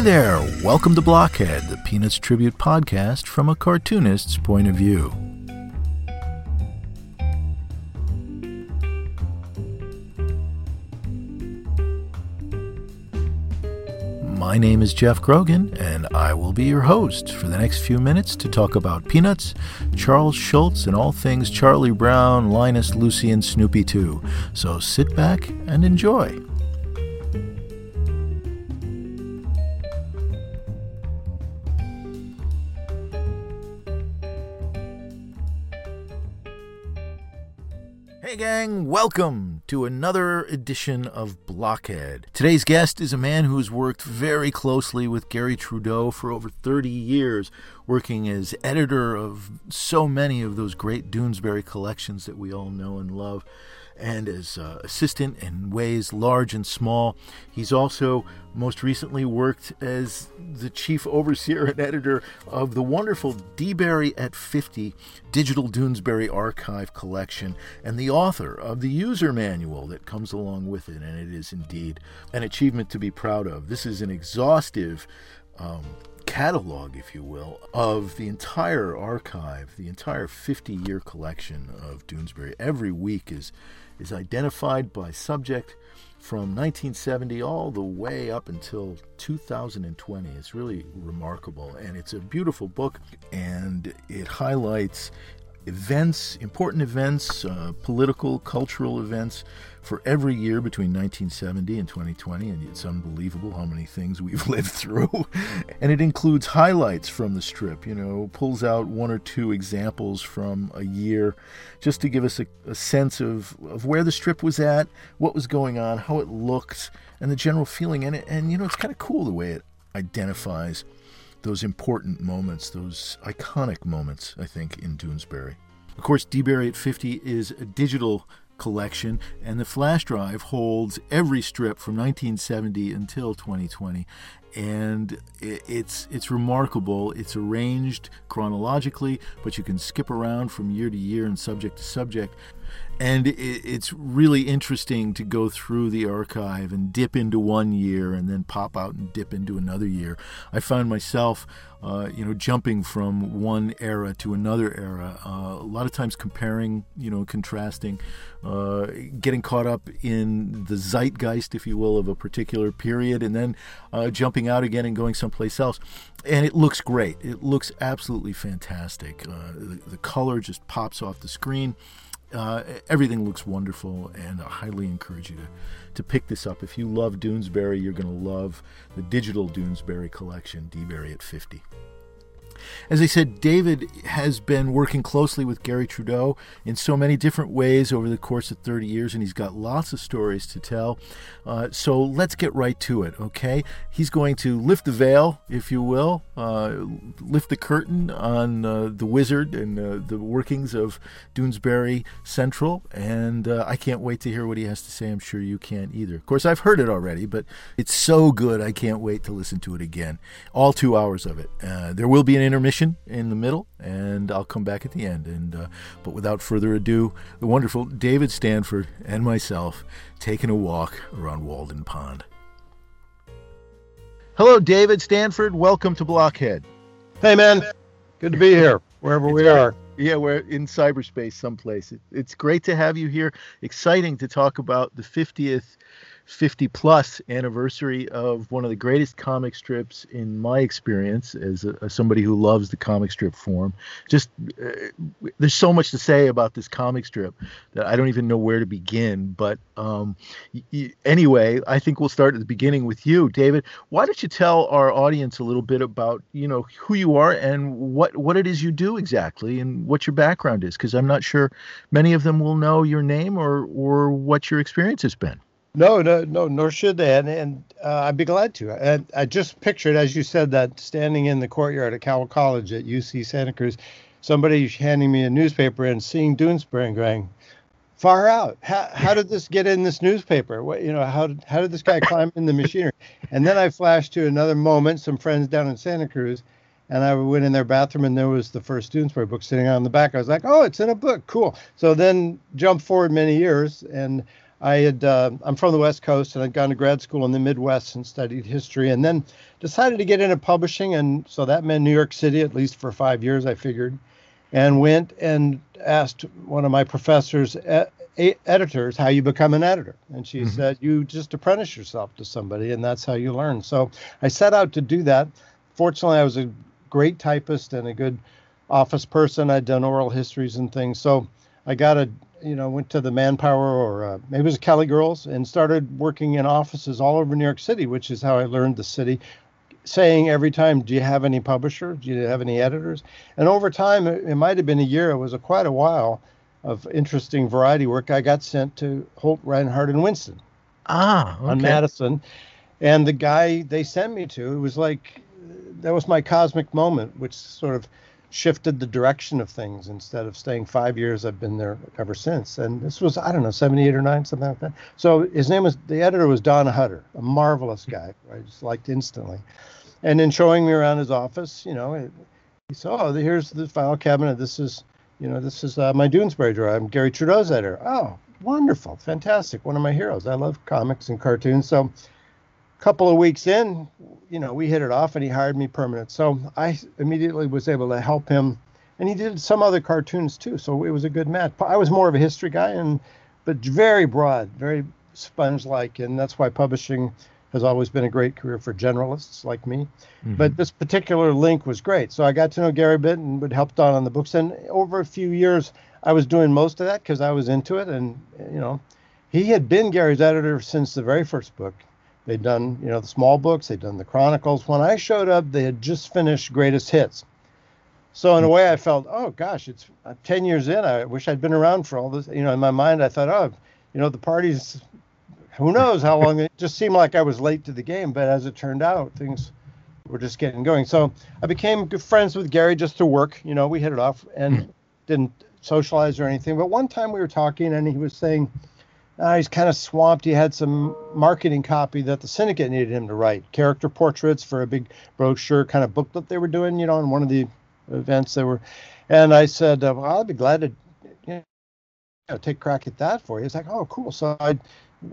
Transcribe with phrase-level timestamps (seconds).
[0.00, 5.10] Hey there, welcome to Blockhead, the Peanuts Tribute podcast from a cartoonist's point of view.
[14.22, 17.98] My name is Jeff Grogan, and I will be your host for the next few
[17.98, 19.52] minutes to talk about Peanuts,
[19.94, 24.22] Charles Schulz, and all things Charlie Brown, Linus, Lucy, and Snoopy too.
[24.54, 26.40] So sit back and enjoy.
[38.60, 42.26] Gang, welcome to another edition of Blockhead.
[42.34, 46.50] Today's guest is a man who has worked very closely with Garry Trudeau for over
[46.50, 47.50] 30 years,
[47.86, 52.98] working as editor of so many of those great Doonesbury collections that we all know
[52.98, 53.46] and love
[54.00, 57.16] and as uh, assistant in ways large and small.
[57.50, 64.12] He's also most recently worked as the chief overseer and editor of the wonderful DBury
[64.16, 64.94] at 50
[65.30, 70.88] digital Doonesbury archive collection and the author of the user manual that comes along with
[70.88, 71.02] it.
[71.02, 72.00] And it is indeed
[72.32, 73.68] an achievement to be proud of.
[73.68, 75.06] This is an exhaustive
[75.58, 75.84] um,
[76.26, 82.54] catalog, if you will, of the entire archive, the entire 50 year collection of Doonesbury.
[82.58, 83.52] Every week is
[84.00, 85.76] is identified by subject
[86.18, 90.28] from 1970 all the way up until 2020.
[90.30, 92.98] It's really remarkable, and it's a beautiful book,
[93.32, 95.10] and it highlights
[95.66, 99.44] events, important events, uh, political, cultural events
[99.82, 104.70] for every year between 1970 and 2020, and it's unbelievable how many things we've lived
[104.70, 105.26] through.
[105.80, 110.22] and it includes highlights from the strip, you know, pulls out one or two examples
[110.22, 111.34] from a year
[111.80, 114.88] just to give us a, a sense of, of where the strip was at,
[115.18, 116.90] what was going on, how it looked,
[117.20, 118.04] and the general feeling.
[118.04, 119.62] And, it, and you know, it's kind of cool the way it
[119.94, 120.84] identifies
[121.42, 125.56] those important moments, those iconic moments, I think, in Doonesbury.
[125.96, 128.28] Of course, DBury at 50 is a digital
[128.60, 134.06] collection, and the flash drive holds every strip from 1970 until 2020.
[134.54, 137.12] And it's it's remarkable.
[137.12, 141.84] It's arranged chronologically, but you can skip around from year to year and subject to
[141.84, 142.34] subject
[142.98, 148.28] and it's really interesting to go through the archive and dip into one year and
[148.28, 150.18] then pop out and dip into another year.
[150.52, 151.46] I found myself,
[151.82, 155.18] uh, you know, jumping from one era to another era.
[155.24, 157.98] Uh, a lot of times comparing, you know, contrasting,
[158.44, 158.86] uh,
[159.18, 163.56] getting caught up in the zeitgeist, if you will, of a particular period, and then
[163.92, 165.80] uh, jumping out again and going someplace else.
[166.24, 167.16] And it looks great.
[167.22, 169.26] It looks absolutely fantastic.
[169.26, 171.76] Uh, the, the color just pops off the screen.
[172.88, 175.48] Everything looks wonderful, and I highly encourage you to,
[175.94, 176.62] to pick this up.
[176.62, 178.62] If you love Doonesbury, you're going to love
[178.96, 181.62] the digital Doonesbury collection, DBury at 50.
[182.88, 187.50] As I said, David has been working closely with Garry Trudeau in so many different
[187.50, 190.98] ways over the course of 30 years, and he's got lots of stories to tell.
[191.46, 193.64] Uh, so let's get right to it, okay?
[193.90, 196.76] He's going to lift the veil, if you will, uh,
[197.20, 201.00] lift the curtain on uh, the wizard and uh, the workings of
[201.34, 205.10] Doonesbury Central, and uh, I can't wait to hear what he has to say.
[205.10, 206.14] I'm sure you can't either.
[206.14, 207.44] Of course, I've heard it already, but
[207.76, 210.18] it's so good, I can't wait to listen to it again.
[210.52, 211.50] All two hours of it.
[211.62, 215.06] Uh, there will be an intermission in the middle, and I'll come back at the
[215.06, 215.28] end.
[215.28, 215.66] And uh,
[216.02, 219.84] but without further ado, the wonderful David Stanford and myself
[220.18, 222.24] taking a walk around Walden Pond.
[224.34, 225.54] Hello, David Stanford.
[225.54, 226.64] Welcome to Blockhead.
[227.20, 227.62] Hey, man.
[228.18, 229.72] Good to be here, wherever we are.
[229.96, 231.92] Yeah, we're in cyberspace someplace.
[232.10, 233.32] It's great to have you here.
[233.62, 235.76] Exciting to talk about the 50th
[236.30, 241.90] 50 plus anniversary of one of the greatest comic strips in my experience as, a,
[241.90, 243.72] somebody who loves the comic strip form.
[244.08, 244.30] Just
[244.62, 244.70] uh,
[245.38, 247.34] there's so much to say about this comic strip
[247.72, 249.32] that I don't even know where to begin.
[249.32, 250.14] But um,
[250.72, 253.64] y- anyway, I think we'll start at the beginning with you, David.
[253.88, 257.32] Why don't you tell our audience a little bit about you know who you are
[257.32, 260.76] and what what it is you do exactly and what your background is?
[260.76, 261.50] Because I'm not sure
[261.90, 265.40] many of them will know your name or or what your experience has been.
[265.74, 267.16] No, no, no, nor should they.
[267.16, 268.72] And, and uh, I'd be glad to.
[268.72, 272.72] And I just pictured, as you said, that standing in the courtyard at Cowell College
[272.72, 273.76] at UC Santa Cruz,
[274.20, 277.28] somebody handing me a newspaper and seeing Doonesbury going,
[277.96, 278.56] far out.
[278.62, 280.64] How, how did this get in this newspaper?
[280.64, 282.92] What, you know, how did, how did this guy climb in the machinery?
[283.30, 286.42] And then I flashed to another moment, some friends down in Santa Cruz,
[286.88, 289.84] and I went in their bathroom and there was the first Doonesbury book sitting on
[289.84, 290.14] the back.
[290.14, 291.24] I was like, oh, it's in a book.
[291.28, 291.54] Cool.
[291.76, 294.24] So then jump forward many years and
[294.60, 297.32] I had uh, I'm from the West Coast and I'd gone to grad school in
[297.32, 299.24] the Midwest and studied history, and then
[299.58, 302.92] decided to get into publishing, and so that meant New York City at least for
[302.92, 303.46] five years.
[303.46, 303.98] I figured,
[304.52, 307.56] and went and asked one of my professors.
[308.44, 310.50] editors how you become an editor and she mm-hmm.
[310.50, 313.90] said you just apprentice yourself to somebody and that's how you learn so
[314.20, 315.26] i set out to do that
[315.74, 316.50] fortunately i was a
[316.90, 318.18] great typist and a good
[318.68, 321.26] office person i'd done oral histories and things so
[321.64, 322.10] i got a
[322.42, 325.98] you know, went to the Manpower or uh, maybe it was Kelly Girls and started
[325.98, 329.20] working in offices all over New York City, which is how I learned the city.
[329.84, 331.94] Saying every time, "Do you have any publisher?
[331.94, 333.02] Do you have any editors?"
[333.38, 335.10] And over time, it, it might have been a year.
[335.10, 336.20] It was a, quite a while
[336.64, 338.10] of interesting variety work.
[338.10, 340.38] I got sent to Holt, Rinehart, and Winston.
[340.86, 341.50] Ah, okay.
[341.50, 342.20] on Madison,
[342.82, 345.22] and the guy they sent me to, it was like
[345.80, 347.88] that was my cosmic moment, which sort of
[348.30, 352.58] shifted the direction of things instead of staying five years i've been there ever since.
[352.58, 354.72] And this was i don't know 78 or 9 something like that.
[354.96, 358.88] So his name was the editor was don hutter a marvelous guy i just liked
[358.88, 359.38] instantly.
[360.02, 362.10] And in showing me around his office you know
[362.68, 364.38] he said oh here's the file cabinet.
[364.38, 364.84] This is
[365.18, 366.74] you know this is uh, my doonesbury drawer.
[366.74, 367.78] I'm garry trudeau's editor.
[367.84, 368.96] Oh wonderful.
[368.96, 369.64] Fantastic.
[369.64, 370.26] One of my heroes.
[370.26, 371.68] I love comics and cartoons.
[371.68, 371.90] So
[372.78, 373.88] a couple of weeks in,
[374.30, 376.10] you know, we hit it off and he hired me permanent.
[376.10, 378.58] So I immediately was able to help him.
[378.98, 380.56] And he did some other cartoons too.
[380.56, 381.52] So it was a good match.
[381.60, 383.00] I was more of a history guy and
[383.44, 384.84] but very broad, very
[385.14, 385.98] sponge like.
[385.98, 387.12] And that's why publishing
[387.52, 389.78] has always been a great career for generalists like me.
[389.78, 390.34] Mm-hmm.
[390.36, 392.12] But this particular link was great.
[392.12, 394.34] So I got to know Garry bit and would help Don on the books.
[394.34, 395.72] And over a few years,
[396.04, 397.88] I was doing most of that because I was into it.
[397.88, 398.20] And,
[398.52, 398.78] you know,
[399.32, 401.74] he had been Garry's editor since the very first book.
[402.26, 404.68] They'd done, you know, the small books, they'd done the chronicles.
[404.68, 407.24] When I showed up, they had just finished greatest hits.
[408.12, 410.84] So in a way, I felt, oh gosh, it's uh, 10 years in.
[410.84, 412.26] I wish I'd been around for all this.
[412.28, 413.52] You know, in my mind, I thought, oh,
[413.94, 414.80] you know, the parties,
[415.52, 416.40] who knows how long.
[416.40, 418.12] It just seemed like I was late to the game.
[418.12, 419.52] But as it turned out, things
[420.06, 420.84] were just getting going.
[420.84, 421.12] So
[421.42, 423.40] I became good friends with Garry just to work.
[423.44, 424.68] You know, we hit it off and mm.
[425.06, 426.56] didn't socialize or anything.
[426.56, 428.50] But one time we were talking, and he was saying,
[429.20, 430.24] uh, he's kind of swamped.
[430.24, 434.62] He had some marketing copy that the syndicate needed him to write, character portraits for
[434.62, 434.86] a big
[435.16, 437.46] brochure kind of booklet they were doing, you know, in one of the
[437.92, 438.60] events they were.
[439.10, 440.72] And I said, uh, well, I'll be glad to
[441.26, 441.42] you
[442.28, 443.44] know, take a crack at that for you.
[443.44, 444.10] He's like, oh, cool.
[444.10, 444.58] So I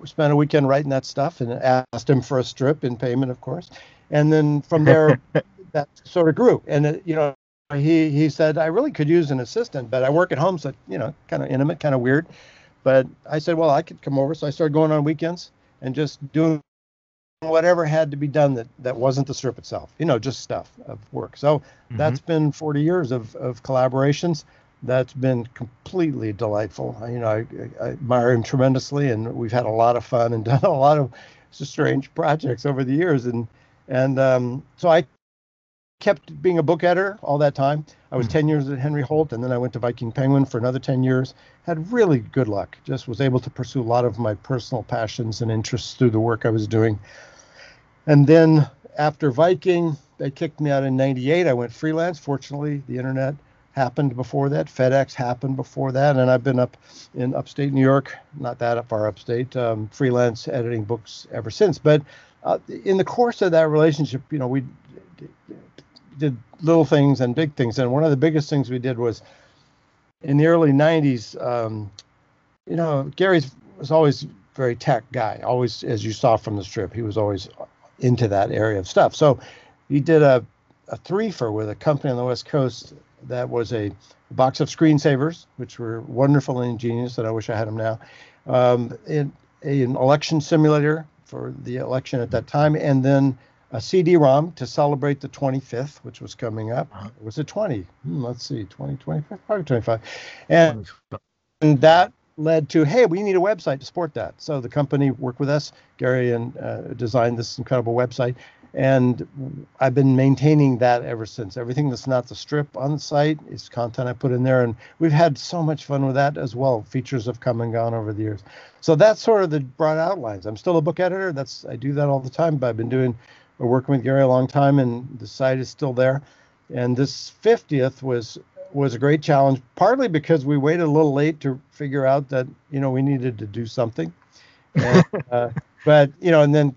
[0.06, 3.42] spent a weekend writing that stuff and asked him for a strip in payment, of
[3.42, 3.69] course.
[4.10, 5.19] And then from there,
[5.74, 6.62] that sort of grew.
[6.68, 7.33] And, it, you know,
[7.74, 10.71] he, he said, I really could use an assistant, but I work at home, so,
[10.88, 12.25] you know, kind of intimate, kind of weird.
[12.88, 14.34] But I said, well, I could come over.
[14.34, 15.51] So I started going on weekends
[15.81, 16.62] and just doing
[17.42, 20.72] whatever had to be done that, that wasn't the strip itself, you know, just stuff
[20.86, 21.36] of work.
[21.36, 21.98] So mm-hmm.
[21.98, 24.45] that's been 40 years of, of collaborations.
[24.84, 26.95] That's been completely delightful.
[27.01, 27.45] You know, I,
[27.84, 30.98] I admire him tremendously, and we've had a lot of fun and done a lot
[30.98, 31.12] of
[31.51, 33.25] strange projects over the years.
[33.25, 33.50] And
[33.89, 35.06] and um, so I
[36.00, 37.86] kept being a book editor all that time.
[38.12, 40.46] I was mm 10 years at Henry Holt, and then I went to Viking Penguin
[40.46, 41.34] for another 10 years.
[41.64, 42.78] Had really good luck.
[42.84, 46.20] Just was able to pursue a lot of my personal passions and interests through the
[46.20, 47.00] work I was doing.
[48.06, 51.48] And then after Viking, they kicked me out in 98.
[51.48, 52.20] I went freelance.
[52.20, 53.36] Fortunately, the internet
[53.72, 54.68] happened before that.
[54.68, 56.16] FedEx happened before that.
[56.16, 56.77] And I've been up
[57.16, 61.77] in upstate New York, not that far upstate, um, freelance editing books ever since.
[61.77, 62.01] But
[62.44, 64.63] uh, in the course of that relationship, you know, we
[66.17, 67.79] did little things and big things.
[67.79, 69.21] And one of the biggest things we did was
[70.21, 71.91] in the early 90s, um,
[72.67, 73.41] you know, Garry
[73.77, 77.47] was always very tech guy, always, as you saw from the strip, he was always
[78.00, 79.15] into that area of stuff.
[79.15, 79.39] So
[79.88, 80.43] he did a,
[80.89, 82.93] a threefer with a company on the West Coast
[83.27, 83.91] that was a
[84.31, 88.00] box of screensavers, which were wonderful and ingenious that I wish I had them now,
[88.47, 89.31] um, in,
[89.63, 93.38] an election simulator for the election at that time, and then
[93.77, 96.88] a CD-ROM to celebrate the 25th, which was coming up.
[96.91, 97.10] Uh-huh.
[97.22, 97.86] Was a 20?
[98.03, 100.01] Hmm, let's see, 20, 25, probably 25.
[100.50, 100.89] And,
[101.62, 104.34] and that led to, hey, we need a website to support that.
[104.41, 108.34] So the company worked with us, Garry and uh, designed this incredible website.
[108.74, 109.27] And
[109.79, 111.55] I've been maintaining that ever since.
[111.55, 114.63] Everything that's not the strip on the site is content I put in there.
[114.63, 116.81] And we've had so much fun with that as well.
[116.81, 118.43] Features have come and gone over the years.
[118.81, 120.48] So that's sort of the broad outlines.
[120.48, 121.31] I'm still a book editor.
[121.31, 123.15] That's I do that all the time, but I've been doing
[123.58, 126.22] we're working with Garry a long time, and the site is still there.
[126.74, 128.38] And this 50th was
[128.74, 132.48] was a great challenge, partly because we waited a little late to figure out that
[132.70, 134.14] you know we needed to do something.
[134.76, 135.50] And, uh,
[135.86, 136.76] but you know, and then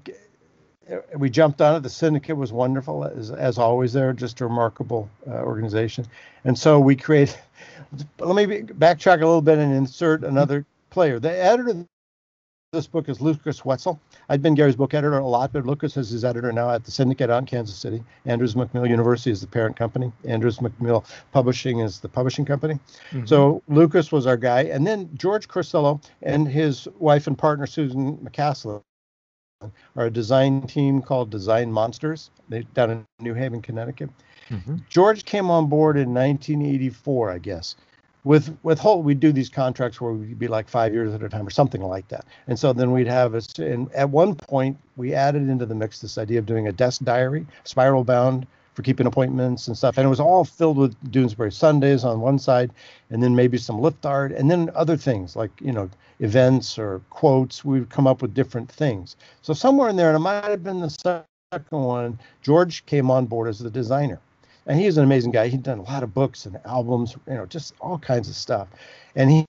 [1.17, 1.81] we jumped on it.
[1.83, 3.93] The syndicate was wonderful, as, as always.
[3.93, 6.07] They're just a remarkable uh, organization,
[6.45, 7.39] and so we create.
[8.19, 11.19] Let me backtrack a little bit and insert another player.
[11.19, 11.87] The editor of
[12.73, 14.01] this book is Lucas Wetzel.
[14.31, 16.93] I've been Garry's book editor a lot, but Lucas is his editor now at the
[16.93, 18.05] Syndicate out in Kansas City.
[18.27, 20.13] Andrews McMeel Universal is the parent company.
[20.25, 22.75] Andrews McMeel Publishing is the publishing company.
[23.11, 23.27] Mm-hmm.
[23.27, 24.63] So Lucas was our guy.
[24.63, 28.81] And then George Corsillo and his wife and partner, Susan McCaslin,
[29.97, 32.31] are a design team called Design Monsters.
[32.49, 34.11] They down in New Haven, Connecticut.
[34.49, 34.77] Mm-hmm.
[34.89, 37.75] George came on board in 1984, I guess
[38.25, 41.29] with with Holt, we'd do these contracts where we'd be like five years at a
[41.29, 42.27] time or something like that.
[42.47, 43.59] And so then we'd have us.
[43.59, 47.03] and at one point we added into the mix this idea of doing a desk
[47.03, 49.99] diary, spiral bound for keeping appointments and stuff.
[49.99, 52.71] And it was all filled with Doonesbury Sundays on one side,
[53.11, 55.89] and then maybe some lift art, and then other things like you know
[56.21, 57.65] events or quotes.
[57.65, 59.17] We would come up with different things.
[59.43, 61.25] So somewhere in there, and it might have been the second
[61.71, 64.21] one, George came on board as the designer
[64.67, 65.49] and he's an amazing guy.
[65.49, 68.69] He'd done a lot of books and albums, you know, just all kinds of stuff.
[69.17, 69.45] And he,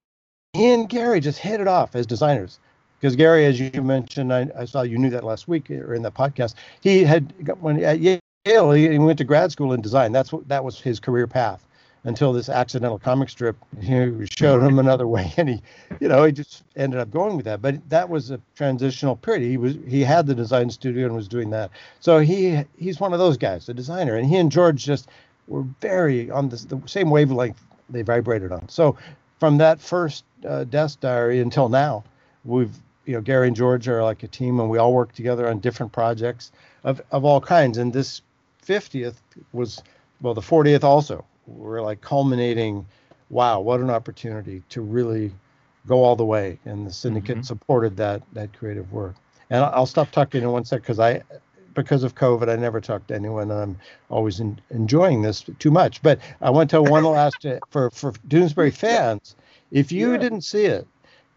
[0.53, 2.60] he and Garry just hit it off as designers.
[3.00, 5.96] Because Garry, as you mentioned, I, I saw you knew that last week uh, or
[5.96, 6.53] in the podcast.
[6.82, 10.12] He had when at Yale, he, he went to grad school in design.
[10.12, 11.65] That's what that was his career path
[12.03, 15.62] until this accidental comic strip you know, showed him another way, and he,
[16.00, 17.62] you know, he just ended up going with that.
[17.62, 19.48] But that was a transitional period.
[19.48, 21.72] He was he had the design studio and was doing that.
[22.00, 25.10] So he he's one of those guys, a designer, and he and George just
[25.48, 28.67] were very on this, the same wavelength they vibrated on.
[28.70, 28.98] So
[29.39, 32.03] from that first uh, desk diary until now,
[32.46, 35.48] we've you know Garry and George are like a team, and we all work together
[35.48, 36.51] on different projects
[36.84, 37.77] of of all kinds.
[37.77, 38.22] And this
[38.65, 39.15] 50th
[39.53, 39.81] was
[40.22, 42.86] well, the 40th also we're like culminating
[43.29, 45.31] wow what an opportunity to really
[45.88, 47.43] go all the way and the syndicate mm-hmm.
[47.43, 49.15] supported that that creative work.
[49.50, 51.21] And i'll stop talking in one sec because i
[51.74, 53.79] because of covid i never talked to anyone and i'm
[54.10, 56.01] always in, enjoying this too much.
[56.01, 59.36] But i want to one last uh, for for doonesbury fans
[59.71, 60.17] if you yeah.
[60.17, 60.88] didn't see it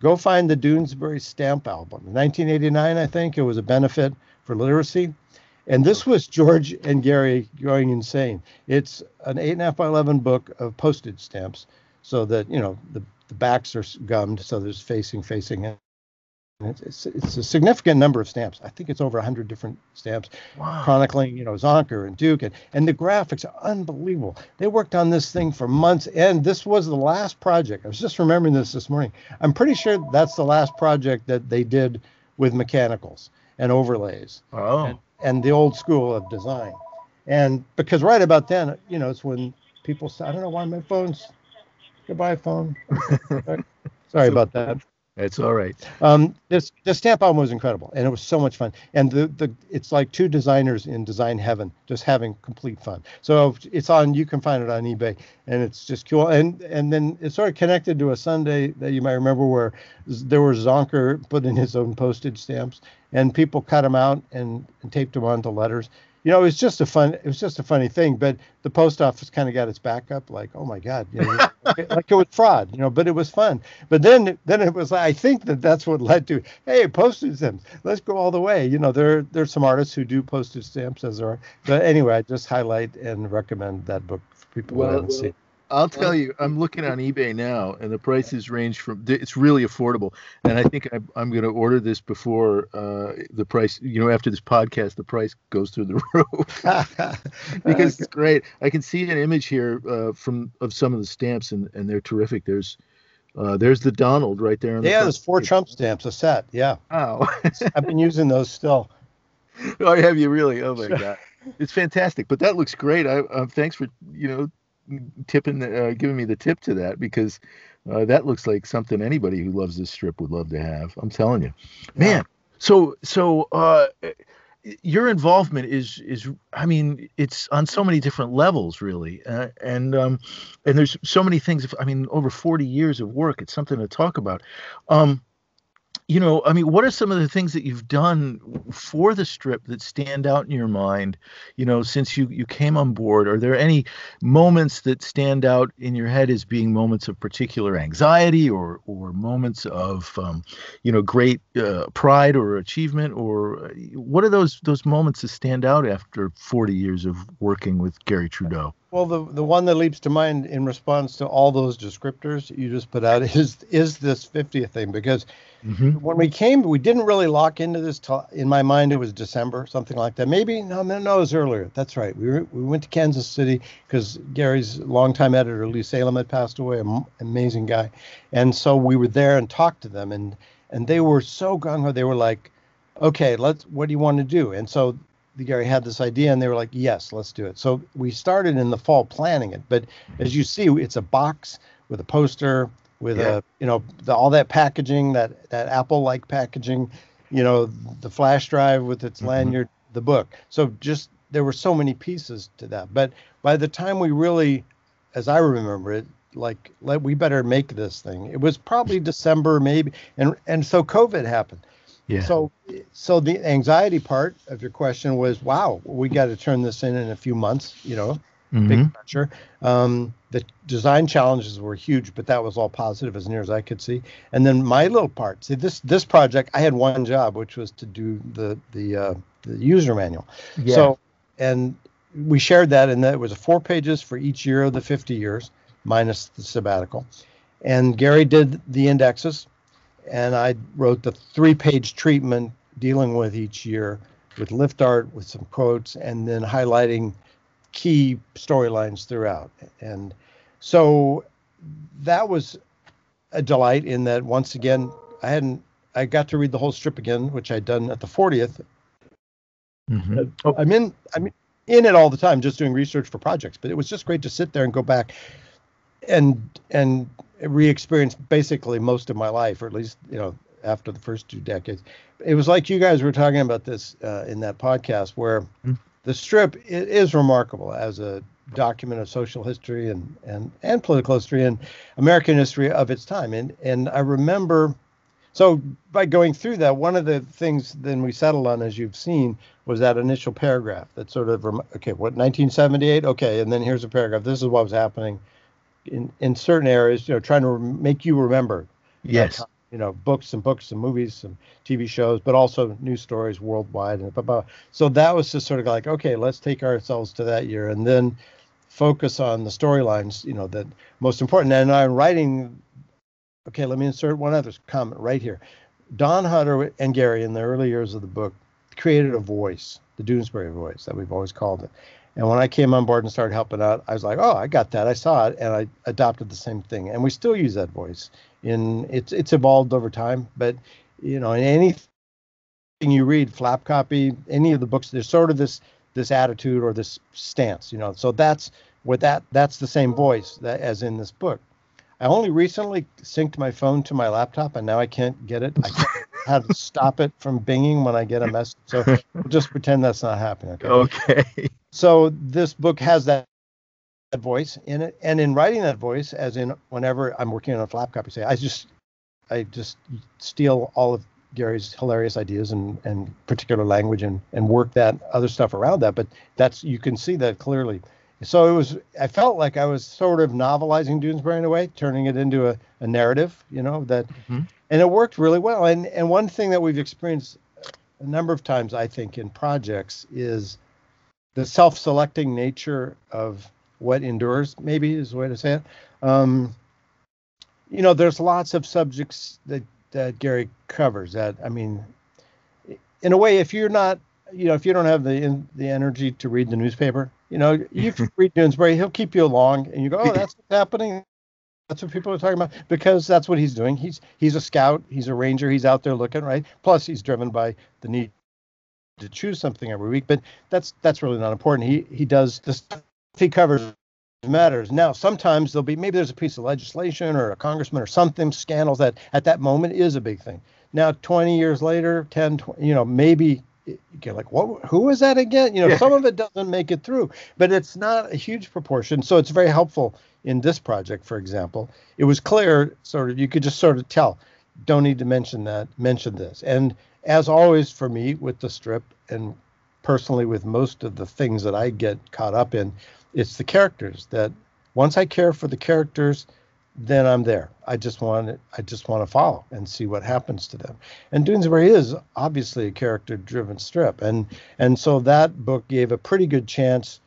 [0.00, 2.00] go find the doonesbury stamp album.
[2.12, 4.12] 1989 i think it was a benefit
[4.44, 5.14] for literacy
[5.66, 8.42] and this was George and Garry going insane.
[8.66, 11.66] It's an eight and a half by eleven book of postage stamps,
[12.02, 15.66] so that you know the the backs are gummed, so there's facing facing.
[15.66, 15.78] And
[16.60, 18.60] it's, it's, it's a significant number of stamps.
[18.62, 20.82] I think it's over hundred different stamps, wow.
[20.84, 24.36] chronicling you know Zonker and Duke, and, and the graphics are unbelievable.
[24.58, 27.84] They worked on this thing for months, and this was the last project.
[27.84, 29.12] I was just remembering this this morning.
[29.40, 32.00] I'm pretty sure that's the last project that they did
[32.36, 34.42] with mechanicals and overlays.
[34.52, 34.84] Oh.
[34.84, 36.72] And, and the old school of design.
[37.26, 40.64] And because right about then, you know, it's when people say, I don't know why
[40.64, 41.26] my phone's
[42.06, 42.76] goodbye phone.
[44.08, 44.78] Sorry about that.
[45.16, 45.76] It's all right.
[46.02, 48.72] Um, this the stamp album was incredible, and it was so much fun.
[48.94, 53.00] And the the it's like two designers in design heaven, just having complete fun.
[53.22, 54.14] So it's on.
[54.14, 55.16] You can find it on eBay,
[55.46, 56.26] and it's just cool.
[56.26, 59.72] And and then it's sort of connected to a Sunday that you might remember where
[60.08, 62.80] there was Zonker putting his own postage stamps,
[63.14, 65.88] and people cut them out and, and taped them onto letters
[66.24, 68.16] you know, it was just a fun, it was just a funny thing.
[68.16, 71.20] But the post office kind of got its back up, like, oh my god, you
[71.20, 72.88] know, like it was fraud, you know.
[72.88, 73.60] But it was fun.
[73.90, 74.90] But then, then it was.
[74.90, 77.64] I think that that's what led to, hey, postage stamps.
[77.84, 78.66] Let's go all the way.
[78.66, 81.38] You know, there there's some artists who do postage stamps as there are.
[81.66, 85.18] But anyway, I just highlight and recommend that book for people well, who haven't well,
[85.18, 85.34] seen.
[85.74, 89.04] I'll tell you, I'm looking on eBay now, and the prices range from.
[89.08, 90.14] It's really affordable,
[90.44, 93.80] and I think I'm, I'm going to order this before uh, the price.
[93.82, 98.44] You know, after this podcast, the price goes through the roof because it's great.
[98.62, 101.90] I can see an image here uh, from of some of the stamps, and, and
[101.90, 102.44] they're terrific.
[102.44, 102.78] There's
[103.36, 104.76] uh, there's the Donald right there.
[104.76, 106.46] yeah, the there's four Trump stamps a set.
[106.52, 106.76] Yeah.
[106.92, 107.26] Oh,
[107.74, 108.90] I've been using those still.
[109.80, 110.62] Oh, have you really?
[110.62, 111.18] Oh my god,
[111.58, 112.28] it's fantastic.
[112.28, 113.06] But that looks great.
[113.06, 114.50] I uh, thanks for you know
[115.26, 117.40] tipping, uh, giving me the tip to that because
[117.90, 120.94] uh, that looks like something anybody who loves this strip would love to have.
[120.98, 121.52] I'm telling you,
[121.94, 122.08] man.
[122.08, 122.22] Yeah.
[122.58, 123.86] So so uh,
[124.82, 129.94] your involvement is is I mean it's on so many different levels really, uh, and
[129.94, 130.18] um,
[130.64, 131.74] and there's so many things.
[131.78, 134.42] I mean, over 40 years of work, it's something to talk about.
[134.88, 135.22] Um,
[136.06, 138.38] you know, I mean, what are some of the things that you've done
[138.70, 141.16] for the strip that stand out in your mind,
[141.56, 143.26] you know, since you, you came on board?
[143.26, 143.86] Are there any
[144.20, 149.14] moments that stand out in your head as being moments of particular anxiety or, or
[149.14, 150.42] moments of, um,
[150.82, 153.14] you know, great uh, pride or achievement?
[153.16, 157.78] Or uh, what are those, those moments that stand out after 40 years of working
[157.78, 158.74] with Garry Trudeau?
[158.94, 162.70] Well, the the one that leaps to mind in response to all those descriptors you
[162.70, 165.26] just put out is is this 50th thing because
[165.66, 165.94] mm-hmm.
[165.94, 167.98] when we came, we didn't really lock into this.
[167.98, 170.28] T- in my mind, it was December, something like that.
[170.28, 171.72] Maybe no, no, no, it was earlier.
[171.74, 172.16] That's right.
[172.16, 176.60] We were, we went to Kansas City because Garry's longtime editor Lee Salem had passed
[176.60, 177.90] away, an amazing guy,
[178.30, 180.36] and so we were there and talked to them and
[180.70, 181.90] and they were so gung ho.
[181.90, 182.52] They were like,
[183.02, 183.66] "Okay, let's.
[183.66, 184.96] What do you want to do?" And so
[185.36, 188.10] the Garry had this idea, and they were like, "Yes, let's do it." So we
[188.10, 189.62] started in the fall planning it.
[189.68, 189.84] But
[190.18, 193.38] as you see, it's a box with a poster, with yeah.
[193.38, 196.90] a you know the, all that packaging, that that Apple-like packaging,
[197.30, 197.66] you know,
[198.00, 199.28] the flash drive with its mm-hmm.
[199.28, 200.34] lanyard, the book.
[200.50, 202.94] So just there were so many pieces to that.
[202.94, 203.12] But
[203.42, 204.64] by the time we really,
[205.14, 208.26] as I remember it, like let we better make this thing.
[208.26, 211.60] It was probably December maybe, and and so COVID happened.
[212.06, 212.22] Yeah.
[212.22, 212.50] So
[212.92, 216.94] so the anxiety part of your question was, wow, we got to turn this in
[216.96, 217.74] in a few months.
[217.84, 218.20] You know,
[218.52, 218.68] mm-hmm.
[218.68, 219.30] big pressure.
[219.62, 223.60] Um, the design challenges were huge, but that was all positive as near as I
[223.60, 224.02] could see.
[224.32, 225.44] And then my little part.
[225.44, 229.14] See this this project, I had one job, which was to do the the uh,
[229.42, 230.26] the user manual.
[230.56, 230.74] Yeah.
[230.74, 230.98] So
[231.38, 231.74] and
[232.14, 235.50] we shared that, and that was four pages for each year of the 50 years
[235.84, 237.06] minus the sabbatical.
[237.62, 239.46] And Garry did the indexes,
[240.10, 243.98] and I wrote the three page treatment dealing with each year
[244.38, 247.12] with lift art, with some quotes, and then highlighting
[247.72, 249.50] key storylines throughout.
[249.80, 250.14] And
[250.60, 251.24] so
[252.02, 252.58] that was
[253.32, 254.90] a delight in that once again,
[255.22, 255.62] I hadn't,
[255.94, 258.60] I got to read the whole strip again, which I'd done at the 40th.
[259.90, 260.24] Mm-hmm.
[260.44, 260.54] Oh.
[260.58, 261.26] I'm in, I'm
[261.66, 264.22] in it all the time, just doing research for projects, but it was just great
[264.22, 265.12] to sit there and go back
[266.08, 267.08] and and
[267.46, 271.40] re-experienced basically most of my life, or at least you know after the first two
[271.40, 271.82] decades.
[272.24, 275.78] It was like you guys were talking about this uh, in that podcast, where mm.
[276.04, 278.22] the strip is remarkable as a
[278.54, 281.58] document of social history and and and political history and
[281.96, 283.32] American history of its time.
[283.32, 284.74] And and I remember.
[285.32, 285.60] So
[285.90, 289.36] by going through that, one of the things then we settled on, as you've seen,
[289.66, 293.04] was that initial paragraph that sort of okay, what 1978?
[293.04, 294.22] Okay, and then here's a paragraph.
[294.22, 295.18] This is what was happening
[295.86, 298.66] in in certain areas, you know, trying to make you remember.
[299.02, 299.42] Yes.
[299.70, 303.98] You know, books and books and movies and TV shows, but also news stories worldwide
[303.98, 304.44] and blah, blah.
[304.70, 307.84] So that was just sort of like, okay, let's take ourselves to that year and
[307.84, 308.16] then
[308.68, 310.66] focus on the storylines, you know, that
[311.00, 311.52] most important.
[311.52, 312.60] And I'm writing.
[313.48, 315.38] Okay, let me insert one other comment right here.
[315.96, 318.32] Don Hutter and Garry, in the early years of the book,
[318.76, 321.70] created a voice, the Doonesbury voice that we've always called it.
[322.16, 324.46] And when I came on board and started helping out, I was like, oh, I
[324.46, 324.86] got that.
[324.86, 326.88] I saw it, and I adopted the same thing.
[326.88, 328.10] And we still use that voice.
[328.42, 330.54] In it's it's evolved over time, but
[331.02, 331.80] you know, in anything
[332.82, 335.60] you read, flap copy, any of the books, there's sort of this
[335.94, 337.72] this attitude or this stance.
[337.72, 338.50] You know, so that's
[338.84, 341.40] what that that's the same voice that as in this book.
[342.00, 345.56] I only recently synced my phone to my laptop, and now I can't get it.
[345.64, 348.58] I can't have to stop it from binging when I get a message.
[348.66, 350.58] So we'll just pretend that's not happening.
[350.64, 351.20] Okay.
[351.20, 351.48] okay.
[351.74, 353.24] So this book has that,
[354.12, 357.60] that voice in it, and in writing that voice, as in whenever I'm working on
[357.60, 358.68] a flap copy, say I just
[359.28, 359.76] I just
[360.18, 365.26] steal all of Garry's hilarious ideas and and particular language and and work that other
[365.26, 365.96] stuff around that.
[365.96, 366.06] But
[366.36, 367.82] that's you can see that clearly.
[368.22, 368.78] So it was.
[369.00, 372.50] I felt like I was sort of novelizing Doonesbury in a way, turning it into
[372.50, 373.44] a, a narrative.
[373.50, 374.42] You know that, mm-hmm.
[374.70, 375.64] and it worked really well.
[375.66, 377.36] And and one thing that we've experienced
[377.98, 380.56] a number of times, I think, in projects is
[381.34, 385.62] the self-selecting nature of what endures maybe is the way to say it.
[386.02, 386.54] Um,
[387.70, 391.84] you know there's lots of subjects that that garry covers that i mean
[393.02, 393.98] in a way if you're not
[394.32, 397.38] you know if you don't have the in, the energy to read the newspaper you
[397.38, 401.04] know you read doonesbury he'll keep you along and you go oh that's what's happening.
[401.70, 403.74] That's what people are talking about because that's what he's doing.
[403.74, 406.44] He's he's a scout he's a ranger he's out there looking right?
[406.62, 408.10] Plus he's driven by the need
[408.98, 411.68] to choose something every week, but that's that's really not important.
[411.68, 412.82] He he does the stuff
[413.16, 413.72] he covers
[414.26, 414.72] matters.
[414.72, 418.32] Now, sometimes there'll be maybe there's a piece of legislation or a congressman or something
[418.32, 420.40] scandals that at that moment is a big thing.
[420.72, 423.42] Now, 20 years later, 10, 20, you know, maybe
[424.02, 424.64] you're like, what?
[424.64, 425.54] Who is that again?
[425.54, 425.76] You know, yeah.
[425.76, 429.02] some of it doesn't make it through, but it's not a huge proportion.
[429.02, 431.70] So it's very helpful in this project, for example.
[431.96, 434.18] It was clear, sort of, you could just sort of tell.
[434.66, 435.68] Don't need to mention that.
[435.78, 436.74] Mention this, and
[437.06, 439.34] as always for me with the strip and
[439.82, 442.72] personally with most of the things that I get caught up in,
[443.12, 444.32] it's the characters that
[444.74, 446.26] once I care for the characters,
[446.76, 447.50] then I'm there.
[447.66, 450.76] I just want to I just want to follow and see what happens to them.
[451.12, 454.26] And Doonesbury is obviously a character-driven strip, and
[454.58, 457.00] and so that book gave a pretty good chance,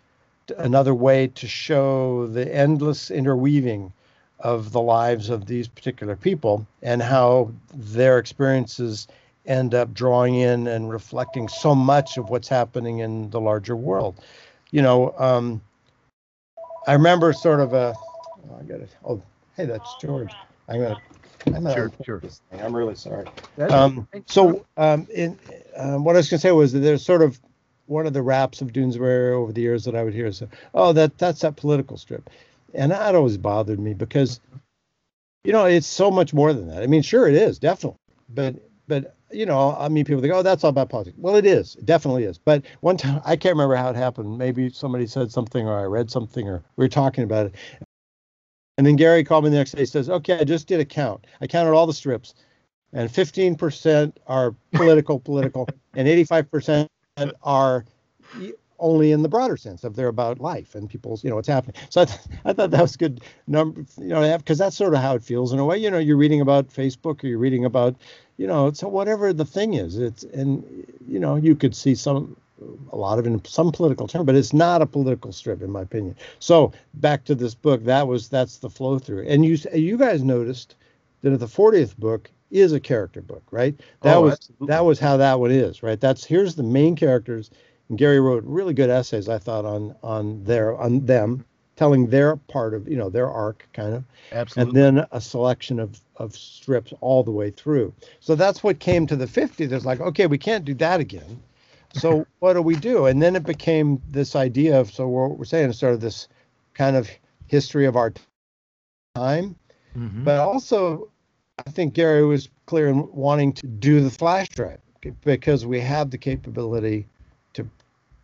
[0.48, 3.92] to, another way to show the endless interweaving
[4.40, 9.08] of the lives of these particular people and how their experiences
[9.48, 14.20] end up drawing in and reflecting so much of what's happening in the larger world.
[14.72, 15.62] You know, um,
[16.86, 18.90] I remember sort of a, oh, I got it.
[19.06, 19.22] Oh,
[19.56, 20.32] hey, that's George.
[20.68, 21.02] I'm gonna
[21.56, 22.20] I'm not Sure, sure.
[22.20, 22.62] this thing.
[22.62, 23.26] I'm really sorry.
[23.58, 25.38] Um, so, um, in
[25.76, 27.40] um, what I was going to say was that there's sort of
[27.86, 30.94] one of the raps of Doonesbury over the years that I would hear is, "Oh,
[30.94, 32.30] that that's that political strip,"
[32.74, 34.40] and that always bothered me because,
[35.44, 36.84] you know, it's so much more than that.
[36.84, 38.56] I mean, sure, it is definitely, but
[38.88, 41.76] but you know, I mean, people think, "Oh, that's all about politics." Well, it is,
[41.76, 42.38] it definitely is.
[42.38, 44.38] But one time, I can't remember how it happened.
[44.38, 47.56] Maybe somebody said something, or I read something, or we were talking about it.
[48.78, 49.86] And then Garry called me the next day.
[49.86, 51.26] Says, "Okay, I just did a count.
[51.42, 52.36] I counted all the strips,
[52.94, 56.88] and 15% are political, political, and 85%
[57.44, 57.86] are
[58.80, 61.76] only in the broader sense of they're about life and people's, you know, what's happening."
[61.90, 65.02] So I, th- I thought that was good number, you know, because that's sort of
[65.02, 65.78] how it feels in a way.
[65.80, 67.96] You know, you're reading about Facebook or you're reading about,
[68.38, 70.64] you know, so whatever the thing is, it's and
[71.08, 72.36] you know, you could see some
[72.92, 75.82] a lot of in some political term, but it's not a political strip in my
[75.84, 76.16] opinion.
[76.40, 79.28] So back to this book, that was that's the flow through.
[79.28, 80.76] And you you guys noticed
[81.22, 83.80] that the 40th book is a character book, right?
[84.02, 84.68] That Oh, was absolutely.
[84.68, 86.00] that was how that one is, right?
[86.00, 87.52] That's here's the main characters.
[87.90, 91.46] And Garry wrote really good essays, I thought, on on their on them,
[91.78, 94.82] telling their part of you know their arc kind of Absolutely.
[94.82, 97.94] and then a selection of of strips all the way through.
[98.20, 99.72] So that's what came to the 50s.
[99.72, 101.42] It's like, okay, we can't do that again.
[101.94, 103.06] So what do we do?
[103.06, 106.28] And then it became this idea of so what we're saying is sort of this
[106.74, 107.10] kind of
[107.46, 108.12] history of our
[109.16, 109.56] time,
[109.96, 110.24] Mhm.
[110.24, 111.10] but also
[111.66, 114.80] I think Garry was clear in wanting to do the flash drive
[115.24, 117.08] because we have the capability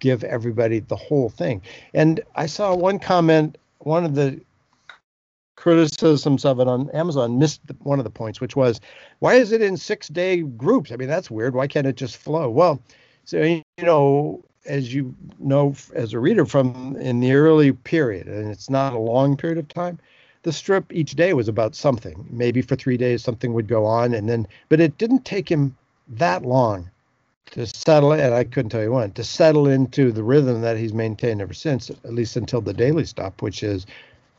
[0.03, 1.61] give everybody the whole thing.
[1.93, 4.41] And I saw one comment, one of the
[5.55, 8.81] criticisms of it on Amazon missed one of the points, which was,
[9.19, 10.91] why is it in six day groups?
[10.91, 11.55] I mean, that's weird.
[11.55, 12.49] Why can't it just flow?
[12.49, 12.81] Well,
[13.23, 18.51] so, you know, as you know, as a reader from in the early period, and
[18.51, 19.97] it's not a long period of time,
[20.41, 22.27] the strip each day was about something.
[22.29, 25.77] Maybe for three days something would go on, and then, but it didn't take him
[26.09, 26.89] that long
[27.51, 30.93] to settle, and I couldn't tell you when, to settle into the rhythm that he's
[30.93, 33.85] maintained ever since, at least until the daily stop, which is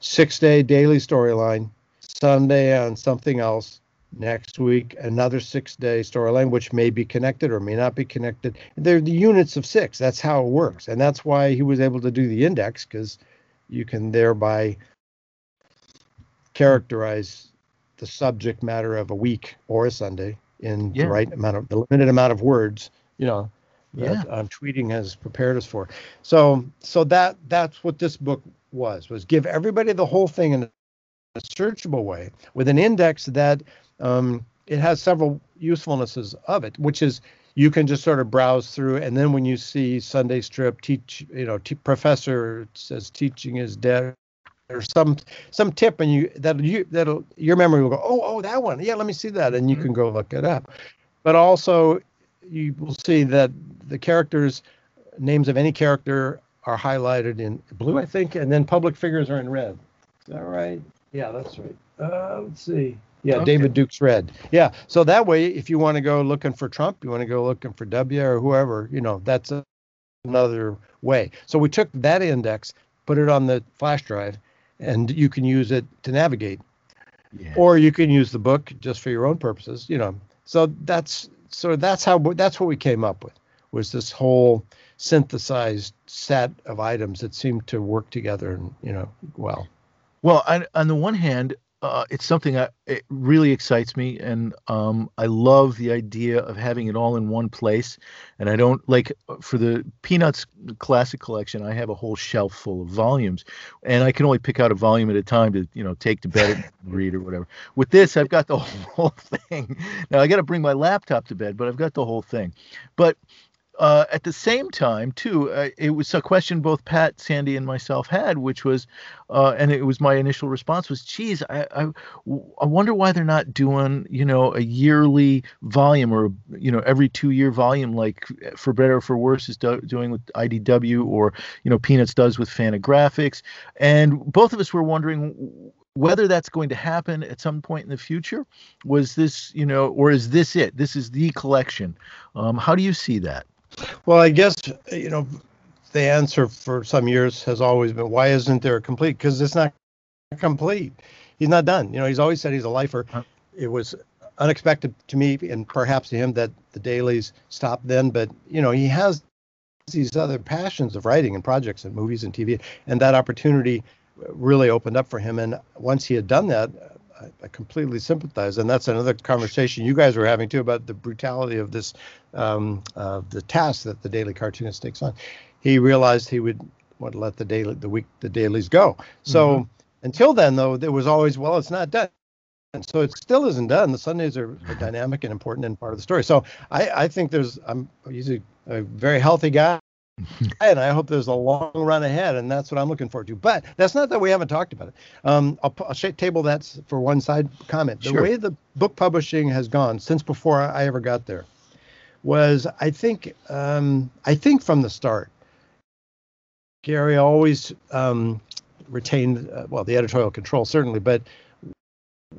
[0.01, 3.81] six day daily storyline, Sunday on something else,
[4.19, 8.57] next week another six day storyline, which may be connected or may not be connected.
[8.77, 9.99] They're the units of six.
[9.99, 10.88] That's how it works.
[10.88, 13.19] And that's why he was able to do the index, because
[13.69, 14.77] you can thereby
[16.53, 17.49] characterize
[17.97, 21.05] the subject matter of a week or a Sunday in Yeah.
[21.05, 23.51] the right amount of the limited amount of words, you know,
[23.95, 24.14] Yeah.
[24.14, 25.88] that um, tweeting has prepared us for.
[26.23, 30.62] So so that that's what this book was was give everybody the whole thing in
[30.64, 33.62] a searchable way with an index that
[34.01, 37.21] um, it has several usefulnesses of it, which is
[37.57, 41.25] you can just sort of browse through, and then when you see Sunday strip teach,
[41.33, 44.14] you know, t- professor says teaching is dead,
[44.70, 45.16] or some
[45.50, 48.81] some tip, and you that you that'll your memory will go, oh oh that one,
[48.81, 50.70] yeah, let me see that, and you can go look it up.
[51.22, 52.00] But also,
[52.48, 53.50] you will see that
[53.88, 54.62] the characters
[55.18, 59.38] names of any character are highlighted in blue, I think, and then public figures are
[59.38, 59.79] in red.
[60.27, 60.81] Is that right?
[61.12, 61.77] Yeah, that's right.
[62.00, 62.96] Uh, let's see.
[63.22, 63.44] Yeah, Okay.
[63.44, 64.33] David Duke's red.
[64.50, 67.27] Yeah, so that way, if you want to go looking for Trump, you want to
[67.27, 69.62] go looking for W or whoever, you know, that's a,
[70.24, 71.31] another way.
[71.46, 72.74] So we took that index,
[73.07, 74.37] put it on the flash drive,
[74.81, 76.61] and you can use it to navigate,
[77.39, 77.55] Yeah.
[77.57, 80.15] or you can use the book just for your own purposes, you know.
[80.45, 83.35] So that's so that's how that's what we came up with
[83.73, 84.65] was this whole
[84.97, 89.67] synthesized set of items that seemed to work together and you know well.
[90.23, 94.55] Well, on, on the one hand, uh, it's something that it really excites me, and
[94.68, 97.99] um, I love the idea of having it all in one place.
[98.38, 100.47] And I don't like for the Peanuts
[100.79, 101.62] Classic Collection.
[101.62, 103.44] I have a whole shelf full of volumes,
[103.83, 106.23] and I can only pick out a volume at a time to you know take
[106.23, 107.47] to bed and read or whatever.
[107.77, 109.77] With this, I've got the whole thing.
[110.11, 112.55] Now I got to bring my laptop to bed, but I've got the whole thing.
[112.97, 113.18] But
[113.79, 117.67] uh, at the same time, too, uh, it was a question both Pat, Sandy, and
[117.67, 118.87] myself had, which was,
[119.31, 121.87] uh, and it was my initial response was, "Geez, I, I,
[122.61, 127.09] I wonder why they're not doing, you know, a yearly volume or you know every
[127.09, 131.33] two-year volume like for better or for worse is do- doing with IDW or
[131.65, 133.43] you know Peanuts does with Fantagraphics."
[133.77, 137.91] And both of us were wondering whether that's going to happen at some point in
[137.91, 138.47] the future.
[138.85, 140.77] Was this, you know, or is this it?
[140.77, 141.97] This is the collection.
[142.35, 143.47] Um, how do you see that?
[144.07, 144.57] Well, I guess
[144.93, 145.27] you know
[145.93, 149.19] the answer for some years has always been why isn't there a complete?
[149.19, 149.73] Because it's not
[150.39, 150.93] complete.
[151.39, 151.93] He's not done.
[151.93, 153.07] You know, he's always said he's a lifer.
[153.57, 153.95] It was
[154.39, 158.73] unexpected to me and perhaps to him that the dailies stopped then, but you know,
[158.73, 159.23] he has
[159.93, 163.83] these other passions of writing and projects and movies and TV, and that opportunity
[164.17, 165.39] really opened up for him.
[165.39, 166.71] And once he had done that,
[167.20, 170.94] I, I, completely sympathize, and that's another conversation you guys were having too about the
[170.94, 171.94] brutality of this,
[172.33, 175.14] um, uh, the task that the daily cartoonist takes on.
[175.61, 176.61] He realized he would
[176.98, 178.96] want to let the daily, the week, the dailies go.
[179.22, 179.70] So mm-hmm.
[180.03, 182.09] until then, though, there was always, well, it's not done.
[182.72, 183.92] And so it still isn't done.
[183.92, 186.24] The Sundays are, are dynamic and important and part of the story.
[186.24, 189.79] So I, I think there's, I'm usually a very healthy guy
[190.61, 193.37] and I hope there's a long run ahead, and that's what I'm looking forward to.
[193.37, 194.94] But that's not that we haven't talked about it.
[195.24, 198.03] Um, I'll, I'll table that for one side comment.
[198.03, 198.22] The sure.
[198.22, 201.44] way the book publishing has gone since before I ever got there
[202.22, 205.31] was, I think, um, I think from the start,
[206.83, 208.40] Garry always um,
[208.88, 211.22] retained, uh, well, the editorial control certainly, but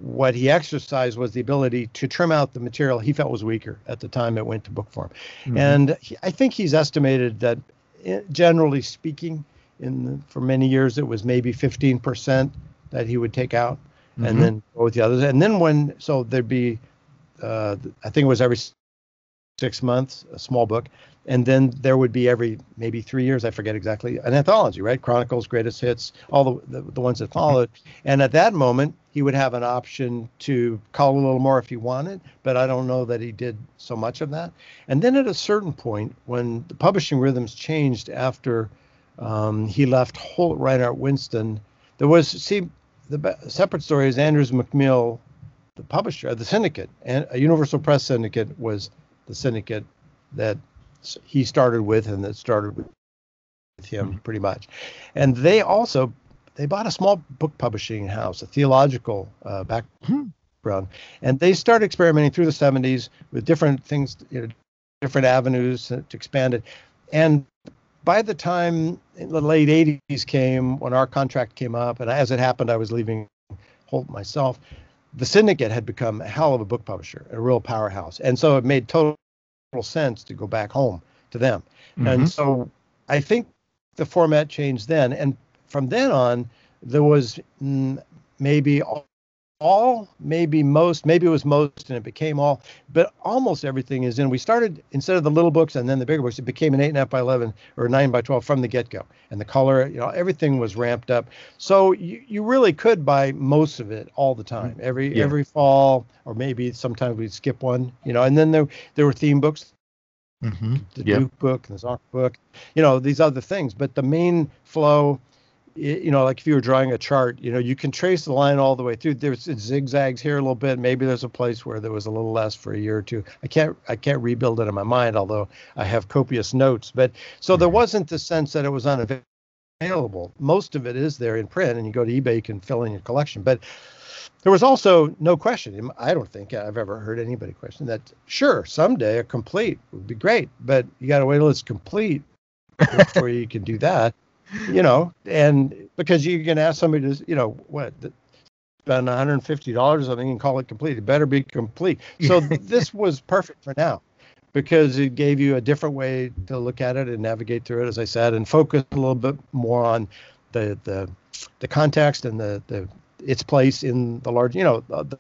[0.02, 3.80] what he exercised was the ability to trim out the material he felt was weaker
[3.88, 5.10] at the time it went to book form.
[5.44, 5.58] Mm-hmm.
[5.58, 7.58] And he, I think he's estimated that,
[8.04, 9.44] eh, generally speaking,
[9.80, 12.52] in the, for many years it was maybe 15%
[12.92, 14.26] that he would take out mm-hmm.
[14.26, 15.24] and then go with the others.
[15.24, 16.80] And then when, so there'd be,
[17.42, 18.58] uh, I think it was every
[19.60, 20.88] six months, a small book
[21.28, 25.02] and then there would be every maybe three years, I forget exactly, an anthology, right?
[25.02, 27.70] Chronicles, greatest hits, all the, the, the ones that followed.
[28.04, 31.70] And at that moment, he would have an option to call a little more if
[31.70, 34.52] he wanted, but I don't know that he did so much of that.
[34.88, 38.70] And then at a certain point, when the publishing rhythms changed after
[39.18, 41.60] um, he left Holt Rinehart Winston,
[41.98, 42.70] there was, see,
[43.10, 45.20] the separate story is Andrews McMeel,
[45.76, 48.90] the publisher, the syndicate, and a Universal Press syndicate was
[49.28, 49.86] the syndicate
[50.34, 50.58] that
[51.24, 52.88] he started with and that started with
[53.84, 54.18] him mm-hmm.
[54.20, 54.68] pretty much.
[55.16, 56.14] And they also
[56.56, 60.32] they bought a small book publishing house, a theological uh, background,
[60.64, 60.80] mm-hmm.
[61.22, 64.48] and they started experimenting through the 70s with different things, you know,
[65.02, 66.64] different avenues to expand it.
[67.12, 67.46] And
[68.06, 72.40] by the time the late 80s came, when our contract came up, and as it
[72.40, 73.28] happened, I was leaving
[73.88, 74.60] Holt myself.
[75.14, 78.58] The syndicate had become a hell of a book publisher, a real powerhouse, and so
[78.58, 79.16] it made total
[79.84, 81.64] sense to go back home to them.
[81.98, 82.08] Mm-hmm.
[82.08, 82.70] And so
[83.10, 83.48] I think
[83.96, 85.14] the format changed then.
[85.14, 85.36] And
[85.68, 86.50] from then on,
[86.84, 88.02] there was mm,
[88.40, 88.82] maybe
[89.66, 92.62] all, maybe most, maybe it was most and it became all,
[92.94, 94.30] but almost everything is in.
[94.30, 96.82] We started instead of the little books and then the bigger books, it became an
[96.82, 99.04] eight and a half by 11 or nine by 12 from the get go.
[99.32, 101.28] And the color, you know, everything was ramped up.
[101.58, 104.82] So you, you really could buy most of it all the time, mm-hmm.
[104.84, 105.24] every, yeah.
[105.24, 109.14] every fall, or maybe sometimes we'd skip one, you know, and then there, there were
[109.14, 109.74] theme books
[110.44, 110.76] mm-hmm.
[110.94, 111.20] the yep.
[111.20, 112.38] Duke book and the Zoc book,
[112.76, 113.74] you know, these other things.
[113.74, 115.20] But the main flow,
[115.76, 118.34] you know, like if you were drawing a chart, you know, you can trace the
[118.34, 119.16] line all the way through.
[119.16, 120.80] There's zigzags here a little bit.
[120.80, 123.24] Maybe there's a place where there was a little less for a year or two.
[123.44, 126.92] I can't I can't rebuild it in my mind, although I have copious notes.
[126.96, 127.12] But
[127.42, 130.34] so there wasn't the sense that it was unavailable.
[130.40, 132.84] Most of it is there in print, and you go to eBay, you can fill
[132.84, 133.44] in your collection.
[133.44, 133.60] But
[134.44, 135.92] there was also no question.
[136.00, 138.14] I don't think I've ever heard anybody question that.
[138.28, 142.24] Sure, someday a complete would be great, but you got to wait till it's complete
[142.78, 144.16] before you can do that.
[144.70, 147.94] You know, and because you can ask somebody to, you know, what
[148.86, 150.98] spend 150 dollars on something and call it complete.
[150.98, 152.00] It better be complete.
[152.22, 154.02] So this was perfect for now
[154.54, 157.88] because it gave you a different way to look at it and navigate through it,
[157.88, 160.08] as I said, and focus a little bit more on
[160.52, 161.10] the the
[161.60, 162.88] the context and the the
[163.26, 165.18] its place in the large, you know, the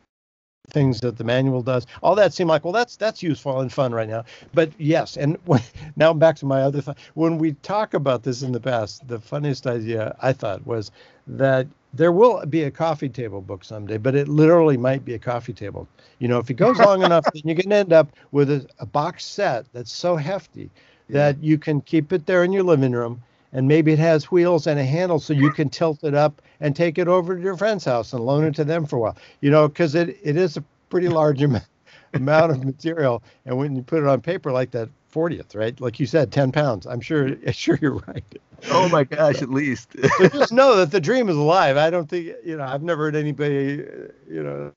[0.75, 1.88] things that the manual does.
[2.03, 4.25] All that seemed like, well, that's that's useful and fun right now.
[4.53, 5.61] But yes, and when,
[5.95, 6.99] now back to my other thought.
[7.15, 10.91] When we talk about this in the past, the funniest idea I thought was
[11.27, 15.19] that there will be a coffee table book someday, but it literally might be a
[15.19, 15.88] coffee table.
[16.19, 18.85] You know, if it goes long enough, then you can end up with a, a
[18.85, 20.69] box set that's so hefty
[21.09, 23.21] that you can keep it there in your living room
[23.55, 26.75] and maybe it has wheels and a handle so you can tilt it up and
[26.75, 29.17] take it over to your friend's house and loan it to them for a while.
[29.39, 31.63] You know, because it, it is a pretty large amount
[32.13, 35.79] amount of material, and when you put it on paper like that, 40th, right?
[35.81, 36.85] Like you said, 10 pounds.
[36.85, 38.23] I'm sure, sure you're right.
[38.69, 39.95] Oh my gosh, at least.
[40.17, 41.77] so just know that the dream is alive.
[41.77, 44.73] I don't think, you know, I've never heard anybody, uh, you know,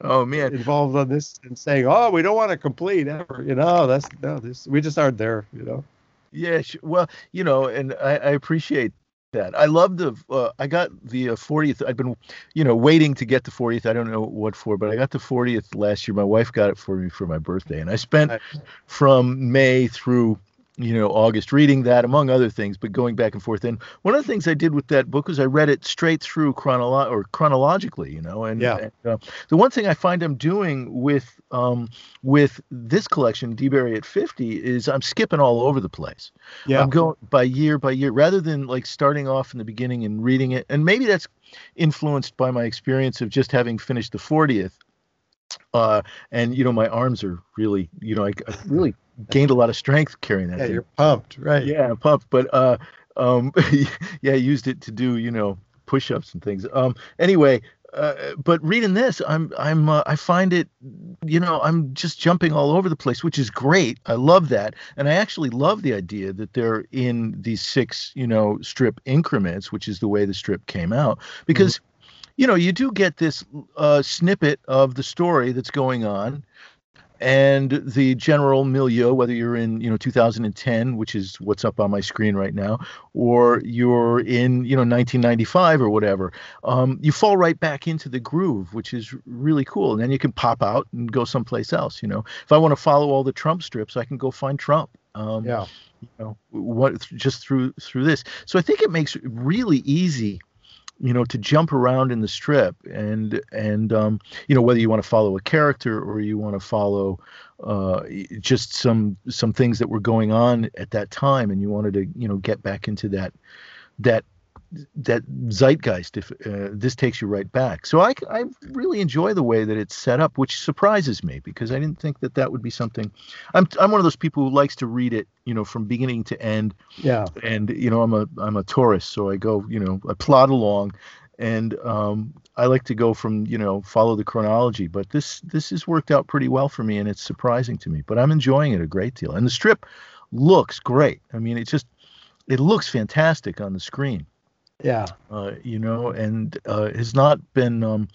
[0.00, 3.44] oh man, involved on this and saying, oh, we don't want to complete ever.
[3.46, 5.46] You know, that's no, this we just aren't there.
[5.52, 5.84] You know.
[6.32, 8.92] Yeah, well, you know, and I, I appreciate
[9.32, 9.58] that.
[9.58, 10.14] I love the.
[10.30, 11.86] Uh, I got the uh, 40th.
[11.86, 12.16] I've been,
[12.54, 13.86] you know, waiting to get the 40th.
[13.86, 16.14] I don't know what for, but I got the 40th last year.
[16.14, 18.32] My wife got it for me for my birthday, and I spent
[18.86, 20.38] from May through
[20.78, 23.62] you know, August reading that, among other things, but going back and forth.
[23.62, 26.22] And one of the things I did with that book was I read it straight
[26.22, 28.44] through chronolo- or chronologically, you know.
[28.44, 28.76] And, yeah.
[28.78, 31.90] and uh, the one thing I find I'm doing with um,
[32.22, 36.32] with this collection, DBury at 50, is I'm skipping all over the place.
[36.66, 36.80] Yeah.
[36.80, 40.24] I'm going by year by year rather than like starting off in the beginning and
[40.24, 40.64] reading it.
[40.70, 41.28] And maybe that's
[41.76, 44.72] influenced by my experience of just having finished the 40th
[45.74, 48.94] uh, and you know my arms are really you know I, I really
[49.30, 50.58] gained a lot of strength carrying that.
[50.58, 50.74] Yeah, thing.
[50.74, 51.64] you're pumped, right?
[51.64, 52.28] Yeah, pumped.
[52.30, 52.78] But uh,
[53.16, 53.52] um,
[54.20, 56.66] yeah, I used it to do you know push-ups and things.
[56.72, 57.60] Um, anyway,
[57.92, 60.68] uh, but reading this, I'm I'm uh, I find it,
[61.26, 63.98] you know, I'm just jumping all over the place, which is great.
[64.06, 68.26] I love that, and I actually love the idea that they're in these six, you
[68.26, 71.76] know, strip increments, which is the way the strip came out, because.
[71.76, 71.86] Mm-hmm.
[72.36, 73.44] You know, you do get this
[73.76, 76.44] uh, snippet of the story that's going on,
[77.22, 81.90] and the general milieu, whether you're in you know 2010, which is what's up on
[81.90, 82.80] my screen right now,
[83.14, 86.32] or you're in you know 1995 or whatever,
[86.64, 89.92] um, you fall right back into the groove, which is really cool.
[89.92, 92.02] And then you can pop out and go someplace else.
[92.02, 94.58] You know, if I want to follow all the Trump strips, I can go find
[94.58, 94.90] Trump.
[95.14, 95.66] Um, yeah.
[96.00, 97.00] You know what?
[97.14, 100.40] Just through through this, so I think it makes it really easy
[101.02, 104.88] you know to jump around in the strip and and um, you know whether you
[104.88, 107.18] want to follow a character or you want to follow
[107.64, 108.02] uh,
[108.40, 112.06] just some some things that were going on at that time and you wanted to
[112.16, 113.32] you know get back into that
[113.98, 114.24] that
[114.96, 117.86] that zeitgeist if uh, this takes you right back.
[117.86, 121.72] So I, I really enjoy the way that it's set up which surprises me because
[121.72, 123.10] i didn't think that that would be something
[123.54, 126.24] i'm i'm one of those people who likes to read it you know from beginning
[126.24, 126.74] to end.
[126.96, 127.26] Yeah.
[127.42, 130.50] And you know i'm a i'm a tourist so i go you know i plod
[130.50, 130.92] along.
[131.38, 135.70] And um, i like to go from you know follow the chronology but this this
[135.70, 138.02] has worked out pretty well for me and it's surprising to me.
[138.06, 139.32] But i'm enjoying it a great deal.
[139.32, 139.86] And the strip
[140.30, 141.20] looks great.
[141.32, 141.86] I mean it just
[142.48, 144.26] it looks fantastic on the screen
[144.82, 145.06] yeah.
[145.30, 148.08] Uh, you know, and uh, has not been um,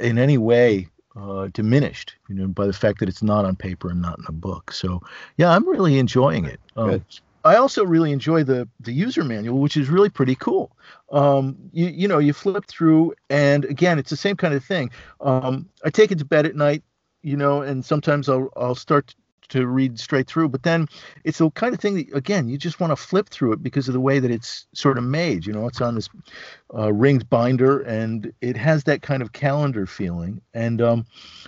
[0.00, 3.90] in any way uh, diminished, you know, by the fact that it's not on paper
[3.90, 4.72] and not in a book.
[4.72, 5.00] So,
[5.36, 6.60] yeah, I'm really enjoying it.
[6.76, 7.04] Um,
[7.44, 10.74] I also really enjoy the the user manual, which is really pretty cool.
[11.12, 14.90] Um, you you know, you flip through, and again, it's the same kind of thing.
[15.20, 16.82] Um, I take it to bed at night,
[17.22, 19.14] you know, and sometimes I'll I'll start
[19.48, 20.48] to read straight through.
[20.48, 20.88] But then
[21.24, 23.88] it's the kind of thing that, again, you just want to flip through it because
[23.88, 25.46] of the way that it's sort of made.
[25.46, 26.08] You know, it's on this
[26.74, 30.40] uh, ringed binder and it has that kind of calendar feeling.
[30.54, 31.06] And um,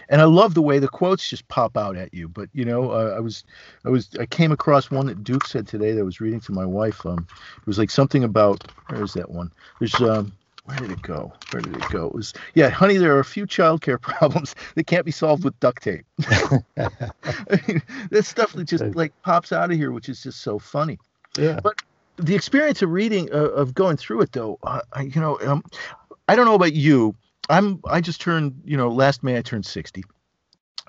[0.08, 2.28] and I love the way the quotes just pop out at you.
[2.28, 3.44] But you know, uh, I was
[3.84, 6.52] I was I came across one that Duke said today that I was reading to
[6.52, 7.04] my wife.
[7.04, 7.26] Um,
[7.58, 9.52] it was like something about where's that one?
[9.78, 10.32] There's um
[10.66, 11.32] where did it go?
[11.50, 12.06] Where did it go?
[12.06, 12.96] It was yeah, honey.
[12.96, 16.04] There are a few childcare problems that can't be solved with duct tape.
[16.28, 16.60] I
[17.68, 20.98] mean, this stuff that just like pops out of here, which is just so funny.
[21.38, 21.60] Yeah.
[21.62, 21.82] But
[22.16, 25.64] the experience of reading, uh, of going through it, though, uh, I, you know, um,
[26.28, 27.14] I don't know about you.
[27.48, 30.02] I'm I just turned, you know, last May I turned sixty.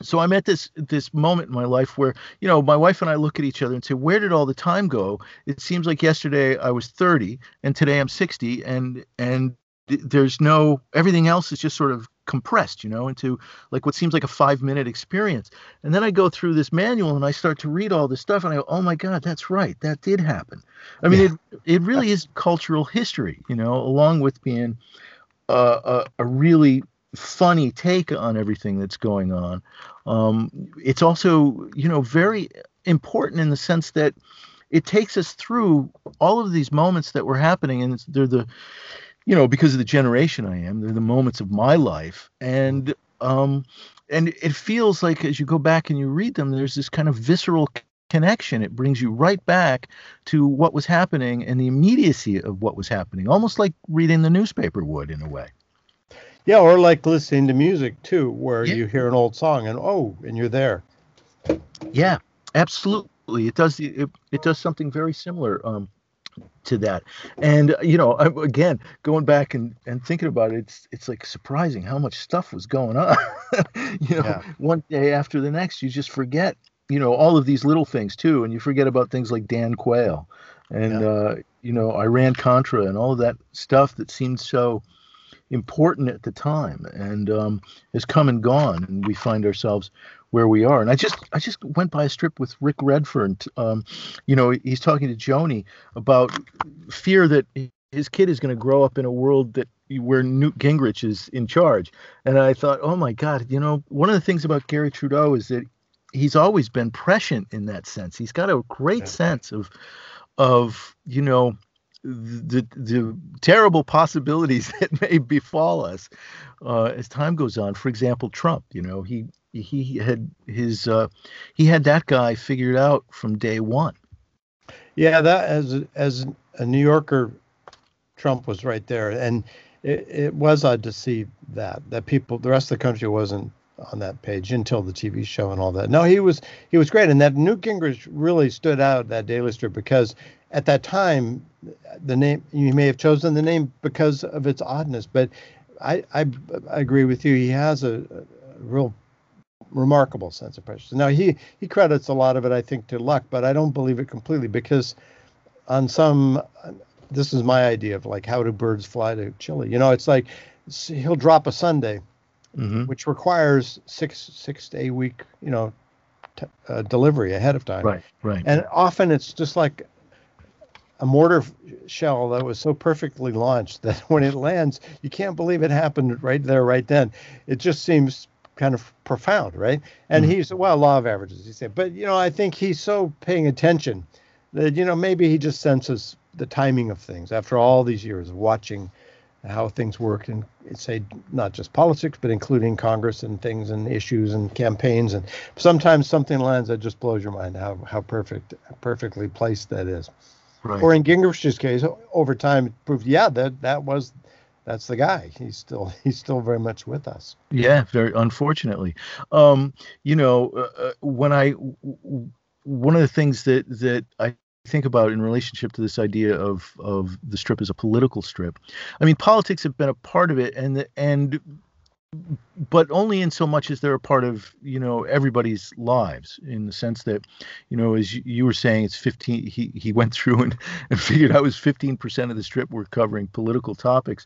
[0.02, 3.10] So I'm at this this moment in my life where you know my wife and
[3.10, 5.88] I look at each other and say, "Where did all the time go?" It seems
[5.88, 9.56] like yesterday I was 30 and today I'm 60, and and
[9.88, 13.40] there's no everything else is just sort of compressed you know into
[13.72, 15.50] like what seems like a five minute experience.
[15.84, 18.44] And then i go through this manual and i start to read all this stuff
[18.44, 20.62] and i go oh my god that's right that did happen.
[21.04, 21.36] I mean yeah.
[21.52, 24.78] it, it really is cultural history you know along with being
[25.50, 26.84] uh, a, a really
[27.16, 29.62] funny take on everything that's going on.
[30.06, 30.52] Um,
[30.84, 32.50] it's also you know very
[32.86, 34.14] important in the sense that
[34.70, 38.48] it takes us through all of these moments that were happening and they're the
[39.28, 42.94] you know, because of the generation I am, they're the moments of my life, and
[43.20, 43.66] um,
[44.10, 47.10] and it feels like as you go back and you read them, there's this kind
[47.10, 47.68] of visceral
[48.10, 48.64] connection.
[48.64, 49.90] It brings you right back
[50.28, 54.30] to what was happening and the immediacy of what was happening, almost like reading the
[54.30, 55.50] newspaper would in a way.
[56.46, 58.76] Yeah, or like listening to music too, where yeah.
[58.76, 60.84] you hear an old song and oh, and you're there.
[61.92, 62.20] Yeah,
[62.56, 63.48] absolutely.
[63.48, 63.78] It does.
[63.82, 65.60] It, it does something very similar.
[65.68, 65.90] Um,
[66.64, 67.02] to that
[67.38, 71.82] and you know again going back and, and thinking about it it's it's like surprising
[71.82, 73.16] how much stuff was going on
[74.02, 74.42] you know yeah.
[74.58, 76.58] one day after the next you just forget
[76.90, 79.76] you know all of these little things too and you forget about things like dan
[79.76, 80.28] quayle
[80.70, 81.08] and yeah.
[81.08, 84.84] uh, you know iran contra and all of that stuff that seemed so
[85.50, 87.62] important at the time and um,
[87.94, 89.92] has come and gone and we find ourselves
[90.32, 90.82] where we are.
[90.82, 93.38] And I just I just went by a strip with Rick Redfern.
[93.56, 93.86] Um,
[94.26, 95.64] you know, he's talking to Joni
[95.96, 96.32] about
[96.92, 97.46] fear that
[97.92, 101.30] his kid is going to grow up in a world that where Newt Gingrich is
[101.30, 101.92] in charge.
[102.26, 105.34] And I thought, oh my God, you know, one of the things about Garry Trudeau
[105.34, 105.64] is that
[106.12, 108.18] he's always been prescient in that sense.
[108.18, 109.06] He's got a great yeah.
[109.06, 109.70] sense of
[110.38, 111.58] of you know
[112.04, 116.10] the the terrible possibilities that may befall us
[116.66, 117.74] uh, as time goes on.
[117.74, 118.64] For example, Trump.
[118.72, 121.08] You know, he he had his uh,
[121.54, 123.96] he had that guy figured out from day one.
[124.96, 126.26] Yeah, that as as
[126.56, 127.32] a New Yorker,
[128.16, 129.44] Trump was right there, and
[129.84, 133.52] it, it was odd to see that that people, the rest of the country wasn't
[133.92, 135.90] on that page until the TV show and all that.
[135.90, 136.42] No, he was
[136.72, 140.16] he was great, and that Newt Gingrich really stood out that daily strip because
[140.52, 141.46] at that time,
[142.06, 145.30] the name you may have chosen the name because of its oddness, but
[145.82, 146.26] I I,
[146.70, 147.36] I agree with you.
[147.36, 148.24] He has a, a
[148.60, 148.94] real
[149.72, 150.96] remarkable sense of pressure.
[150.96, 153.72] Now he he credits a lot of it, I think, to luck, but I don't
[153.72, 154.96] believe it completely because
[155.68, 156.42] on some
[157.12, 159.70] this is my idea of like how do birds fly to Chile?
[159.70, 160.28] You know, it's like
[160.70, 162.00] he'll drop a Sunday,
[162.56, 162.86] mm-hmm.
[162.86, 165.74] which requires six six to eight week you know
[166.36, 167.86] t- uh, delivery ahead of time.
[167.86, 168.44] Right, right.
[168.46, 169.86] And often it's just like
[171.00, 171.44] a mortar
[171.86, 176.22] shell that was so perfectly launched that when it lands, you can't believe it happened
[176.24, 177.12] right there, right then.
[177.46, 179.82] It just seems kind of profound, right?
[180.10, 180.34] And mm-hmm.
[180.34, 181.76] he's well, law of averages, he said.
[181.76, 184.06] But you know, I think he's so paying attention
[184.54, 188.30] that you know maybe he just senses the timing of things after all these years
[188.30, 188.92] of watching
[189.46, 190.44] how things work and
[190.74, 195.26] say not just politics but including congress and things and issues and campaigns and
[195.56, 200.10] sometimes something lands that just blows your mind how how perfect perfectly placed that is
[200.68, 200.82] right.
[200.82, 204.14] or in gingrich's case over time it proved yeah that that was
[204.68, 205.32] that's the guy.
[205.40, 207.36] He's still he's still very much with us.
[207.50, 208.94] Yeah, very unfortunately.
[209.32, 211.52] Um, you know, uh, uh when I
[212.64, 214.36] one of the things that that I
[214.68, 218.60] think about in relationship to this idea of of the strip as a political strip.
[219.00, 221.40] I mean, politics have been a part of it, and the, and
[222.70, 226.66] but only in so much as they're a part of you know everybody's lives in
[226.66, 227.26] the sense that
[227.70, 230.58] you know as you were saying it's 15 he he went through and,
[230.90, 234.26] and figured out was 15% of the strip were covering political topics.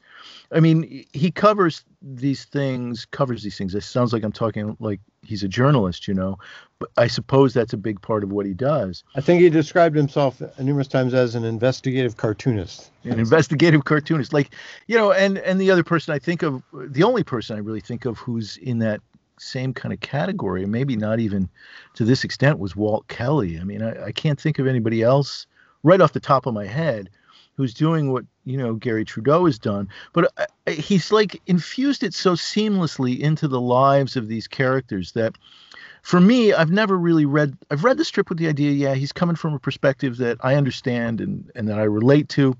[0.51, 3.75] I mean he covers these things covers these things.
[3.75, 6.39] It sounds like i'm talking like he's a journalist you know
[6.79, 9.03] but i suppose that's a big part of what he does.
[9.15, 12.91] I think he described himself numerous times as an investigative cartoonist.
[13.03, 14.33] An investigative cartoonist.
[14.33, 14.55] Like
[14.87, 17.81] you know and and the other person i think of the only person i really
[17.81, 19.01] think of who's in that
[19.37, 21.49] same kind of category maybe not even
[21.95, 23.59] to this extent was walt kelly.
[23.59, 25.45] I mean i, I can't think of anybody else
[25.83, 27.09] right off the top of my head
[27.57, 32.03] who's doing what you know Garry Trudeau has done, but uh, uh, he's like infused
[32.03, 35.35] it so seamlessly into the lives of these characters that
[36.03, 37.55] for me, I've never really read.
[37.69, 40.55] I've read the strip with the idea, yeah, he's coming from a perspective that I
[40.55, 42.57] understand and and that I relate to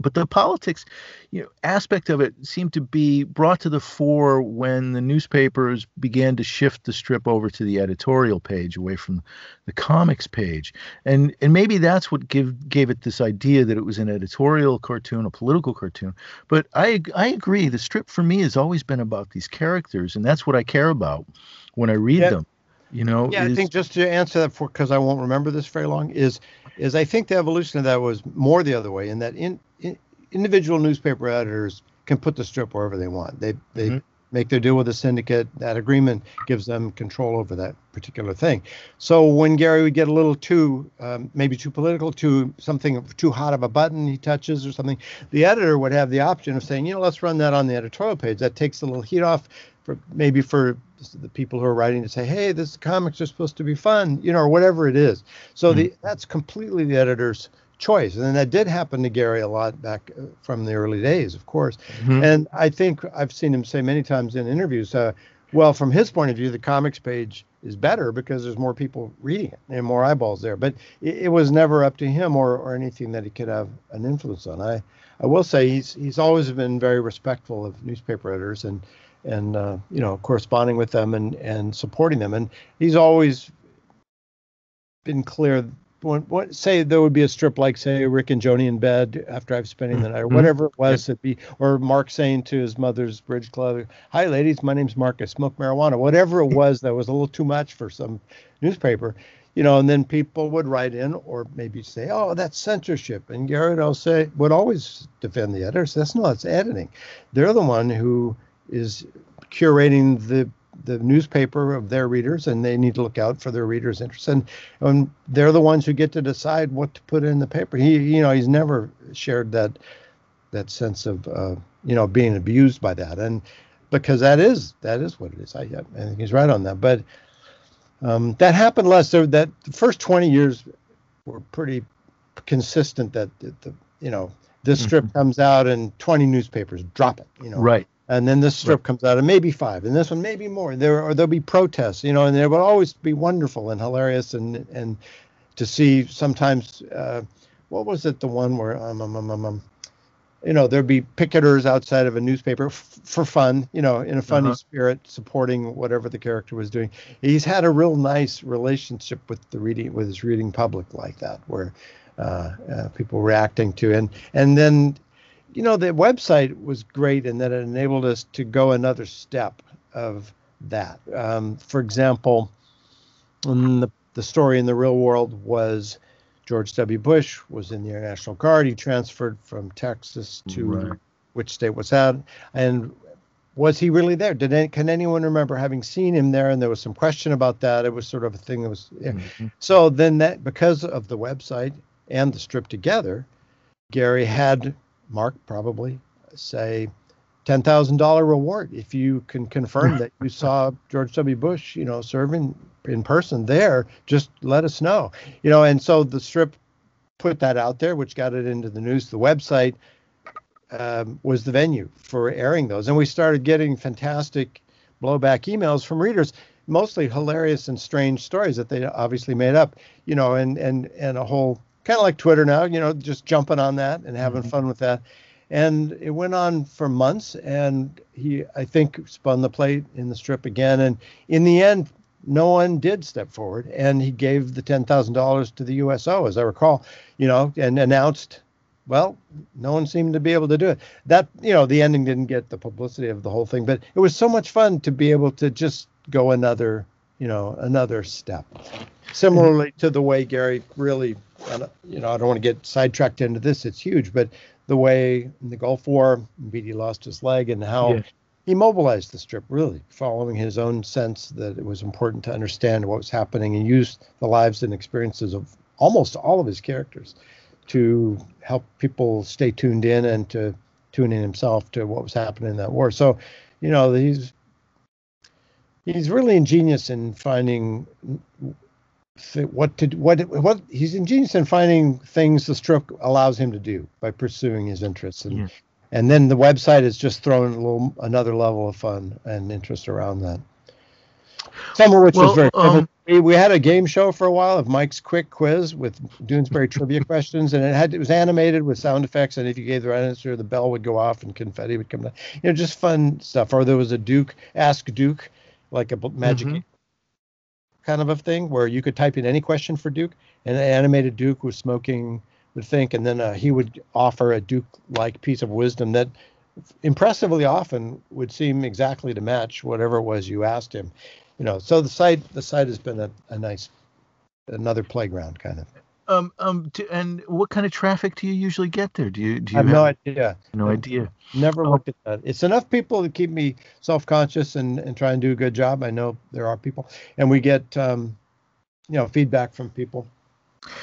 [0.00, 0.84] but the politics
[1.30, 5.86] you know aspect of it seemed to be brought to the fore when the newspapers
[5.98, 9.22] began to shift the strip over to the editorial page away from
[9.66, 10.72] the comics page.
[11.04, 14.78] And and maybe that's what give gave it this idea that it was an editorial
[14.78, 16.14] cartoon a political cartoon.
[16.48, 20.24] But i i agree the strip for me has always been about these characters and
[20.24, 21.26] that's what i care about
[21.74, 22.30] when i read yeah.
[22.30, 22.46] them
[22.94, 25.50] you know yeah is, i think just to answer that for because i won't remember
[25.50, 26.40] this very long is
[26.78, 29.60] is i think the evolution of that was more the other way in that in
[30.34, 33.40] individual newspaper editors can put the strip wherever they want.
[33.40, 33.98] They they mm-hmm.
[34.32, 35.48] make their deal with the syndicate.
[35.58, 38.62] That agreement gives them control over that particular thing.
[38.98, 43.30] So when Garry would get a little too um, maybe too political, too something too
[43.30, 44.98] hot of a button he touches or something,
[45.30, 47.76] the editor would have the option of saying, you know, let's run that on the
[47.76, 48.38] editorial page.
[48.38, 49.48] That takes a little heat off
[49.84, 50.76] for maybe for
[51.20, 54.18] the people who are writing to say, hey, this comics are supposed to be fun,
[54.22, 55.22] you know, or whatever it is.
[55.54, 55.78] So mm-hmm.
[55.78, 58.16] the that's completely the editor's choice.
[58.16, 61.44] And that did happen to Garry a lot back uh, from the early days, of
[61.46, 61.76] course.
[62.00, 62.24] Mm-hmm.
[62.24, 65.12] And I think I've seen him say many times in interviews, uh,
[65.52, 69.12] well, from his point of view, the comics page is better because there's more people
[69.22, 70.56] reading it and more eyeballs there.
[70.56, 73.68] But it, it, was never up to him or, or anything that he could have
[73.92, 74.60] an influence on.
[74.60, 74.82] I,
[75.20, 78.80] I will say he's he's always been very respectful of newspaper editors and
[79.24, 82.34] and uh, you know corresponding with them and and supporting them.
[82.34, 83.50] And he's always
[85.04, 85.68] been clear
[86.04, 89.24] when, what, say there would be a strip like say Rick and Joni in bed
[89.28, 90.36] after I've spending the night or mm-hmm.
[90.36, 94.62] whatever it was it be or Mark saying to his mother's bridge club, "Hi ladies,
[94.62, 95.20] my name's Mark.
[95.20, 98.20] I smoke marijuana." Whatever it was that was a little too much for some
[98.60, 99.14] newspaper,
[99.54, 103.48] you know, and then people would write in or maybe say, "Oh, that's censorship," and
[103.48, 105.94] Garrett I'll say would always defend the editors.
[105.94, 106.90] That's not it's editing.
[107.32, 108.36] They're the one who
[108.70, 109.06] is
[109.50, 110.48] curating the
[110.84, 114.28] the newspaper of their readers, and they need to look out for their readers' interests.
[114.28, 114.44] And,
[114.80, 117.76] and they're the ones who get to decide what to put in the paper.
[117.76, 119.78] He, you know, he's never shared that
[120.50, 123.40] that sense of, uh, you know, being abused by that, and
[123.90, 125.54] because that is that is what it is.
[125.54, 126.80] I, I think he's right on that.
[126.80, 127.02] But
[128.02, 129.08] Um, that happened less.
[129.08, 130.64] So that the first 20 years
[131.24, 131.84] were pretty
[132.46, 133.12] consistent.
[133.12, 134.32] That the, the you know
[134.64, 135.18] this strip mm-hmm.
[135.18, 137.28] comes out and 20 newspapers drop it.
[137.42, 137.86] You know, right.
[138.08, 138.84] And then this strip right.
[138.84, 140.76] comes out and maybe five, and this one maybe more.
[140.76, 144.34] There or there'll be protests, you know, and they will always be wonderful and hilarious
[144.34, 144.96] and and
[145.56, 146.82] to see sometimes.
[146.82, 147.22] Uh,
[147.70, 148.20] what was it?
[148.20, 149.62] The one where um, um, um, um, um
[150.44, 154.18] you know, there'd be picketers outside of a newspaper f- for fun, you know, in
[154.18, 154.56] a funny uh-huh.
[154.56, 156.90] spirit, supporting whatever the character was doing.
[157.22, 161.40] He's had a real nice relationship with the reading, with his reading public like that,
[161.46, 161.72] where
[162.18, 164.96] uh, uh, people reacting to, and and then,
[165.54, 169.62] you know, the website was great in that it enabled us to go another step
[169.94, 170.32] of
[170.62, 171.00] that.
[171.14, 172.50] Um, for example,
[173.42, 175.98] the the story in the real world was
[176.46, 176.98] George W.
[176.98, 178.66] Bush was in the Air National Guard.
[178.66, 180.98] He transferred from Texas to right.
[181.32, 182.16] which state was that?
[182.54, 182.94] And
[183.56, 184.34] was he really there?
[184.34, 186.50] Did any, can anyone remember having seen him there?
[186.50, 187.84] And there was some question about that.
[187.84, 188.88] It was sort of a thing that was.
[189.00, 189.12] Yeah.
[189.12, 189.46] Mm-hmm.
[189.58, 191.72] So then that because of the website
[192.08, 193.26] and the strip together,
[193.90, 194.74] Garry had
[195.08, 195.98] Mark probably
[196.34, 196.88] say
[197.44, 201.36] ten thousand dollar reward if you can confirm that you saw George W.
[201.36, 202.54] Bush, you know, serving
[202.86, 205.10] in person there, just let us know.
[205.42, 206.56] You know, and so the strip
[207.18, 209.08] put that out there, which got it into the news.
[209.08, 209.74] The website
[210.70, 214.60] um, was the venue for airing those, and we started getting fantastic
[215.02, 216.32] blowback emails from readers,
[216.66, 219.76] mostly hilarious and strange stories that they obviously made up.
[220.06, 222.64] You know, and and and a whole kind of like Twitter now.
[222.64, 224.50] You know, just jumping on that and having mm-hmm.
[224.50, 225.02] fun with that.
[225.50, 230.16] And it went on for months, and he, I think, spun the plate in the
[230.16, 230.80] strip again.
[230.80, 230.96] And
[231.28, 231.90] in the end,
[232.26, 236.26] no one did step forward, and he gave the ten thousand dollars to the USO,
[236.26, 236.84] as I recall,
[237.18, 238.40] you know, and announced.
[238.86, 239.16] Well,
[239.54, 240.78] no one seemed to be able to do it.
[241.06, 244.00] That you know, the ending didn't get the publicity of the whole thing, but it
[244.00, 246.86] was so much fun to be able to just go another,
[247.18, 248.44] you know, another step.
[249.12, 249.78] Similarly mm-hmm.
[249.78, 251.16] to the way Garry really,
[251.88, 253.64] you know, I don't want to get sidetracked into this.
[253.64, 254.28] It's huge, but
[254.66, 258.02] the way in the Gulf War, BD lost his leg, and how
[258.46, 262.84] he mobilized the strip really following his own sense that it was important to understand
[262.84, 267.14] what was happening and use the lives and experiences of almost all of his characters
[267.66, 270.54] to help people stay tuned in and to
[270.92, 273.18] tune in himself to what was happening in that war so
[273.60, 274.32] you know he's
[275.84, 277.86] he's really ingenious in finding
[279.52, 283.86] what to what what he's ingenious in finding things the stroke allows him to do
[284.00, 285.48] by pursuing his interests and yeah
[285.94, 289.88] and then the website is just throwing a little another level of fun and interest
[289.88, 290.40] around that.
[291.74, 294.32] Some of which well, was very um, we, we had a game show for a
[294.32, 298.64] while of Mike's quick quiz with Doonesbury trivia questions, and it had it was animated
[298.64, 301.22] with sound effects, and if you gave the right answer, the bell would go off
[301.22, 302.12] and confetti would come down.
[302.42, 303.52] You know, just fun stuff.
[303.52, 305.30] Or there was a Duke Ask Duke,
[305.74, 306.58] like a magic mm-hmm.
[307.82, 310.12] kind of a thing where you could type in any question for Duke,
[310.46, 312.22] and an animated Duke was smoking
[312.54, 316.08] would think, and then uh, he would offer a Duke-like piece of wisdom that
[316.84, 320.92] impressively often would seem exactly to match whatever it was you asked him.
[321.38, 323.68] You know, so the site the site has been a, a nice
[324.46, 325.66] another playground kind of.
[326.06, 329.10] Um, um, to, and what kind of traffic do you usually get there?
[329.10, 330.36] Do you, do you I have, have no idea?
[330.52, 331.10] No idea.
[331.32, 331.70] Never oh.
[331.70, 332.20] looked at that.
[332.24, 335.82] It's enough people to keep me self-conscious and, and try and do a good job.
[335.82, 338.16] I know there are people, and we get, um,
[338.88, 340.06] you know, feedback from people.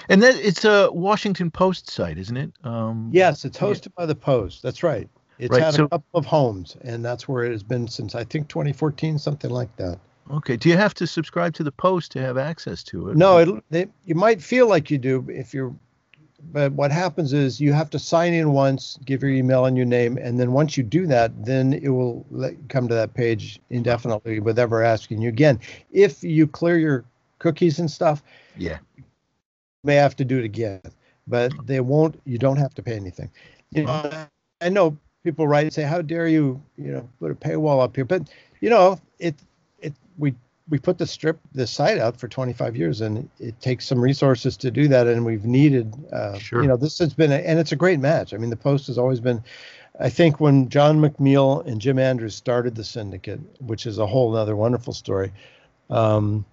[0.09, 2.51] And that it's a Washington Post site, isn't it?
[2.63, 3.97] Um, yes, it's hosted yeah.
[3.97, 4.61] by the Post.
[4.61, 5.09] That's right.
[5.39, 8.13] It's right, had so, a couple of homes, and that's where it has been since
[8.13, 9.97] I think 2014, something like that.
[10.30, 10.57] Okay.
[10.57, 13.17] Do you have to subscribe to the Post to have access to it?
[13.17, 15.76] No, it, it, you might feel like you do if you're,
[16.51, 19.86] but what happens is you have to sign in once, give your email and your
[19.86, 23.59] name, and then once you do that, then it will let, come to that page
[23.69, 25.59] indefinitely with ever asking you again.
[25.91, 27.05] If you clear your
[27.39, 28.24] cookies and stuff,
[28.57, 28.78] yeah,
[29.84, 30.82] may have to do it again,
[31.28, 32.19] but they won't.
[32.26, 33.30] You don't have to pay anything.
[33.72, 34.28] You know,
[34.61, 37.95] I know people write and say, "How dare you?" You know, put a paywall up
[37.95, 38.30] here, but
[38.61, 39.36] you know, it
[39.82, 40.34] it we
[40.70, 44.56] we put the strip the site out for 25 years, and it takes some resources
[44.58, 45.94] to do that, and we've needed.
[46.12, 46.62] Uh, sure.
[46.62, 48.34] You know, this has been a, and it's a great match.
[48.34, 49.44] I mean, the Post has always been.
[50.00, 54.36] I think when John McMeel and Jim Andrews started the syndicate, which is a whole
[54.36, 55.32] other wonderful story,
[55.90, 56.46] um,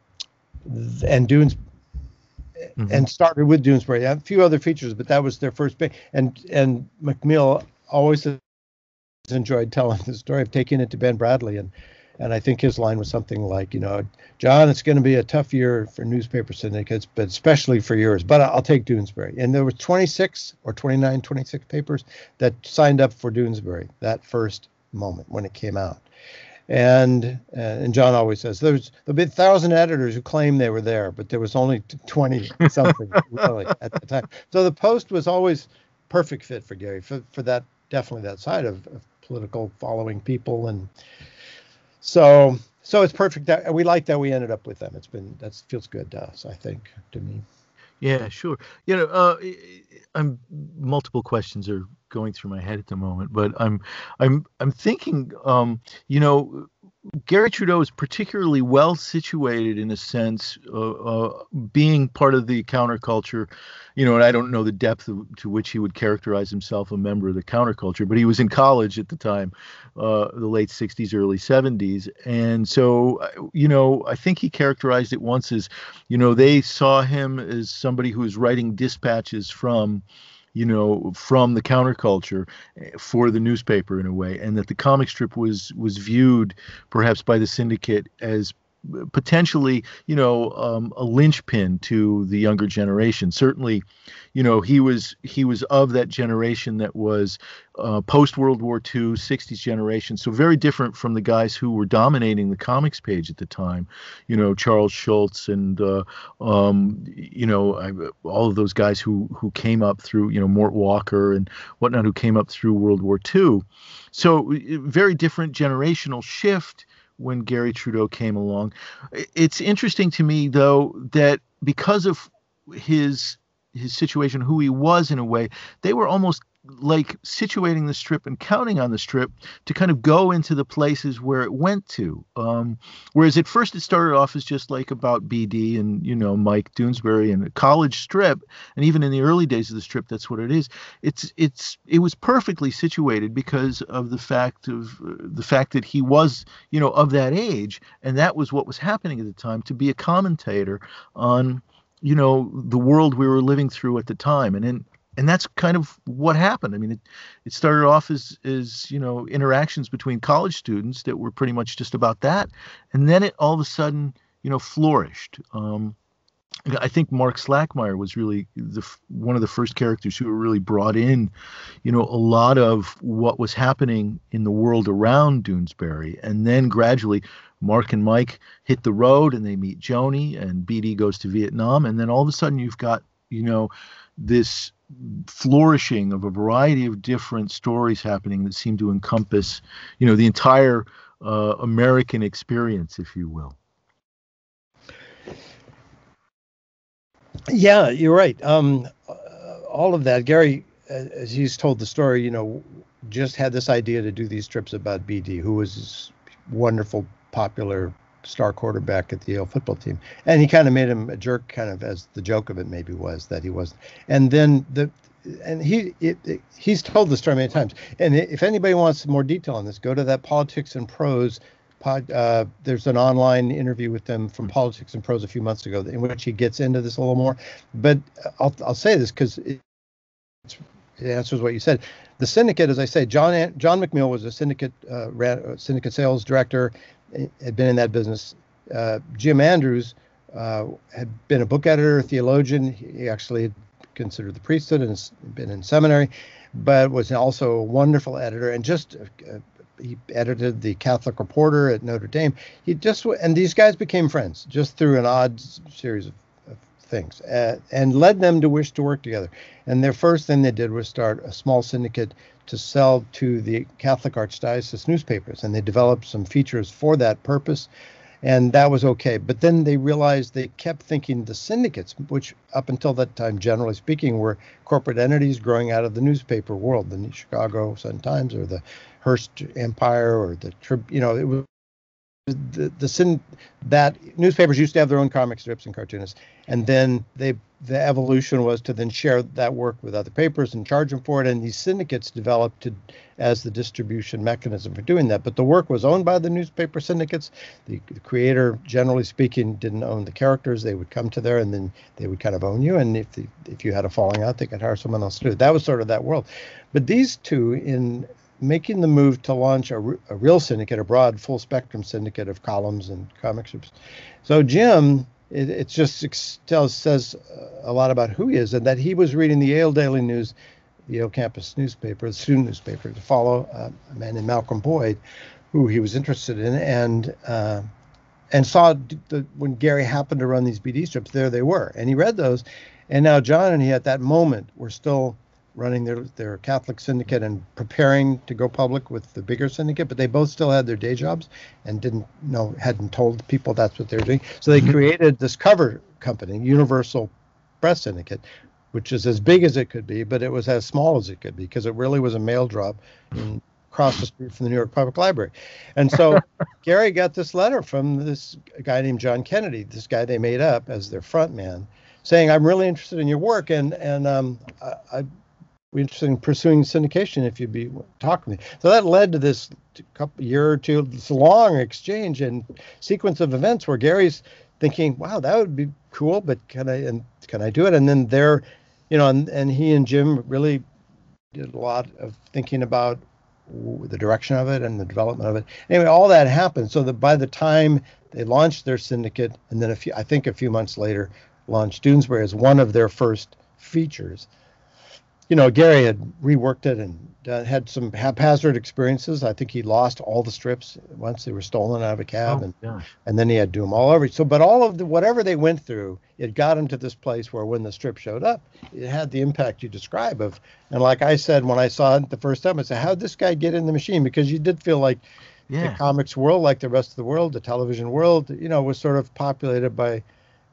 [1.07, 1.57] and Dunes
[2.77, 2.93] mm-hmm.
[2.93, 4.11] and started with Doonesbury.
[4.11, 5.93] A few other features, but that was their first big.
[6.13, 8.27] And and McMeel always
[9.31, 11.71] enjoyed telling the story of taking it to Ben Bradlee and
[12.19, 14.05] and I think his line was something like, you know,
[14.39, 18.23] John, it's going to be a tough year for newspaper syndicates, but especially for yours.
[18.23, 19.37] But I'll take Doonesbury.
[19.39, 22.05] And there were 26 or 29, 26 papers
[22.39, 25.99] that signed up for Doonesbury that first moment when it came out.
[26.69, 27.25] and
[27.57, 30.83] uh, and John always says there's there'll be a thousand editors who claim they were
[30.83, 34.29] there, but there was only twenty something really at the time.
[34.53, 35.69] So the Post was always
[36.09, 40.69] perfect fit for Garry for for that definitely that side of, of political following people
[40.69, 40.89] and
[42.01, 44.95] so so it's perfect that we like that we ended up with them.
[44.97, 47.43] It's been that feels good to us, I think, to me.
[48.01, 48.59] Yeah, sure.
[48.87, 49.37] You know, uh,
[50.15, 50.39] I'm
[50.79, 53.81] multiple questions are going through my head at the moment, but I'm
[54.21, 56.69] I'm I'm thinking, um, you know,
[57.27, 62.65] Garry Trudeau is particularly well situated in a sense, uh, uh, being part of the
[62.65, 63.49] counterculture.
[63.95, 66.91] You know, and I don't know the depth of, to which he would characterize himself
[66.91, 69.53] a member of the counterculture, but he was in college at the time,
[69.97, 72.09] uh, the late 60s, early 70s.
[72.25, 73.21] And so,
[73.53, 75.69] you know, I think he characterized it once as,
[76.09, 80.03] you know, they saw him as somebody who was writing dispatches from
[80.59, 82.49] you know, from the counterculture
[82.81, 86.53] eh, for the newspaper in a way, and that the comic strip was was viewed
[86.91, 88.53] perhaps by the syndicate as
[89.13, 93.31] potentially, you know, um, a linchpin to the younger generation.
[93.31, 93.83] Certainly,
[94.33, 97.39] you know, he was he was of that generation that was
[97.79, 100.17] uh, post World War II, 60s generation.
[100.17, 103.87] So very different from the guys who were dominating the comics page at the time.
[104.27, 106.05] You know, Charles Schulz and uh,
[106.41, 107.93] um, you know I,
[108.29, 112.05] all of those guys who who came up through you know Mort Walker and whatnot
[112.05, 113.61] who came up through World War II.
[114.11, 116.87] So very different generational shift
[117.19, 118.73] when Garry Trudeau came along.
[119.35, 122.31] It's interesting to me though that because of
[122.73, 123.37] his
[123.75, 125.49] his situation, who he was in a way,
[125.83, 129.31] they were almost like situating the strip and counting on the strip
[129.65, 132.25] to kind of go into the places where it went to.
[132.37, 132.79] Um,
[133.13, 136.73] whereas at first it started off as just like about BD and you know Mike
[136.75, 138.41] Doonesbury and a college strip,
[138.77, 140.69] and even in the early days of the strip, that's what it is.
[141.03, 145.85] It's it's it was perfectly situated because of the fact of uh, the fact that
[145.85, 149.33] he was you know of that age, and that was what was happening at the
[149.33, 150.81] time to be a commentator
[151.15, 151.63] on
[152.01, 154.85] you know the world we were living through at the time and in
[155.19, 156.77] and that's kind of what happened.
[156.77, 157.01] I mean, it,
[157.45, 161.77] it started off as, as, you know, interactions between college students that were pretty much
[161.77, 162.49] just about that.
[162.93, 165.41] And then it all of a sudden, you know, flourished.
[165.53, 165.97] Um,
[166.81, 170.97] I think Mark Slackmeyer was really the one of the first characters who really brought
[170.97, 171.31] in,
[171.83, 176.69] you know, a lot of what was happening in the world around Doonesbury, and then
[176.69, 177.23] gradually,
[177.61, 181.85] Mark and Mike hit the road, and they meet Joni, and BD goes to Vietnam,
[181.85, 183.69] and then all of a sudden you've got, you know,
[184.17, 184.73] this
[185.27, 189.61] flourishing of a variety of different stories happening that seem to encompass,
[189.99, 190.85] you know, the entire
[191.25, 193.55] uh, American experience, if you will.
[197.51, 198.43] Yeah, you're right.
[198.43, 199.13] Um, uh,
[199.69, 202.63] all of that, Garry, as he's told the story, you know,
[203.11, 206.13] just had this idea to do these trips about BD, who was this
[206.51, 211.11] wonderful, popular star quarterback at the Yale football team, and he kind of made him
[211.11, 213.81] a jerk, kind of as the joke of it maybe was that he wasn't.
[214.09, 214.91] And then the
[215.45, 217.75] and he it, it, he's told the story many times.
[217.99, 221.41] And if anybody wants more detail on this, go to that Politics and Prose
[221.81, 222.11] pod.
[222.11, 225.81] Uh, there's an online interview with them from Politics and Prose a few months ago
[225.81, 227.37] in which he gets into this a little more.
[227.75, 227.99] But
[228.39, 229.61] I'll I'll say this because it,
[230.99, 231.81] it answers what you said.
[232.19, 236.25] The syndicate, as I say, John John McMeel was a syndicate uh, ran, syndicate sales
[236.25, 236.73] director
[237.43, 238.35] had been in that business.
[238.75, 239.95] Uh, Jim Andrews
[240.35, 242.73] uh, had been a book editor, a theologian.
[242.73, 243.55] He actually had
[243.95, 246.11] considered the priesthood and been in seminary,
[246.55, 249.39] but was also a wonderful editor and just uh,
[249.81, 252.35] he edited the Catholic Reporter at Notre Dame.
[252.65, 255.41] He just and these guys became friends just through an odd
[255.71, 256.15] series of,
[256.51, 259.31] of things, uh, and led them to wish to work together.
[259.67, 262.13] And their first thing they did was start a small syndicate
[262.49, 267.69] to sell to the Catholic Archdiocese newspapers, and they developed some features for that purpose,
[268.23, 269.17] and that was okay.
[269.17, 273.75] But then they realized they kept thinking the syndicates, which up until that time, generally
[273.75, 278.45] speaking, were corporate entities growing out of the newspaper world, the Chicago Sun Times or
[278.45, 278.63] the
[279.01, 280.53] Hearst Empire or the
[280.91, 281.45] you know it was
[282.35, 283.21] the the sin
[283.67, 287.81] that newspapers used to have their own comic strips and cartoonists, and then they the
[287.81, 291.27] evolution was to then share that work with other papers and charge them for it.
[291.27, 292.75] And these syndicates developed to,
[293.19, 295.25] as the distribution mechanism for doing that.
[295.25, 297.33] But the work was owned by the newspaper syndicates.
[297.67, 300.63] The, the, creator, generally speaking, didn't own the characters.
[300.63, 302.77] They would come to there and then they would kind of own you.
[302.77, 305.25] And if the, if you had a falling out, they could hire someone else to
[305.25, 305.39] do it.
[305.41, 306.27] That was sort of that world.
[306.73, 308.07] But these two, in
[308.41, 309.79] making the move to launch a,
[310.11, 313.73] a real syndicate, a broad, full spectrum syndicate of columns and comic strips.
[314.23, 317.15] So Jim it, it just tells says
[317.63, 320.35] a lot about who he is and that he was reading the Yale Daily News,
[320.89, 324.99] the Yale campus newspaper, the student newspaper, to follow uh, a man named Malcolm Boyd,
[325.53, 327.63] who he was interested in, and uh,
[328.33, 328.75] and saw
[329.09, 332.17] the, when Garry happened to run these BD strips, there they were, and he read
[332.17, 332.45] those,
[332.91, 335.17] and now John and he at that moment were still
[335.59, 339.97] running their their Catholic syndicate and preparing to go public with the bigger syndicate, but
[339.97, 341.29] they both still had their day jobs
[341.65, 344.21] and didn't know hadn't told people that's what they're doing.
[344.41, 344.71] So they mm-hmm.
[344.71, 347.11] created this cover company, Universal
[347.61, 348.21] Press Syndicate,
[348.71, 351.21] which is as big as it could be, but it was as small as it
[351.21, 352.77] could be because it really was a mail drop
[353.15, 355.31] in, across the street from the New York Public Library.
[355.77, 356.19] And so
[356.65, 360.69] Garry got this letter from this guy named John Kennedy, this guy they made up
[360.69, 361.67] as their front man,
[362.03, 365.05] saying, "I'm really interested in your work, and and um, I, I
[365.77, 368.47] interested in pursuing syndication if you'd be talking to me.
[368.61, 369.51] So that led to this
[369.95, 372.45] couple year or two, this long exchange and
[372.81, 374.23] sequence of events where Garry's
[374.61, 377.89] thinking, "Wow, that would be cool, but can I and can I do it?" And
[377.89, 378.43] then there,
[378.89, 380.63] you know, and, and he and Jim really
[381.35, 382.99] did a lot of thinking about
[383.51, 385.45] the direction of it and the development of it.
[385.71, 389.71] Anyway, all that happened so that by the time they launched their syndicate, and then
[389.71, 391.11] a few, I think a few months later,
[391.47, 394.29] launched Doonesbury as one of their first features
[395.29, 399.23] you know, Garry had reworked it and uh, had some haphazard experiences.
[399.23, 402.39] I think he lost all the strips once they were stolen out of a cab,
[402.41, 402.81] oh, and yeah.
[403.05, 404.09] and then he had to do them all over.
[404.09, 407.33] So, but all of the whatever they went through, it got him to this place
[407.33, 408.41] where when the strip showed up,
[408.75, 410.41] it had the impact you describe of.
[410.71, 413.17] And like I said when I saw it the first time, I said, "How'd this
[413.17, 414.99] guy get in the machine?" Because you did feel like
[415.49, 415.71] yeah.
[415.71, 418.79] the comics world, like the rest of the world, the television world, you know, was
[418.79, 420.03] sort of populated by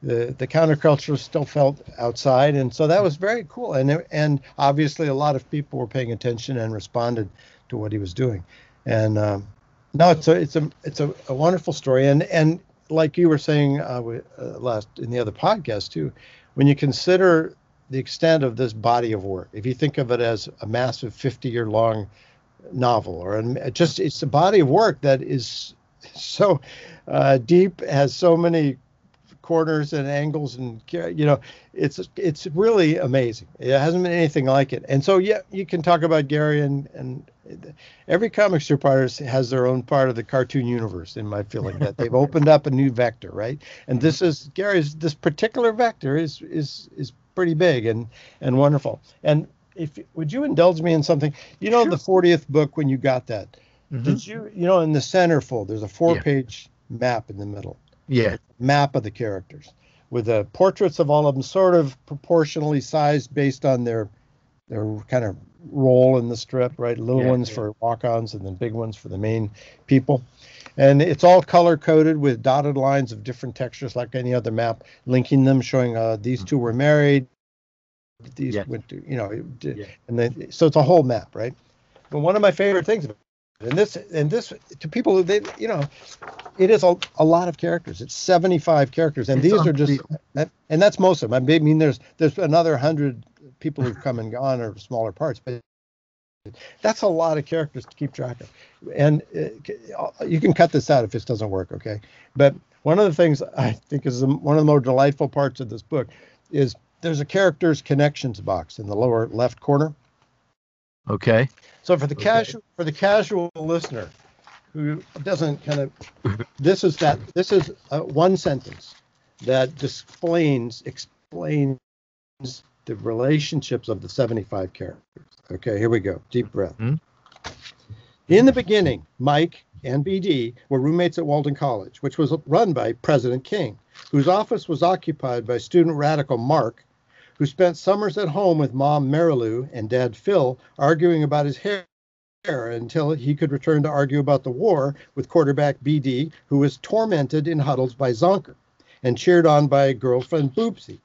[0.02, 3.74] the the counterculture still felt outside, and so that was very cool.
[3.74, 7.28] And and obviously a lot of people were paying attention and responded
[7.68, 8.44] to what he was doing.
[8.84, 9.46] And um,
[9.94, 12.06] no, it's a it's a it's a, a wonderful story.
[12.06, 14.02] And and like you were saying uh,
[14.38, 16.12] uh, last in the other podcast too,
[16.54, 17.54] when you consider
[17.90, 21.14] the extent of this body of work, if you think of it as a massive
[21.14, 22.08] 50 year long
[22.72, 23.40] novel or
[23.70, 25.74] just it's a body of work that is
[26.14, 26.60] so
[27.08, 28.76] uh, deep, has so many
[29.46, 31.38] corners and angles and you know
[31.72, 35.80] it's it's really amazing it hasn't been anything like it and so yeah you can
[35.80, 37.30] talk about garry and and
[38.08, 41.78] every comic strip artist has their own part of the cartoon universe in my feeling
[41.78, 46.16] that they've opened up a new vector right and this is garry's this particular vector
[46.16, 48.08] is is is pretty big and
[48.40, 51.90] and wonderful and if would you indulge me in something you know sure.
[51.90, 53.56] the 40th book when you got that
[53.92, 54.02] mm-hmm.
[54.02, 56.98] did you you know in the centerfold there's a four page yeah.
[56.98, 57.76] map in the middle
[58.08, 58.36] yeah.
[58.58, 59.72] Map of the characters
[60.10, 64.08] with the portraits of all of them sort of proportionally sized based on their
[64.68, 65.36] their kind of
[65.70, 66.98] role in the strip, right?
[66.98, 67.54] Little yeah, ones yeah.
[67.54, 69.50] for walk-ons and then big ones for the main
[69.86, 70.22] people.
[70.76, 74.84] And it's all color coded with dotted lines of different textures like any other map,
[75.06, 77.26] linking them, showing uh, these two were married,
[78.34, 78.64] these yeah.
[78.66, 79.30] went to, you know,
[80.08, 81.54] and then so it's a whole map, right?
[82.10, 83.06] But one of my favorite things
[83.60, 85.82] and this and this to people they you know
[86.58, 88.00] it is a, a lot of characters.
[88.00, 90.00] It's 75 characters and it's these are just
[90.68, 91.50] and that's most of them.
[91.50, 93.24] I mean there's there's another 100
[93.60, 95.60] people who've come and gone or smaller parts but
[96.80, 98.50] that's a lot of characters to keep track of.
[98.94, 99.22] And
[99.98, 102.00] uh, you can cut this out if this doesn't work okay?
[102.36, 105.68] But one of the things i think is one of the more delightful parts of
[105.70, 106.06] this book
[106.52, 109.92] is there's a characters connections box in the lower left corner
[111.08, 111.48] Okay.
[111.82, 112.24] So for the okay.
[112.24, 114.10] casual for the casual listener
[114.72, 118.94] who doesn't kind of this is that this is uh, one sentence
[119.44, 121.78] that explains explains
[122.86, 125.24] the relationships of the 75 characters.
[125.50, 126.20] Okay, here we go.
[126.30, 126.76] Deep breath.
[126.78, 126.96] Mm-hmm.
[128.28, 132.92] In the beginning, Mike and BD were roommates at Walden College, which was run by
[132.92, 133.78] President King,
[134.10, 136.84] whose office was occupied by student radical Mark
[137.38, 141.84] who spent summers at home with mom Marilou and dad Phil arguing about his hair
[142.46, 147.46] until he could return to argue about the war with quarterback BD, who was tormented
[147.46, 148.54] in huddles by Zonker
[149.02, 151.00] and cheered on by girlfriend Boopsie,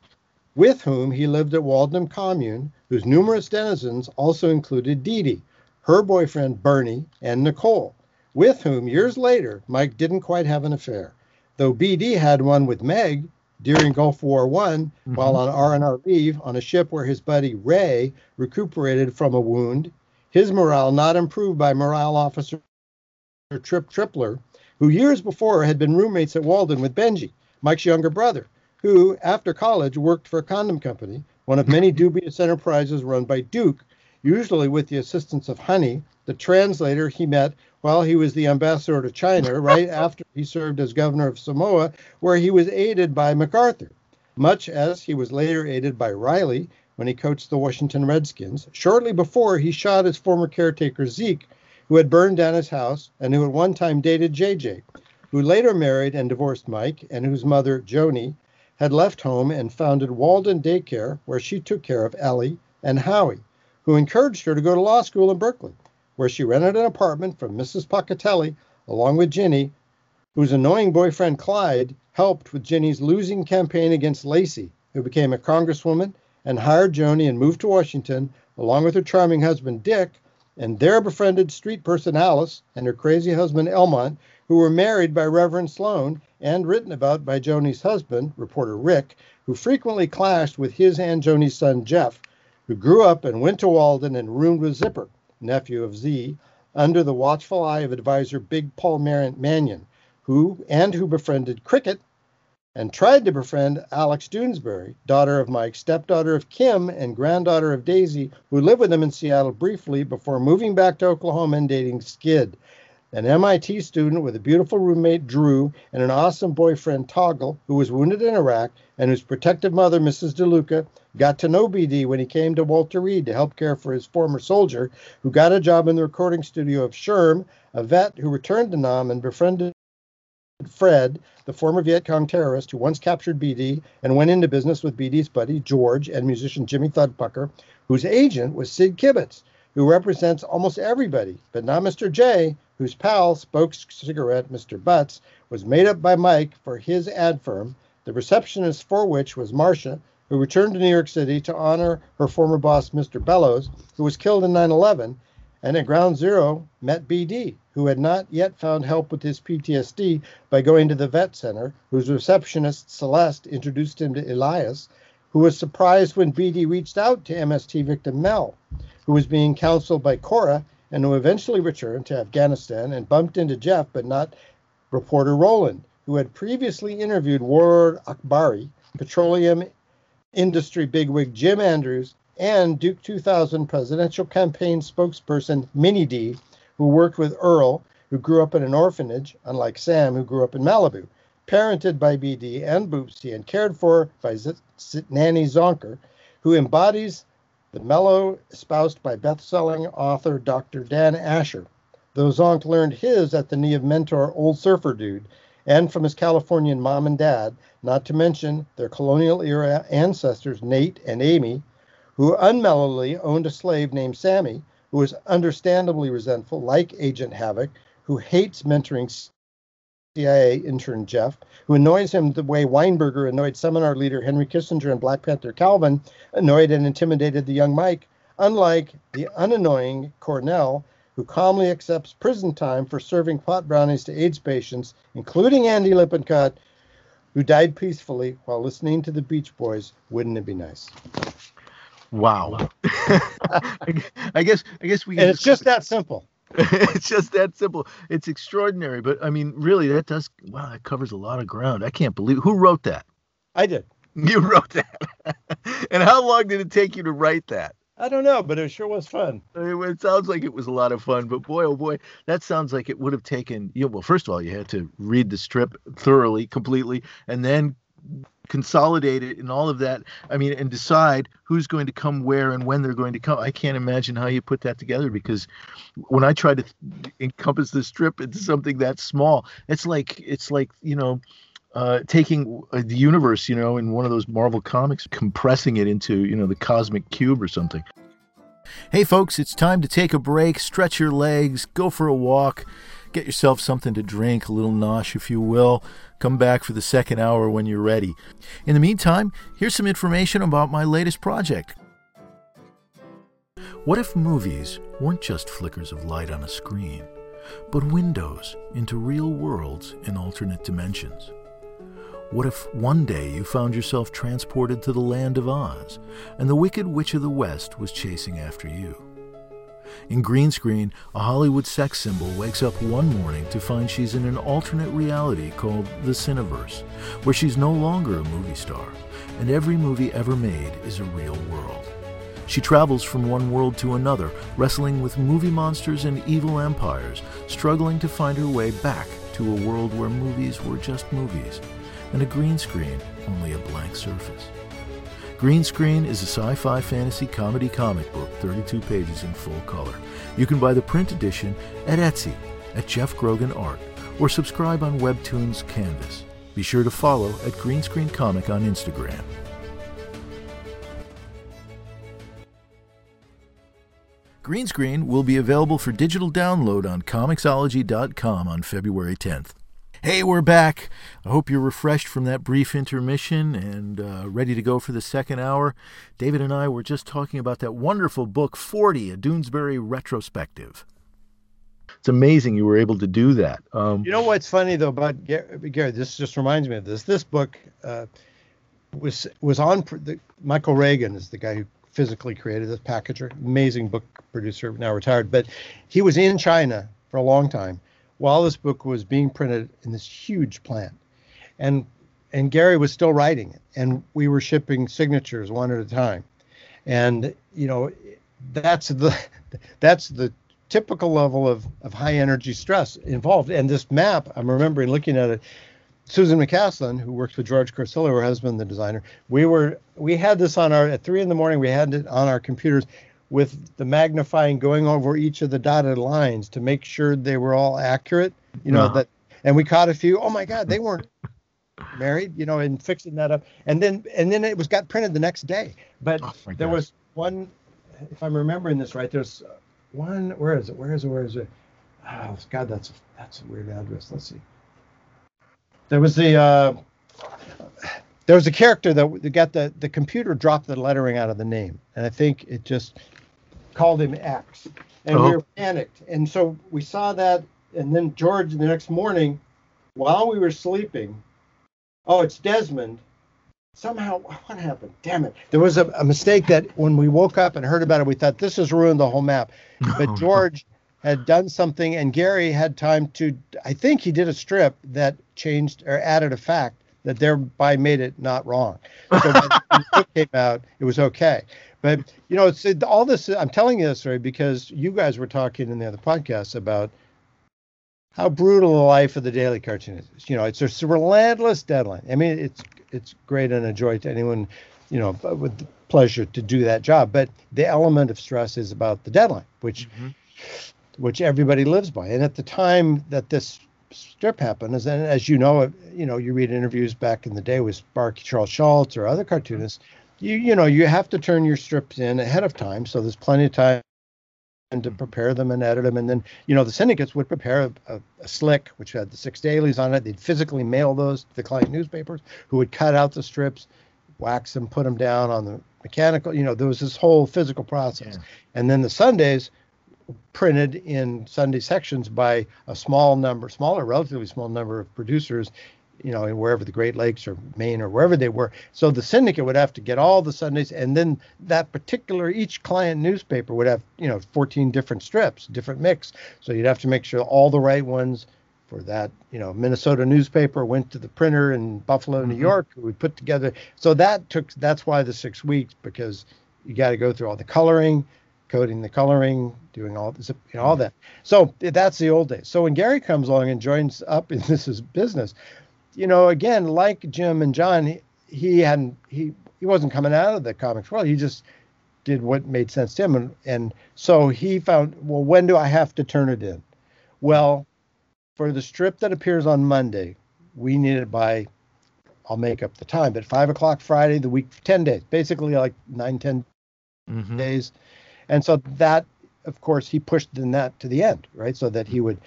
[0.56, 5.42] with whom he lived at Waldenham Commune, whose numerous denizens also included Dee Dee,
[5.82, 7.94] her boyfriend Bernie, and Nicole,
[8.34, 11.14] with whom years later Mike didn't quite have an affair,
[11.58, 13.28] though BD had one with Meg,
[13.64, 15.16] during Gulf War One mm-hmm.
[15.16, 19.92] while on R&R leave on a ship where his buddy Ray recuperated from a wound.
[20.30, 22.62] His morale not improved by morale officer
[23.64, 24.40] Trip Tripler,
[24.80, 27.32] who years before had been roommates at Walden with Benji,
[27.62, 28.48] Mike's younger brother,
[28.78, 33.42] who after college worked for a condom company, one of many dubious enterprises run by
[33.42, 33.84] Duke,
[34.24, 39.02] usually with the assistance of Honey, the translator he met while he was the ambassador
[39.02, 43.34] to China, right after he served as governor of Samoa, where he was aided by
[43.34, 43.90] MacArthur,
[44.36, 49.12] much as he was later aided by Riley when he coached the Washington Redskins, shortly
[49.12, 51.48] before he shot his former caretaker Zeke,
[51.90, 54.84] who had burned down his house and who at one time dated JJ,
[55.32, 58.36] who later married and divorced Mike, and whose mother, Joni,
[58.76, 63.40] had left home and founded Walden Daycare, where she took care of Ellie and Howie,
[63.84, 65.74] who encouraged her to go to law school in Berkeley,
[66.16, 67.90] where she rented an apartment from Mrs.
[67.90, 68.56] Pocatelli
[68.88, 69.72] along with Ginny,
[70.36, 76.14] whose annoying boyfriend Clyde helped with Ginny's losing campaign against Lacey, who became a congresswoman
[76.46, 80.12] and hired Joni and moved to Washington along with her charming husband Dick,
[80.58, 84.18] and there befriended street person Alice and her crazy husband Elmont,
[84.48, 89.16] who were married by Reverend Sloan and written about by Joni's husband, reporter Rick,
[89.48, 92.22] who frequently clashed with his and Joni's son Jeff,
[92.68, 95.10] who grew up and went to Walden and roomed with Zipper,
[95.40, 96.38] nephew of Z,
[96.76, 99.88] under the watchful eye of advisor Big Paul Mannion,
[100.24, 102.00] who and who befriended Cricket
[102.76, 107.84] and tried to befriend Alex Doonesbury, daughter of Mike, stepdaughter of Kim, and granddaughter of
[107.84, 112.00] Daisy, who lived with him in Seattle briefly before moving back to Oklahoma and dating
[112.00, 112.56] Skid,
[113.14, 117.92] an MIT student with a beautiful roommate, Drew, and an awesome boyfriend, Toggle, who was
[117.92, 120.34] wounded in Iraq and whose protective mother, Mrs.
[120.34, 120.88] DeLuca,
[121.18, 124.06] got to know BD when he came to Walter Reed to help care for his
[124.06, 124.90] former soldier,
[125.24, 127.44] who got a job in the recording studio of Sherm,
[127.74, 129.74] a vet who returned to Nam and befriended
[130.64, 134.96] Phred, the former Viet Cong terrorist who once captured BD and went into business with
[134.96, 137.50] BD's buddy, George, and musician Jimmy Thudpucker,
[137.90, 139.44] whose agent was Sid Kibitz,
[139.74, 142.12] who represents almost everybody, but not Mr.
[142.12, 144.84] J, whose pal, Spoke Cigarette, Mr.
[144.84, 145.22] Butts,
[145.52, 147.76] was made up by Mike for his ad firm,
[148.06, 152.28] the receptionist for which was Marcia, who returned to New York City to honor her
[152.28, 153.24] former boss, Mr.
[153.24, 155.16] Bellows, who was killed in 9 11,
[155.62, 160.20] and at Ground Zero met BD, who had not yet found help with his PTSD
[160.50, 164.90] by going to the vet center, whose receptionist, Celeste, introduced him to Elias,
[165.30, 168.56] who was surprised when BD reached out to MST victim Mel,
[169.06, 173.56] who was being counseled by Cora and who eventually returned to Afghanistan and bumped into
[173.56, 174.36] Jeff, but not
[174.92, 179.64] reporter Roland, who had previously interviewed Ward Akbari, petroleum
[180.34, 186.38] industry bigwig Jim Andrews, and Duke 2000 presidential campaign spokesperson Minnie D,
[186.78, 190.56] who worked with Earl, who grew up in an orphanage, unlike Sam, who grew up
[190.56, 191.08] in Malibu,
[191.48, 195.98] parented by BD and Boopsie, and cared for by Z- Z- Nanny Zonker,
[196.42, 197.26] who embodies
[197.74, 200.84] the mellow espoused by best-selling author Dr.
[200.84, 201.66] Dan Asher.
[202.14, 205.24] Though Zonk learned his at the knee of mentor Old Surfer Dude
[205.66, 211.00] and from his Californian mom and dad, not to mention their colonial era ancestors Nate
[211.08, 211.64] and Amy,
[212.16, 214.62] who unmellowly owned a slave named Sammy,
[214.92, 217.70] who was understandably resentful, like Agent Havoc,
[218.04, 219.10] who hates mentoring
[220.18, 221.38] CIA intern Jeff,
[221.68, 226.02] who annoys him the way Weinberger annoyed seminar leader Henry Kissinger and Black Panther Calvin
[226.34, 230.84] annoyed and intimidated the young Mike, unlike the unannoying Cornell,
[231.16, 236.58] who calmly accepts prison time for serving pot brownies to AIDS patients, including Andy Lippincott,
[237.34, 239.94] who died peacefully while listening to the Beach Boys.
[240.10, 240.90] Wouldn't it be nice?
[242.12, 242.70] Wow.
[242.84, 245.18] I guess I guess we.
[245.20, 246.28] And it's just that simple.
[246.58, 247.88] it's just that simple.
[248.10, 250.70] It's extraordinary, but I mean, really, that does wow.
[250.70, 251.84] That covers a lot of ground.
[251.84, 253.06] I can't believe who wrote that.
[253.56, 253.86] I did.
[254.14, 255.02] You wrote that.
[255.90, 257.76] and how long did it take you to write that?
[257.98, 259.42] I don't know, but it sure was fun.
[259.56, 262.74] It sounds like it was a lot of fun, but boy, oh boy, that sounds
[262.74, 263.84] like it would have taken you.
[263.84, 267.74] Know, well, first of all, you had to read the strip thoroughly, completely, and then
[268.52, 270.04] consolidate it and all of that.
[270.30, 273.40] I mean, and decide who's going to come where and when they're going to come.
[273.40, 275.48] I can't imagine how you put that together because
[276.10, 276.64] when I try to
[277.22, 281.22] encompass this trip into something that small, it's like it's like you know.
[281.74, 285.88] Uh, taking uh, the universe, you know, in one of those Marvel comics, compressing it
[285.88, 287.82] into, you know, the cosmic cube or something.
[288.92, 292.66] Hey, folks, it's time to take a break, stretch your legs, go for a walk,
[293.12, 295.84] get yourself something to drink, a little nosh, if you will.
[296.20, 298.14] Come back for the second hour when you're ready.
[298.66, 301.76] In the meantime, here's some information about my latest project.
[303.86, 307.04] What if movies weren't just flickers of light on a screen,
[307.72, 311.32] but windows into real worlds in alternate dimensions?
[312.32, 316.00] What if one day you found yourself transported to the land of Oz
[316.38, 319.11] and the Wicked Witch of the West was chasing after you?
[320.10, 324.26] In green screen, a Hollywood sex symbol wakes up one morning to find she's in
[324.26, 326.82] an alternate reality called the Cineverse,
[327.24, 328.88] where she's no longer a movie star,
[329.40, 331.88] and every movie ever made is a real world.
[332.48, 337.98] She travels from one world to another, wrestling with movie monsters and evil empires, struggling
[338.00, 341.62] to find her way back to a world where movies were just movies,
[342.12, 344.50] and a green screen only a blank surface.
[345.42, 349.96] Green Screen is a sci fi fantasy comedy comic book, 32 pages in full color.
[350.38, 351.56] You can buy the print edition
[351.88, 352.36] at Etsy,
[352.76, 353.80] at Jeff Grogan Art,
[354.20, 356.26] or subscribe on Webtoons Canvas.
[356.54, 359.24] Be sure to follow at Green Screen Comic on Instagram.
[364.44, 369.54] Green Screen will be available for digital download on Comixology.com on February 10th.
[370.04, 370.90] Hey, we're back.
[371.24, 375.00] I hope you're refreshed from that brief intermission and uh, ready to go for the
[375.00, 375.76] second hour.
[376.18, 380.88] David and I were just talking about that wonderful book, 40, a Doonesbury retrospective.
[382.00, 383.62] It's amazing you were able to do that.
[383.74, 385.92] Um, you know what's funny though about Garry?
[385.92, 387.04] This just reminds me of this.
[387.04, 388.08] This book uh,
[388.98, 389.82] was was on.
[389.82, 394.92] The, Michael Reagan is the guy who physically created this packager, amazing book producer, now
[394.94, 395.30] retired.
[395.30, 395.46] But
[395.90, 397.80] he was in China for a long time
[398.22, 400.94] while this book was being printed in this huge plant,
[401.58, 401.86] and
[402.32, 406.24] and Garry was still writing it, and we were shipping signatures one at a time,
[406.86, 407.92] and you know
[408.54, 409.18] that's the
[409.80, 410.32] that's the
[410.70, 413.50] typical level of, of high energy stress involved.
[413.50, 415.42] And this map, I'm remembering looking at it.
[416.06, 420.38] Susan McCaslin, who works with George Corsillo, her husband, the designer, we were we had
[420.38, 421.60] this on our at three in the morning.
[421.60, 422.86] We had it on our computers
[423.32, 427.56] with the magnifying going over each of the dotted lines to make sure they were
[427.56, 428.34] all accurate.
[428.64, 428.94] You know uh-huh.
[428.94, 429.08] that,
[429.44, 430.20] and we caught a few.
[430.20, 431.08] Oh my God, they weren't
[431.98, 432.38] married.
[432.38, 435.20] You know, and fixing that up, and then and then it was got printed the
[435.20, 435.74] next day.
[436.02, 437.50] But oh there was one,
[438.12, 439.42] if I'm remembering this right, there's
[439.94, 440.32] one.
[440.32, 440.76] Where is it?
[440.76, 441.08] Where is it?
[441.08, 441.48] Where is it?
[442.06, 444.12] Oh God, that's a, that's a weird address.
[444.12, 444.42] Let's see.
[445.88, 446.74] There was the uh,
[448.26, 451.46] there was a character that got the the computer dropped the lettering out of the
[451.46, 453.00] name, and I think it just
[453.74, 454.68] called him X,
[455.06, 455.26] and uh-huh.
[455.26, 457.44] we were panicked, and so we saw that,
[457.76, 459.40] and then George the next morning,
[459.94, 461.22] while we were sleeping,
[462.06, 463.00] oh, it's Desmond.
[463.74, 464.92] Somehow what happened?
[465.02, 465.34] Damn it.
[465.50, 468.16] There was a, a, mistake that when we woke up and heard about it we
[468.16, 469.52] thought this has ruined the whole map.
[469.98, 470.66] But george
[471.04, 475.16] had done something and garry had time to i think he did a strip that
[475.36, 478.78] changed or added a fact that thereby made it not wrong.
[479.10, 481.44] So when the book came out it was okay
[481.82, 485.18] but you know it's it, all this i'm telling you this story because you guys
[485.18, 486.90] were talking in the other podcast about
[488.12, 490.30] how brutal the life of the daily cartoonist is.
[490.30, 492.06] You know, it's a relentless deadline.
[492.10, 492.62] I mean, it's
[492.92, 494.48] it's great and a joy to anyone,
[494.90, 497.12] you know, with pleasure to do that job.
[497.12, 500.10] But the element of stress is about the deadline, which mm-hmm.
[500.98, 502.08] which everybody lives by.
[502.08, 503.60] And at the time that this
[503.92, 507.62] strip happened, as as you know, you know, you read interviews back in the day
[507.62, 509.80] with Sparky Charles Schulz or other cartoonists.
[510.22, 513.16] You you know you have to turn your strips in ahead of time, so there's
[513.16, 513.82] plenty of time
[514.72, 514.98] and to mm-hmm.
[514.98, 515.98] prepare them and edit them.
[515.98, 519.18] And then, you know, the syndicates would prepare a, a, a, slick, which had the
[519.18, 520.04] six dailies on it.
[520.04, 523.68] They'd physically mail those to the client newspapers who would cut out the strips,
[524.18, 526.34] wax them, put them down on the mechanical.
[526.34, 528.16] You know, there was this whole physical process.
[528.18, 528.24] Yeah.
[528.56, 529.52] And then the Sundays
[530.34, 535.52] printed in Sunday sections by a small number, smaller, relatively small number of producers
[536.04, 538.52] you know, wherever the Great Lakes or Maine or wherever they were.
[538.72, 542.64] So the syndicate would have to get all the Sundays, and then that particular each
[542.64, 546.14] client newspaper would have, you know, 14 different strips, different mix.
[546.40, 548.28] So you'd have to make sure all the right ones
[548.68, 552.32] for that, you know, Minnesota newspaper went to the printer in Buffalo, mm-hmm.
[552.32, 553.54] New York, who would put together.
[553.76, 554.54] So that took.
[554.54, 556.26] That's why the six weeks because
[556.66, 558.06] you got to go through all the coloring,
[558.48, 560.94] coding the coloring, doing all this, you know, all that.
[561.24, 562.48] So that's the old days.
[562.48, 565.34] So when Garry comes along and joins up in this business,
[565.96, 570.36] you know, again, like Jim and John, he, he hadn't he he wasn't coming out
[570.36, 571.08] of the comics world.
[571.08, 571.44] He just
[572.04, 575.68] did what made sense to him, and and so he found, well, when do I
[575.68, 576.62] have to turn it in?
[577.20, 577.66] Well,
[578.36, 580.16] for the strip that appears on Monday,
[580.56, 581.46] we need it by
[582.30, 585.74] I'll make up the time, but five o'clock Friday, the week, ten days, basically like
[585.88, 586.46] nine, 10
[587.10, 587.38] mm-hmm.
[587.38, 587.72] days,
[588.30, 589.06] and so that,
[589.46, 591.58] of course, he pushed in that to the end, right?
[591.58, 592.20] So that he would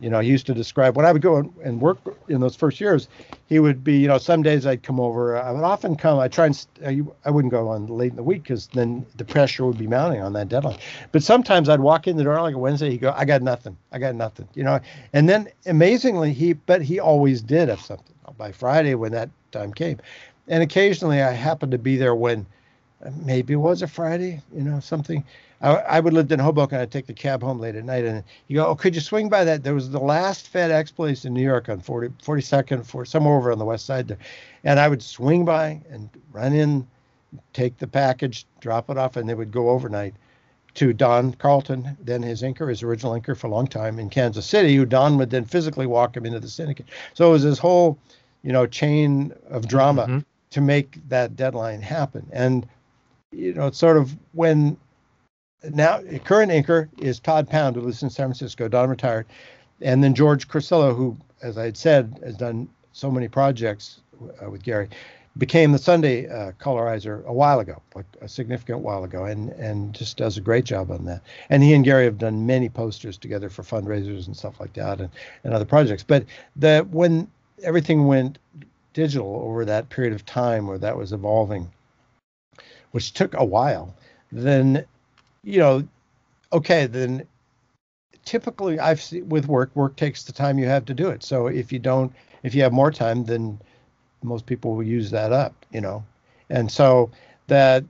[0.00, 1.98] you know, he used to describe when I would go and work
[2.28, 3.08] in those first years,
[3.46, 5.36] he would be, you know, some days I'd come over.
[5.36, 8.44] I would often come, I try and, I wouldn't go on late in the week
[8.44, 10.78] because then the pressure would be mounting on that deadline.
[11.12, 13.76] But sometimes I'd walk in the door like a Wednesday, he'd go, I got nothing.
[13.92, 14.80] I got nothing, you know.
[15.12, 19.72] And then amazingly, he, but he always did have something by Friday when that time
[19.72, 19.98] came.
[20.48, 22.46] And occasionally I happened to be there when
[23.04, 25.24] uh, maybe it was a Friday, you know, something
[25.60, 26.80] I, I would lived in Hoboken.
[26.80, 29.28] I'd take the cab home late at night, and you go, "Oh, could you swing
[29.28, 33.04] by that?" There was the last FedEx place in New York on 40, 42nd, for
[33.04, 34.18] somewhere over on the west side there,
[34.64, 36.86] and I would swing by and run in,
[37.52, 40.14] take the package, drop it off, and they would go overnight
[40.74, 44.46] to Don Carlton, then his inker, his original inker for a long time in Kansas
[44.46, 46.86] City, who Don would then physically walk him into the syndicate.
[47.14, 47.98] So it was this whole,
[48.42, 50.02] you know, chain of drama.
[50.02, 50.18] Mm-hmm.
[50.50, 52.26] to make that deadline happen.
[52.32, 52.66] And
[53.30, 54.76] you know, it's sort of when
[55.62, 59.26] now current inker is Todd Pound, who lives in San Francisco, Don retired,
[59.80, 64.00] and then George Corsillo, who, as I had said, has done so many projects
[64.42, 64.88] uh, with Garry,
[65.38, 69.94] became the Sunday uh, colorizer a while ago, like a significant while ago, and and
[69.94, 71.22] just does a great job on that.
[71.48, 75.00] And he and Garry have done many posters together for fundraisers and stuff like that,
[75.00, 75.10] and,
[75.44, 76.02] and other projects.
[76.02, 76.24] But
[76.56, 77.30] the when
[77.62, 78.38] everything went
[78.92, 81.70] digital over that period of time where that was evolving,
[82.90, 83.94] which took a while,
[84.32, 84.84] then
[85.42, 85.86] you know,
[86.52, 87.26] okay, then
[88.24, 91.22] typically I've seen with work, work takes the time you have to do it.
[91.22, 92.12] So if you don't,
[92.42, 93.58] if you have more time, then
[94.22, 96.04] most people will use that up, you know.
[96.50, 97.10] And so
[97.46, 97.84] that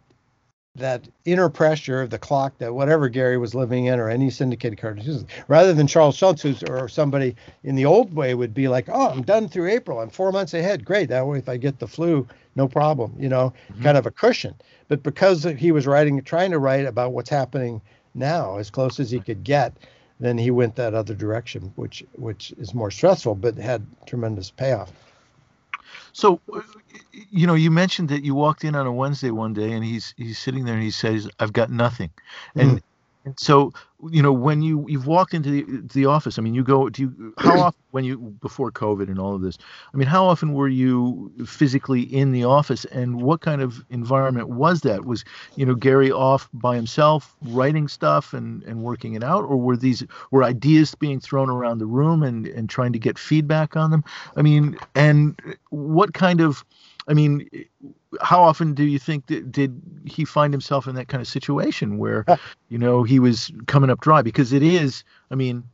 [0.76, 4.78] that inner pressure of the clock that whatever Garry was living in or any syndicated
[4.78, 8.88] cartoonist, rather than Charles Schulz who's, or somebody in the old way would be like,
[8.88, 9.98] oh, I'm done through April.
[10.00, 10.84] I'm four months ahead.
[10.84, 11.08] Great.
[11.08, 13.82] That way, if I get the flu, no problem, you know, mm-hmm.
[13.82, 14.54] kind of a cushion.
[14.88, 17.80] But because he was writing, trying to write about what's happening
[18.14, 19.76] now as close as he could get,
[20.20, 24.92] then he went that other direction, which which is more stressful, but had tremendous payoff.
[26.12, 26.40] So,
[27.30, 30.14] you know, you mentioned that you walked in on a Wednesday one day, and he's
[30.16, 32.10] he's sitting there and he says, "I've got nothing,"
[32.56, 32.82] and mm.
[33.24, 33.72] And so,
[34.08, 36.88] you know, when you you've walked into the, the office, I mean, you go.
[36.88, 39.58] Do you how often when you before COVID and all of this?
[39.92, 44.48] I mean, how often were you physically in the office, and what kind of environment
[44.48, 45.04] was that?
[45.04, 45.24] Was
[45.56, 49.76] you know Garry off by himself writing stuff and and working it out, or were
[49.76, 53.90] these were ideas being thrown around the room and and trying to get feedback on
[53.90, 54.04] them?
[54.36, 55.38] I mean, and
[55.70, 56.64] what kind of
[57.08, 57.48] I mean,
[58.20, 61.98] how often do you think that did he find himself in that kind of situation
[61.98, 62.24] where,
[62.68, 64.22] you know, he was coming up dry?
[64.22, 65.64] Because it is, I mean,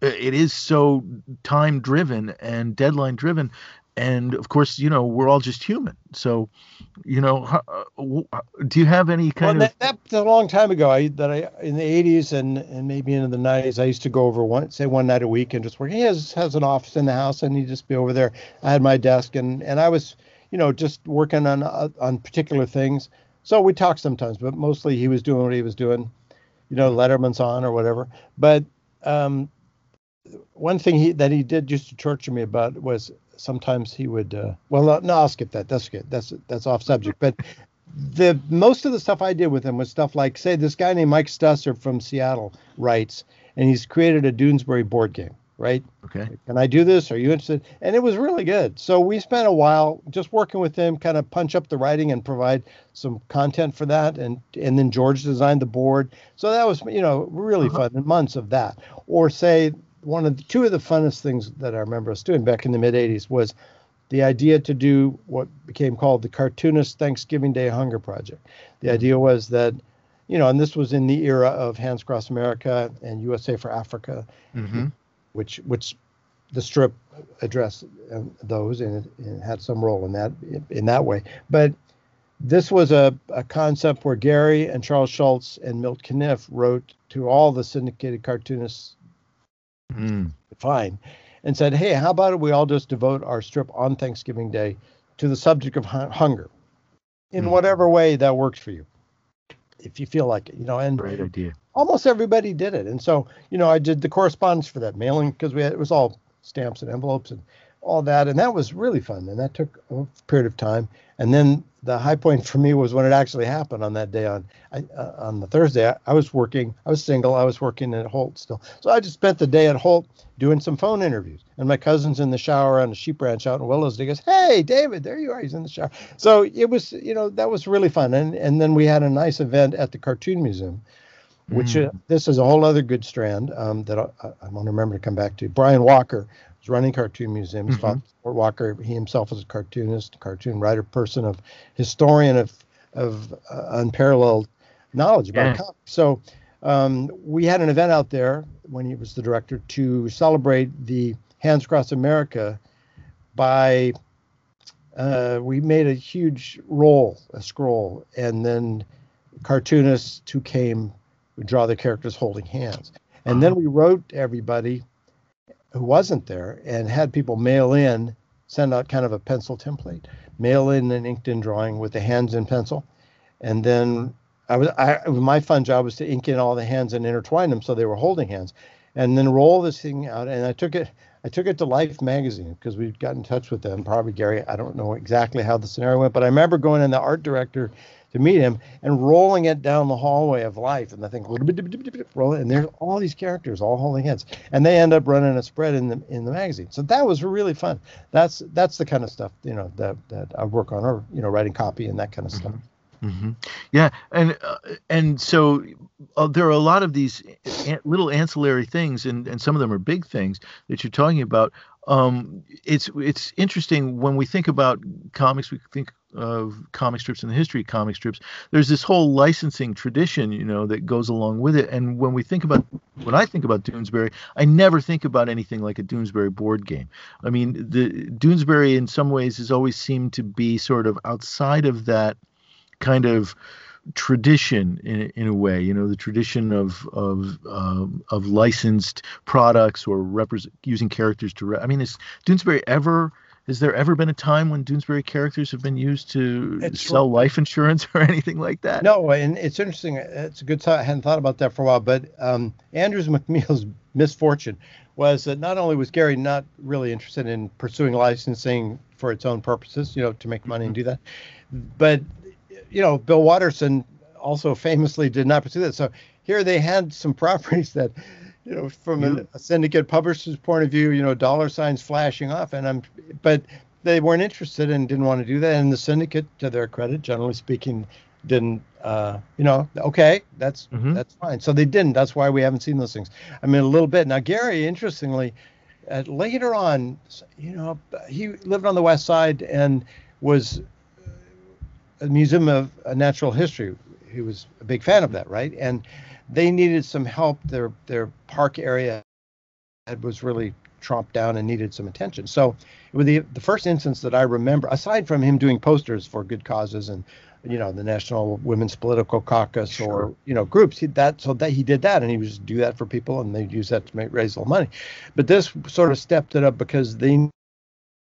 [0.00, 1.04] it is so
[1.42, 3.50] time driven and deadline driven.
[3.96, 5.96] And of course you know we're all just human.
[6.14, 6.48] So
[7.04, 10.70] you know uh, do you have any kind well, of that, that's a long time
[10.70, 10.90] ago.
[10.90, 14.08] I that i in the 80s and and maybe into the 90s i used to
[14.08, 15.90] go over one say one night a week and just work.
[15.90, 18.70] He has has an office in the house and he'd just be over there i
[18.70, 19.36] had my desk.
[19.36, 20.16] And and i was
[20.50, 23.08] you know, just working on uh, on particular things.
[23.42, 26.10] So we talked sometimes, but mostly he was doing what he was doing.
[26.68, 28.08] You know, Letterman's on or whatever.
[28.38, 28.64] But
[29.02, 29.48] um,
[30.52, 34.34] one thing he that he did used to torture me about was sometimes he would.
[34.34, 35.68] Uh, well, no, I'll skip that.
[35.68, 36.06] That's good.
[36.10, 37.18] That's that's off subject.
[37.18, 37.36] But
[37.96, 40.92] the most of the stuff I did with him was stuff like, say, this guy
[40.92, 43.24] named Mike Stusser from Seattle writes,
[43.56, 45.84] and he's created a Doonesbury board game right?
[46.06, 46.26] Okay.
[46.46, 47.12] Can I do this?
[47.12, 47.62] Are you interested?
[47.82, 48.78] And it was really good.
[48.78, 52.10] So we spent a while just working with them, kind of punch up the writing
[52.10, 52.62] and provide
[52.94, 54.16] some content for that.
[54.16, 56.10] And and then George designed the board.
[56.36, 57.76] So that was you know really uh-huh.
[57.76, 57.90] fun.
[57.94, 58.78] And months of that.
[59.06, 62.42] Or say one of the two of the funnest things that I remember us doing
[62.42, 63.54] back in the mid '80s was
[64.08, 68.44] the idea to do what became called the Cartoonist Thanksgiving Day Hunger Project.
[68.80, 68.94] The mm-hmm.
[68.94, 69.74] idea was that
[70.26, 73.70] you know, and this was in the era of Hands Across America and USA for
[73.70, 74.26] Africa.
[74.56, 74.86] Mm-hmm
[75.32, 75.96] which which
[76.52, 76.92] the strip
[77.42, 80.32] addressed uh, those and it, it, had some role in that
[80.70, 81.22] in that way.
[81.48, 81.72] But
[82.40, 87.28] this was a, a concept where Garry and Charles Schulz and Milt Caniff wrote to
[87.28, 88.96] all the syndicated cartoonists,
[89.92, 90.30] mm.
[90.56, 90.98] fine,
[91.44, 94.76] and said, "Hey, how about we all just devote our strip on Thanksgiving Day
[95.18, 96.48] to the subject of hunger,
[97.30, 97.50] in mm.
[97.50, 98.86] whatever way that works for you,
[99.82, 102.86] if you feel like it, you know." And great idea almost everybody did it.
[102.86, 105.78] And so, you know, I did the correspondence for that mailing because we had, it
[105.78, 107.42] was all stamps and envelopes and
[107.82, 108.28] all that.
[108.28, 109.28] And that was really fun.
[109.28, 110.88] And that took a period of time.
[111.18, 114.26] And then the high point for me was when it actually happened on that day
[114.26, 115.88] on I, uh, on the Thursday.
[115.88, 116.74] I, I, was working.
[116.84, 117.34] I was single.
[117.34, 118.60] I was working at Holt still.
[118.80, 120.06] So I just spent the day at Holt
[120.38, 121.40] doing some phone interviews.
[121.56, 123.98] And my cousin's in the shower on a sheep ranch out in Willows.
[123.98, 125.40] He goes, "Hey, David, there you are.
[125.40, 128.14] He's in the shower." So it was, you know, that was really fun.
[128.14, 130.82] And and then we had a nice event at the Cartoon Museum
[131.50, 131.88] which mm.
[131.88, 134.94] uh, this is a whole other good strand um, that I, I want to remember
[134.94, 135.48] to come back to.
[135.48, 136.26] Brian Walker
[136.62, 137.66] is running Cartoon Museum.
[137.66, 137.98] His mm-hmm.
[137.98, 138.00] father,
[138.36, 141.38] Walker, he himself is a cartoonist, cartoon writer, person of
[141.74, 142.52] historian of
[142.94, 144.48] of uh, unparalleled
[144.92, 145.56] knowledge about yeah.
[145.56, 145.78] comics.
[145.84, 146.20] So
[146.62, 151.14] um, we had an event out there when he was the director to celebrate the
[151.38, 152.58] Hands Across America
[153.34, 153.92] by
[154.96, 158.84] uh, we made a huge roll, a scroll, and then
[159.42, 160.92] cartoonists who came
[161.36, 162.92] would draw the characters holding hands.
[163.24, 164.82] And then we wrote everybody
[165.72, 168.14] who wasn't there and had people mail in,
[168.46, 170.04] send out kind of a pencil template,
[170.38, 172.84] mail in an inked in drawing with the hands in pencil.
[173.40, 174.14] And then
[174.48, 177.50] I was I my fun job was to ink in all the hands and intertwine
[177.50, 178.52] them so they were holding hands.
[178.96, 180.26] And then roll this thing out.
[180.26, 180.90] And I took it
[181.22, 183.84] I took it to Life magazine because we'd got in touch with them.
[183.84, 184.42] Probably Garry.
[184.48, 187.22] I don't know exactly how the scenario went, but I remember going in the art
[187.22, 187.70] director
[188.12, 190.92] to meet him and rolling it down the hallway of life.
[190.92, 191.26] And I think
[192.14, 195.42] rolling, and there's all these characters all holding hands, and they end up running a
[195.42, 196.68] spread in the in the magazine.
[196.70, 197.80] So that was really fun.
[198.10, 201.22] That's that's the kind of stuff you know that that I work on, or you
[201.22, 202.54] know, writing copy and that kind of stuff.
[203.02, 203.30] Mm-hmm.
[203.72, 204.58] Yeah, and uh,
[204.90, 205.64] and so
[206.16, 207.22] uh, there are a lot of these
[207.84, 210.38] little ancillary things, and, and some of them are big things
[210.68, 211.52] that you're talking about.
[211.86, 214.80] Um, it's it's interesting when we think about
[215.12, 215.50] comics.
[215.50, 218.20] We think of comic strips and the history of comic strips.
[218.50, 221.68] There's this whole licensing tradition, you know, that goes along with it.
[221.70, 222.66] And when we think about
[223.04, 226.88] when I think about Doonesbury, I never think about anything like a Doonesbury board game.
[227.24, 231.66] I mean, the Doonesbury in some ways has always seemed to be sort of outside
[231.66, 232.16] of that
[232.80, 233.34] kind of
[233.94, 239.86] tradition in, in a way you know the tradition of of um, of licensed products
[239.86, 243.12] or represent using characters to re- i mean is doonesbury ever
[243.46, 247.10] has there ever been a time when Doonesbury characters have been used to it's sell
[247.10, 248.84] life insurance or anything like that?
[248.84, 249.96] No, and it's interesting.
[249.96, 250.78] It's a good thought.
[250.78, 251.80] I hadn't thought about that for a while.
[251.80, 254.56] But um, Andrews McMeel's misfortune
[254.94, 259.40] was that not only was Garry not really interested in pursuing licensing for its own
[259.40, 261.00] purposes, you know, to make money and do that,
[261.78, 262.02] but
[262.70, 263.84] you know, Bill Watterson
[264.18, 265.74] also famously did not pursue that.
[265.74, 265.90] So
[266.22, 267.90] here they had some properties that,
[268.44, 272.30] you know, from a, a, syndicate publisher's point of view, you know, dollar signs flashing
[272.32, 272.82] off, and I'm,
[273.22, 273.42] but
[273.82, 275.56] they weren't interested and didn't want to do that.
[275.56, 277.86] And the syndicate, to their credit, generally speaking,
[278.26, 280.94] didn't, uh, you know, okay, that's mm-hmm.
[280.94, 281.40] that's fine.
[281.40, 281.94] So they didn't.
[281.94, 283.10] That's why we haven't seen those things.
[283.42, 284.18] I mean, a little bit now.
[284.18, 285.32] Garry, interestingly,
[285.90, 286.98] uh, later on,
[287.38, 287.78] you know,
[288.08, 289.84] he lived on the west side and
[290.20, 290.60] was
[292.08, 293.76] museum of natural history.
[294.12, 295.54] He was a big fan of that, right?
[295.58, 295.86] And
[296.28, 297.38] they needed some help.
[297.44, 299.02] Their their park area
[300.02, 302.26] was really tromped down and needed some attention.
[302.26, 302.56] So
[302.92, 306.24] it was the the first instance that I remember, aside from him doing posters for
[306.24, 307.04] good causes and
[307.44, 309.92] you know the National Women's Political Caucus sure.
[309.92, 310.78] or you know groups.
[310.78, 313.34] He, that so that he did that, and he was do that for people, and
[313.34, 314.68] they use that to make raise a little money.
[315.16, 317.28] But this sort of stepped it up because they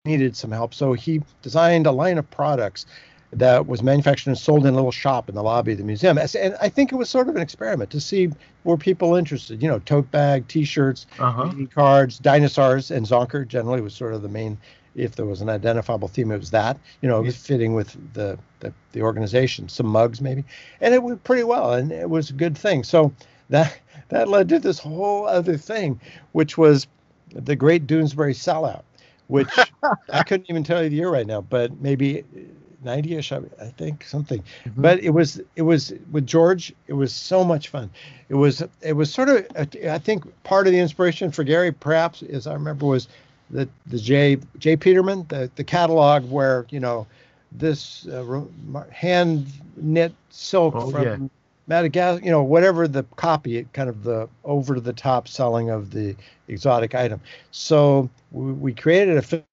[0.06, 0.74] needed some help.
[0.74, 2.86] So he designed a line of products
[3.34, 6.18] that was manufactured and sold in a little shop in the lobby of the museum.
[6.18, 8.30] And I think it was sort of an experiment to see
[8.64, 9.62] were people interested.
[9.62, 11.54] You know, tote bag, T-shirts, uh-huh.
[11.74, 14.58] cards, dinosaurs, and Zonker generally was sort of the main.
[14.94, 16.78] If there was an identifiable theme, it was that.
[17.02, 19.70] You know, it was fitting with the, the the organization.
[19.70, 20.44] Some mugs maybe,
[20.82, 22.84] and it went pretty well, and it was a good thing.
[22.84, 23.14] So
[23.50, 23.78] that
[24.10, 26.02] that led to this whole other thing,
[26.34, 26.88] which was
[27.34, 28.84] the Great Doonesbury Sellout,
[29.28, 29.48] which
[30.10, 32.26] I couldn't even tell you the year right now, but maybe
[32.84, 34.82] 90ish I, I think something mm-hmm.
[34.82, 37.90] but it was it was with george it was so much fun
[38.30, 42.24] it was it was sort of I think part of the inspiration for garry perhaps
[42.24, 43.08] as i remember was
[43.50, 47.06] the the j j peterman the the catalog where you know
[47.52, 48.44] this uh,
[48.92, 51.18] hand knit silk oh, from yeah.
[51.68, 56.16] Madagascar, you know, whatever the copy, kind of the over the top selling of the
[56.48, 57.22] exotic item.
[57.52, 59.44] So we, we created a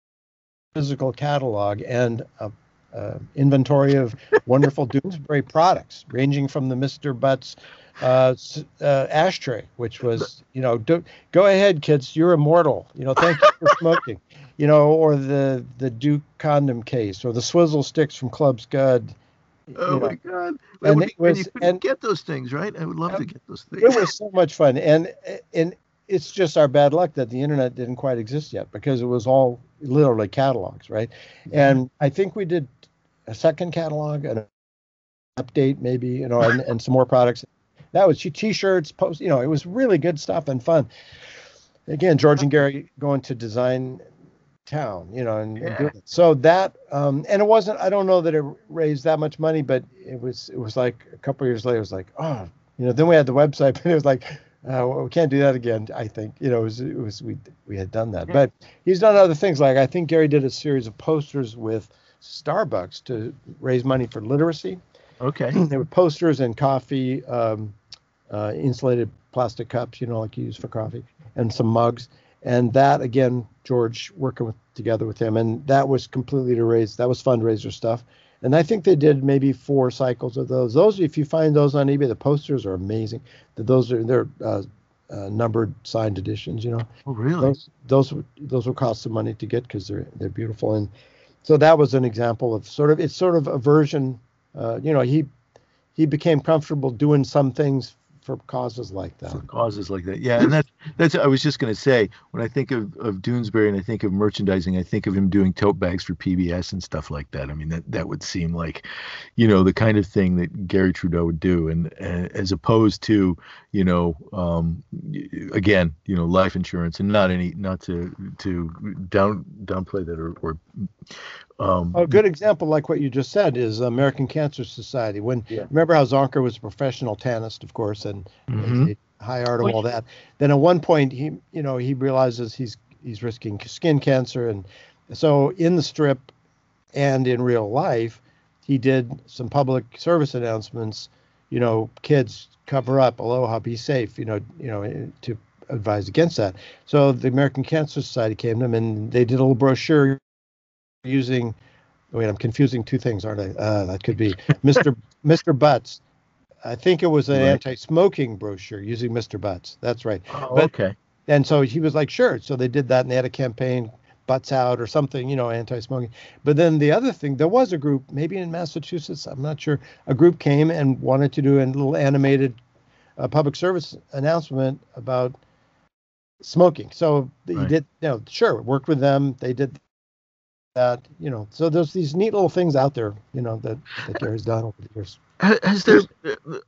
[0.74, 2.50] physical catalog and a
[2.94, 4.14] uh, inventory of
[4.46, 7.18] wonderful Doonesbury products, ranging from the Mr.
[7.18, 7.56] Butts
[8.00, 8.34] uh,
[8.80, 11.02] uh, ashtray, which was, you know, do,
[11.32, 12.86] go ahead, kids, you're immortal.
[12.94, 14.20] You know, thank you for smoking.
[14.60, 19.14] You know, or the the Duke condom case, or the swizzle sticks from Club Scud.
[19.76, 20.00] Oh know.
[20.00, 20.58] my God!
[20.82, 22.76] And, and, was, and you and get those things, right?
[22.76, 23.84] I would love to get those things.
[23.84, 25.14] It was so much fun, and
[25.54, 25.76] and
[26.08, 29.28] it's just our bad luck that the internet didn't quite exist yet because it was
[29.28, 31.10] all literally catalogs, right?
[31.46, 31.58] Mm-hmm.
[31.58, 32.68] And I think we did
[33.26, 34.46] a second catalog, an
[35.38, 37.44] update maybe, you know, and, and some more products.
[37.92, 40.88] That was t-shirts, post, you know, it was really good stuff and fun.
[41.86, 44.00] Again, George and Garry going to design
[44.66, 45.76] town, you know, and, yeah.
[45.78, 46.02] and.
[46.04, 49.62] So that, um, and it wasn't, I don't know that it raised that much money,
[49.62, 52.48] but it was, it was like a couple years later, it was like, oh,
[52.78, 54.24] you know, then we had the website, but it was like,
[54.68, 55.88] uh, well, we can't do that again.
[55.94, 58.52] I think you know it was, it was we we had done that, but
[58.84, 59.60] he's done other things.
[59.60, 61.88] Like I think Garry did a series of posters with
[62.20, 64.78] Starbucks to raise money for literacy.
[65.20, 65.50] Okay.
[65.54, 67.72] there were posters and coffee, um,
[68.30, 71.04] uh, insulated plastic cups, you know, like you use for coffee,
[71.34, 72.08] and some mugs.
[72.42, 76.96] And that again, George working with, together with him, and that was completely to raise.
[76.96, 78.04] That was fundraiser stuff.
[78.42, 80.74] And I think they did maybe four cycles of those.
[80.74, 83.20] Those, if you find those on eBay, the posters are amazing.
[83.56, 84.62] Those are they're uh,
[85.10, 86.64] uh, numbered signed editions.
[86.64, 86.82] You know.
[87.06, 87.40] Oh, really?
[87.40, 90.88] Those those those will cost some money to get because they're they're beautiful and
[91.42, 94.20] so that was an example of sort of it's sort of a version.
[94.54, 95.24] Uh, you know, he
[95.94, 97.96] he became comfortable doing some things
[98.28, 99.32] for causes like that.
[99.32, 100.68] For causes like that, yeah, and that's
[100.98, 101.14] that's.
[101.14, 104.04] I was just going to say when I think of of Doonesbury and I think
[104.04, 107.48] of merchandising, I think of him doing tote bags for PBS and stuff like that.
[107.48, 108.86] I mean, that that would seem like,
[109.36, 113.00] you know, the kind of thing that Garry Trudeau would do, and, and as opposed
[113.04, 113.34] to,
[113.72, 114.84] you know, um,
[115.54, 118.68] again, you know, life insurance, and not any, not to to
[119.08, 120.58] down downplay that or, or
[121.58, 125.20] um, a good example, like what you just said, is American Cancer Society.
[125.20, 125.64] When yeah.
[125.70, 128.92] remember how Zonker was a professional tannist, of course, and mm-hmm.
[129.20, 130.04] high art and all that.
[130.38, 134.64] Then at one point, he you know he realizes he's he's risking skin cancer, and
[135.12, 136.30] so in the strip
[136.94, 138.22] and in real life,
[138.64, 141.08] he did some public service announcements.
[141.50, 144.16] You know, kids cover up, aloha, be safe.
[144.16, 145.36] You know, you know to
[145.70, 146.54] advise against that.
[146.86, 150.18] So the American Cancer Society came to him and they did a little brochure
[151.04, 151.54] using.
[152.12, 153.60] Wait, I'm confusing two things, aren't I?
[153.60, 154.32] Uh, that could be
[154.64, 154.96] Mr.
[155.24, 155.56] Mr.
[155.58, 156.00] Butts.
[156.64, 157.48] I think it was an right.
[157.48, 159.40] anti-smoking brochure using Mr.
[159.40, 159.78] Butts.
[159.80, 160.20] That's right.
[160.34, 160.96] Oh, but, okay.
[161.28, 162.40] And so he was like, sure.
[162.40, 163.92] So they did that, and they had a campaign,
[164.26, 166.10] butts out or something, you know, anti-smoking.
[166.44, 169.78] But then the other thing, there was a group, maybe in Massachusetts, I'm not sure.
[170.06, 172.54] A group came and wanted to do a little animated
[173.18, 175.34] uh, public service announcement about
[176.42, 176.90] smoking.
[176.92, 177.58] So right.
[177.58, 179.34] he did, you know, sure, worked with them.
[179.40, 179.78] They did
[180.78, 181.48] that, you know.
[181.50, 184.76] So there's these neat little things out there, you know, that, that Garry's done over
[184.80, 185.18] the years.
[185.40, 186.00] Has there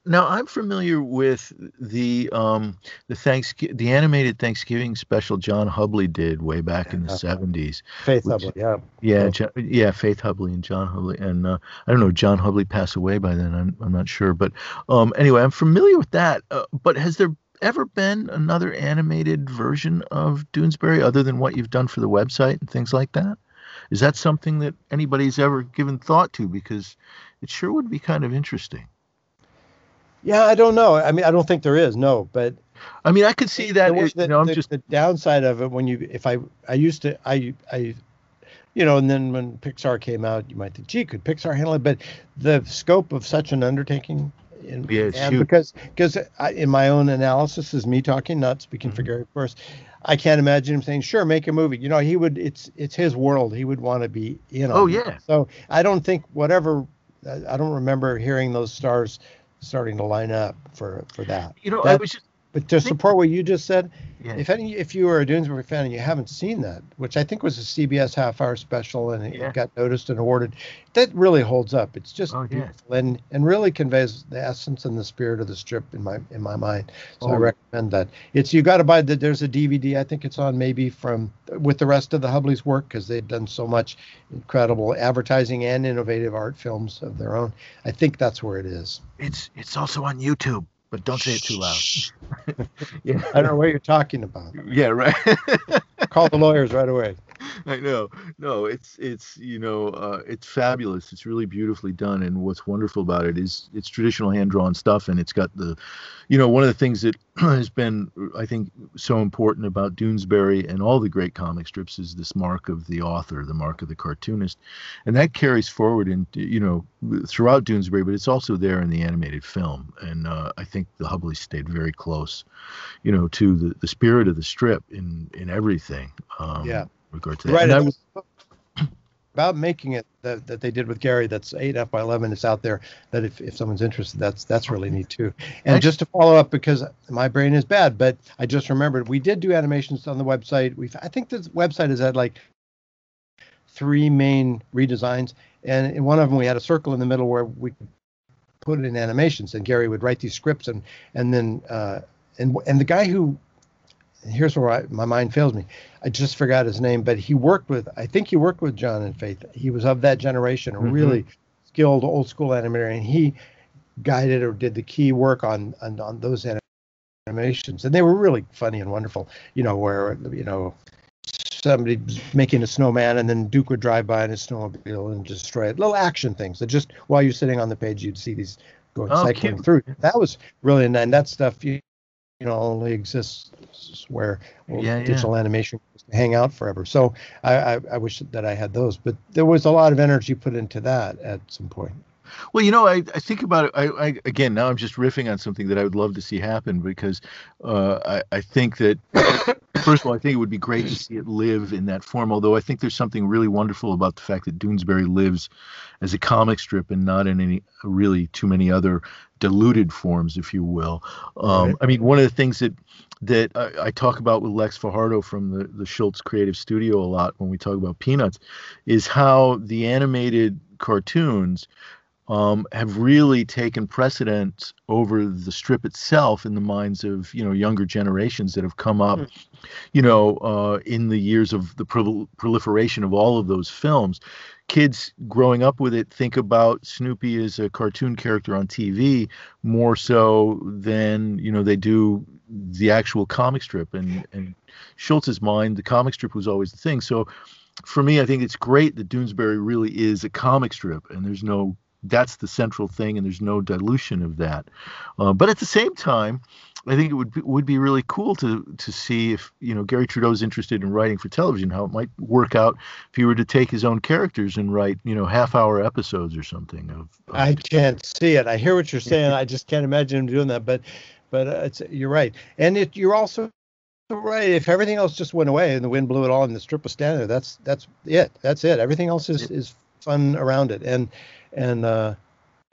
[0.07, 0.29] now?
[0.29, 2.79] I'm familiar with the um
[3.09, 7.83] the thanks the animated Thanksgiving special John Hubley did way back in the '70s.
[8.05, 11.59] Faith which, Hubley, yeah, yeah, yeah, Faith Hubley and John Hubley, and uh,
[11.89, 13.57] I don't know, John Hubley passed away by then.
[13.57, 14.53] I'm I'm not sure, but
[14.89, 16.43] um anyway, I'm familiar with that.
[16.53, 21.71] Uh, but has there ever been another animated version of Doonesbury other than what you've
[21.71, 23.37] done for the website and things like that?
[23.91, 26.49] Is that something that anybody's ever given thought to?
[26.49, 26.97] Because
[27.43, 28.87] it sure would be kind of interesting.
[30.23, 30.97] Yeah, I don't know.
[30.97, 31.97] I mean, I don't think there is.
[31.97, 32.55] No, but
[33.05, 33.97] I mean, I could see that.
[33.97, 36.39] It, the, you know, I'm the, just the downside of it when you, if I,
[36.69, 37.95] I used to, I, I,
[38.75, 41.75] you know, and then when Pixar came out, you might think, gee, could Pixar handle
[41.75, 41.83] it?
[41.83, 41.99] But
[42.37, 44.31] the scope of such an undertaking
[44.63, 46.19] in, yeah, and because because
[46.55, 48.97] in my own analysis is me talking, not speaking mm-hmm.
[48.97, 49.57] for Garry, of course.
[50.03, 52.39] I can't imagine him saying, "Sure, make a movie." You know, he would.
[52.39, 53.55] It's it's his world.
[53.55, 54.71] He would want to be in.
[54.73, 55.19] Oh yeah.
[55.19, 56.87] So I don't think whatever.
[57.27, 59.19] I don't remember hearing those stars
[59.61, 61.55] starting to line up for for that.
[61.61, 64.35] You know, that, I was just but to support what you just said, yeah.
[64.35, 67.23] if any, if you are a Doonesbury fan and you haven't seen that, which I
[67.23, 69.49] think was a CBS half-hour special and yeah.
[69.49, 70.57] it got noticed and awarded,
[70.95, 71.97] that really holds up.
[71.97, 72.97] It's just oh, beautiful yeah.
[72.97, 76.43] and and really conveys the essence and the spirit of the strip in my in
[76.43, 76.91] my mind.
[77.21, 77.35] So oh.
[77.35, 78.09] I recommend that.
[78.35, 79.21] It's you got to buy that.
[79.21, 79.97] There's a DVD.
[79.97, 83.27] I think it's on maybe from with the rest of the Hubley's work because they've
[83.27, 83.97] done so much
[84.33, 87.53] incredible advertising and innovative art films of their own.
[87.85, 89.01] I think that's where it is.
[89.21, 91.79] It's it's also on YouTube but don't say it too loud.
[93.05, 93.23] yeah.
[93.35, 94.55] I don't know what you're talking about.
[94.67, 95.15] Yeah, right.
[96.11, 97.17] Call the lawyers right away.
[97.67, 98.09] I know.
[98.39, 101.13] No, it's it's you know uh, it's fabulous.
[101.13, 105.09] It's really beautifully done, and what's wonderful about it is it's traditional hand drawn stuff,
[105.09, 105.77] and it's got the,
[106.29, 110.69] you know, one of the things that has been I think so important about Doonesbury
[110.69, 113.89] and all the great comic strips is this mark of the author, the mark of
[113.89, 114.59] the cartoonist,
[115.07, 116.85] and that carries forward into you know
[117.27, 121.07] throughout Doonesbury, but it's also there in the animated film, and uh, I think the
[121.07, 122.45] Hubley stayed very close,
[123.03, 126.13] you know, to the the spirit of the strip in in everything.
[126.39, 127.53] Um, yeah regard to that.
[127.53, 127.71] Right.
[127.71, 127.97] And
[129.35, 131.27] about making it that, that they did with Garry.
[131.27, 132.33] that's eight F by eleven.
[132.33, 132.81] It's out there.
[133.11, 135.33] That if, if someone's interested, that's that's really neat too.
[135.65, 139.09] And Actually, just to follow up, because my brain is bad, but I just remembered
[139.09, 140.77] we did do animations on the website.
[140.77, 142.39] We I think the website has had like
[143.69, 145.35] three main redesigns,
[145.65, 147.73] and in one of them we had a circle in the middle where we
[148.61, 150.83] put it in animations, and Gary would write these scripts, and
[151.15, 152.01] and then uh,
[152.39, 153.39] and and the guy who
[154.29, 155.65] here's where I, my mind fails me.
[156.03, 159.03] I just forgot his name, but he worked with, I think he worked with John
[159.03, 159.45] and Faith.
[159.55, 160.91] He was of that generation, a mm-hmm.
[160.91, 161.25] really
[161.67, 163.35] skilled old school animator, and he
[164.03, 166.47] guided or did the key work on, on, on those
[167.27, 167.85] animations.
[167.85, 170.75] And they were really funny and wonderful, you know, where, you know,
[171.63, 172.01] somebody
[172.33, 175.79] making a snowman and then Duke would drive by in his snowmobile and destroy it.
[175.79, 178.59] Little action things that just while you're sitting on the page, you'd see these
[178.95, 179.65] going oh, cycling cute.
[179.65, 179.83] through.
[180.01, 181.81] That was really, and that stuff, you,
[182.41, 183.51] you know only exists
[184.09, 185.41] where yeah, digital yeah.
[185.41, 185.79] animation
[186.13, 186.85] hang out forever.
[186.85, 187.15] So
[187.45, 190.35] I, I, I, wish that I had those, but there was a lot of energy
[190.35, 191.93] put into that at some point.
[192.53, 193.71] Well, you know, I, I think about it.
[193.75, 196.39] I, I again now I'm just riffing on something that I would love to see
[196.39, 197.21] happen because
[197.63, 198.99] uh, I, I think that
[199.85, 202.05] First of all, I think it would be great to see it live in that
[202.05, 202.33] form.
[202.33, 205.49] Although I think there's something really wonderful about the fact that Doonesbury lives
[206.01, 209.03] as a comic strip and not in any really too many other
[209.39, 211.03] diluted forms, if you will.
[211.37, 211.77] Um, right.
[211.81, 212.75] I mean, one of the things that
[213.23, 217.05] that I, I, talk about with Lex Fajardo from the the Schulz Creative Studio a
[217.07, 218.39] lot when we talk about Peanuts
[218.87, 221.69] is how the animated cartoons
[222.31, 227.51] um, have really taken precedence over the strip itself in the minds of you know
[227.51, 229.29] younger generations that have come up, mm.
[229.93, 234.21] you know, uh, in the years of the prol- proliferation of all of those films.
[234.69, 239.29] Kids growing up with it think about Snoopy as a cartoon character on TV
[239.65, 243.93] more so than you know they do the actual comic strip.
[243.93, 244.55] And and
[244.97, 247.01] Schulz's mind, the comic strip was always the thing.
[247.01, 247.27] So
[247.85, 251.43] for me, I think it's great that Doonesbury really is a comic strip, and there's
[251.43, 254.67] no that's the central thing, and there's no dilution of that.
[255.19, 256.41] Uh, but at the same time,
[256.87, 259.85] I think it would be, would be really cool to to see if you know
[259.85, 262.77] Garry Trudeau's interested in writing for television, how it might work out
[263.11, 266.37] if he were to take his own characters and write you know half hour episodes
[266.37, 266.91] or something.
[266.91, 268.47] Of, of I can't see it.
[268.47, 269.33] I hear what you're saying.
[269.33, 270.65] I just can't imagine him doing that.
[270.65, 270.81] But
[271.31, 273.51] but uh, it's you're right, and it, you're also
[274.09, 274.49] right.
[274.49, 276.83] If everything else just went away and the wind blew it all and the strip
[276.83, 278.33] was standing there, that's that's it.
[278.41, 278.79] That's it.
[278.79, 281.09] Everything else is is fun around it, and
[281.53, 282.15] and uh,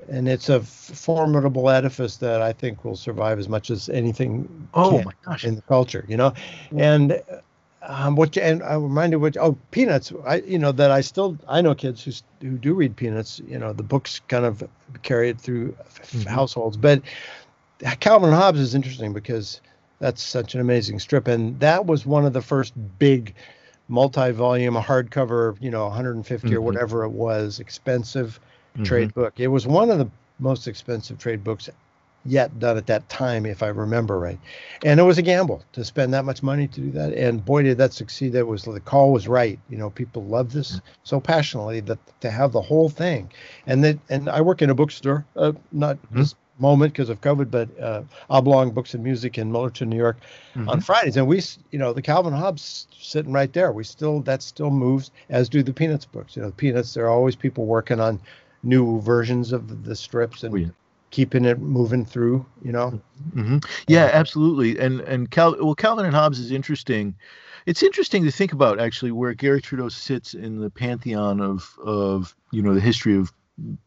[0.09, 4.67] and it's a formidable edifice that I think will survive as much as anything.
[4.73, 5.43] Oh my gosh!
[5.43, 6.33] In the culture, you know,
[6.75, 7.21] and
[7.81, 10.13] um, what and I'm reminded what oh Peanuts.
[10.25, 12.11] I you know that I still I know kids who
[12.47, 13.41] who do read Peanuts.
[13.47, 14.67] You know the books kind of
[15.03, 16.27] carry it through mm-hmm.
[16.27, 17.01] households, but
[17.99, 19.61] Calvin and Hobbes is interesting because
[19.99, 23.33] that's such an amazing strip, and that was one of the first big
[23.89, 26.57] multi-volume hardcover, you know, 150 mm-hmm.
[26.57, 28.39] or whatever it was, expensive
[28.77, 28.85] mm-hmm.
[28.85, 29.33] trade book.
[29.37, 30.09] It was one of the
[30.39, 31.69] most expensive trade books
[32.25, 34.39] yet done at that time, if I remember right.
[34.83, 37.13] And it was a gamble to spend that much money to do that.
[37.13, 38.33] And boy, did that succeed.
[38.33, 39.59] That was the call was right.
[39.69, 43.31] You know, people love this so passionately that to have the whole thing.
[43.65, 46.19] And that, and I work in a bookstore, uh, not mm-hmm.
[46.19, 50.17] this moment because of COVID, but uh, Oblong Books and Music in Millerton, New York,
[50.55, 50.67] mm-hmm.
[50.69, 51.15] on Fridays.
[51.15, 51.41] And we,
[51.71, 53.71] you know, the Calvin Hobbes sitting right there.
[53.71, 56.35] We still that still moves, as do the Peanuts books.
[56.35, 56.93] You know, the Peanuts.
[56.93, 58.19] There are always people working on
[58.68, 60.53] new versions of the strips and.
[60.53, 60.68] Oh, yeah.
[61.10, 63.02] Keeping it moving through, you know.
[63.34, 63.60] Mm-hmm.
[63.88, 64.77] Yeah, absolutely.
[64.77, 67.15] And and Cal, well, Calvin and Hobbes is interesting.
[67.65, 72.35] It's interesting to think about actually where Garry Trudeau sits in the pantheon of of
[72.52, 73.31] you know the history of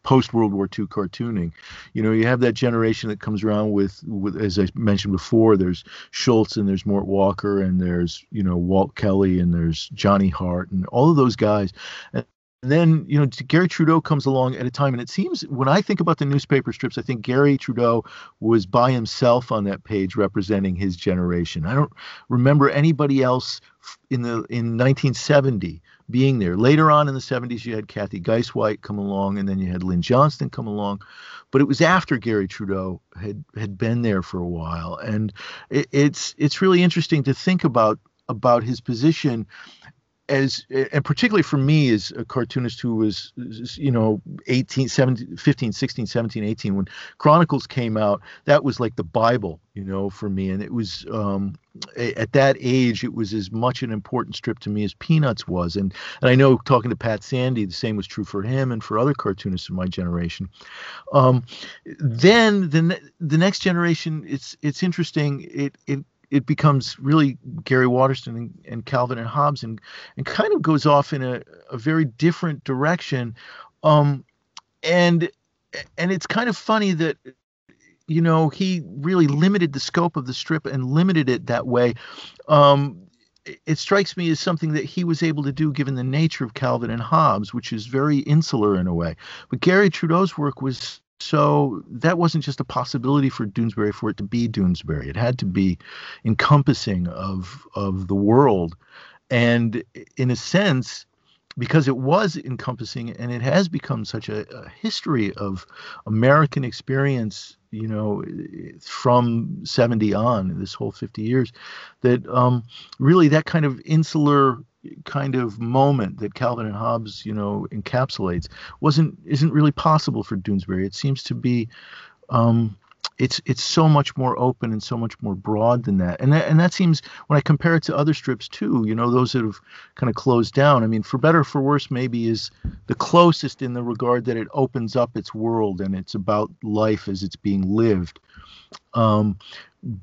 [0.03, 1.53] post World War II cartooning.
[1.93, 5.57] You know, you have that generation that comes around with, with, as I mentioned before,
[5.57, 10.29] there's Schulz and there's Mort Walker and there's, you know, Walt Kelly and there's Johnny
[10.29, 11.73] Hart and all of those guys.
[12.13, 12.25] And,
[12.63, 15.67] and then, you know, Garry Trudeau comes along at a time, and it seems when
[15.67, 18.05] I think about the newspaper strips, I think Garry Trudeau
[18.41, 21.65] was by himself on that page representing his generation.
[21.65, 21.93] I don't
[22.29, 23.63] remember anybody else
[24.11, 25.81] in the in 1970
[26.11, 26.55] being there.
[26.55, 29.83] Later on in the 70s, you had Cathy Guisewite come along, and then you had
[29.83, 31.01] Lynn Johnston come along.
[31.53, 35.33] But it was after Garry Trudeau had had been there for a while, and
[35.71, 39.47] it, it's it's really interesting to think about about his position
[40.31, 43.33] as and particularly for me as a cartoonist who was
[43.77, 46.87] you know 18 17 15 16 17 18 when
[47.19, 50.51] chronicles came out that was like the bible you know for me.
[50.51, 51.55] And it was um,
[51.97, 55.77] at that age it was as much an important strip to me as peanuts was.
[55.77, 58.83] And and i know talking to pat sandy the same was true for him and
[58.83, 60.49] for other cartoonists of my generation.
[61.13, 61.45] Um,
[61.99, 65.47] then the the next generation it's it's interesting.
[65.51, 69.81] It it it becomes really Gary Watterson and, and, Calvin and Hobbes and,
[70.17, 73.35] and kind of goes off in a, a very different direction.
[73.83, 74.25] Um,
[74.83, 75.31] and
[75.99, 77.17] and it's kind of funny that
[78.07, 81.95] you know he really limited the scope of the strip and limited it that way.
[82.49, 83.03] Um,
[83.67, 86.55] it strikes me as something that he was able to do given the nature of
[86.55, 89.17] Calvin and Hobbes, which is very insular in a way.
[89.49, 94.17] But Garry Trudeau's work was so that wasn't just a possibility for Doonesbury for it
[94.17, 95.07] to be Doonesbury.
[95.07, 95.79] It had to be
[96.25, 98.77] encompassing of of the world.
[99.31, 99.85] And
[100.17, 101.07] in a sense,
[101.59, 105.67] because it was encompassing and it has become such a, a history of
[106.07, 108.25] American experience, you know,
[108.81, 111.53] from 70 on, this whole 50 years,
[112.01, 112.65] that um,
[112.99, 114.59] really that kind of insular
[115.05, 118.49] kind of moment that Calvin and Hobbes, you know, encapsulates
[118.81, 120.85] wasn't isn't really possible for Doonesbury.
[120.85, 121.69] It seems to be
[122.31, 122.77] um,
[123.19, 126.21] it's it's so much more open and so much more broad than that.
[126.21, 129.11] And that and that seems when I compare it to other strips too, you know,
[129.11, 129.61] those that have
[129.95, 130.83] kind of closed down.
[130.83, 132.51] I mean, for better for worse, maybe is
[132.87, 137.09] the closest in the regard that it opens up its world and it's about life
[137.09, 138.19] as it's being lived.
[138.95, 139.39] Um,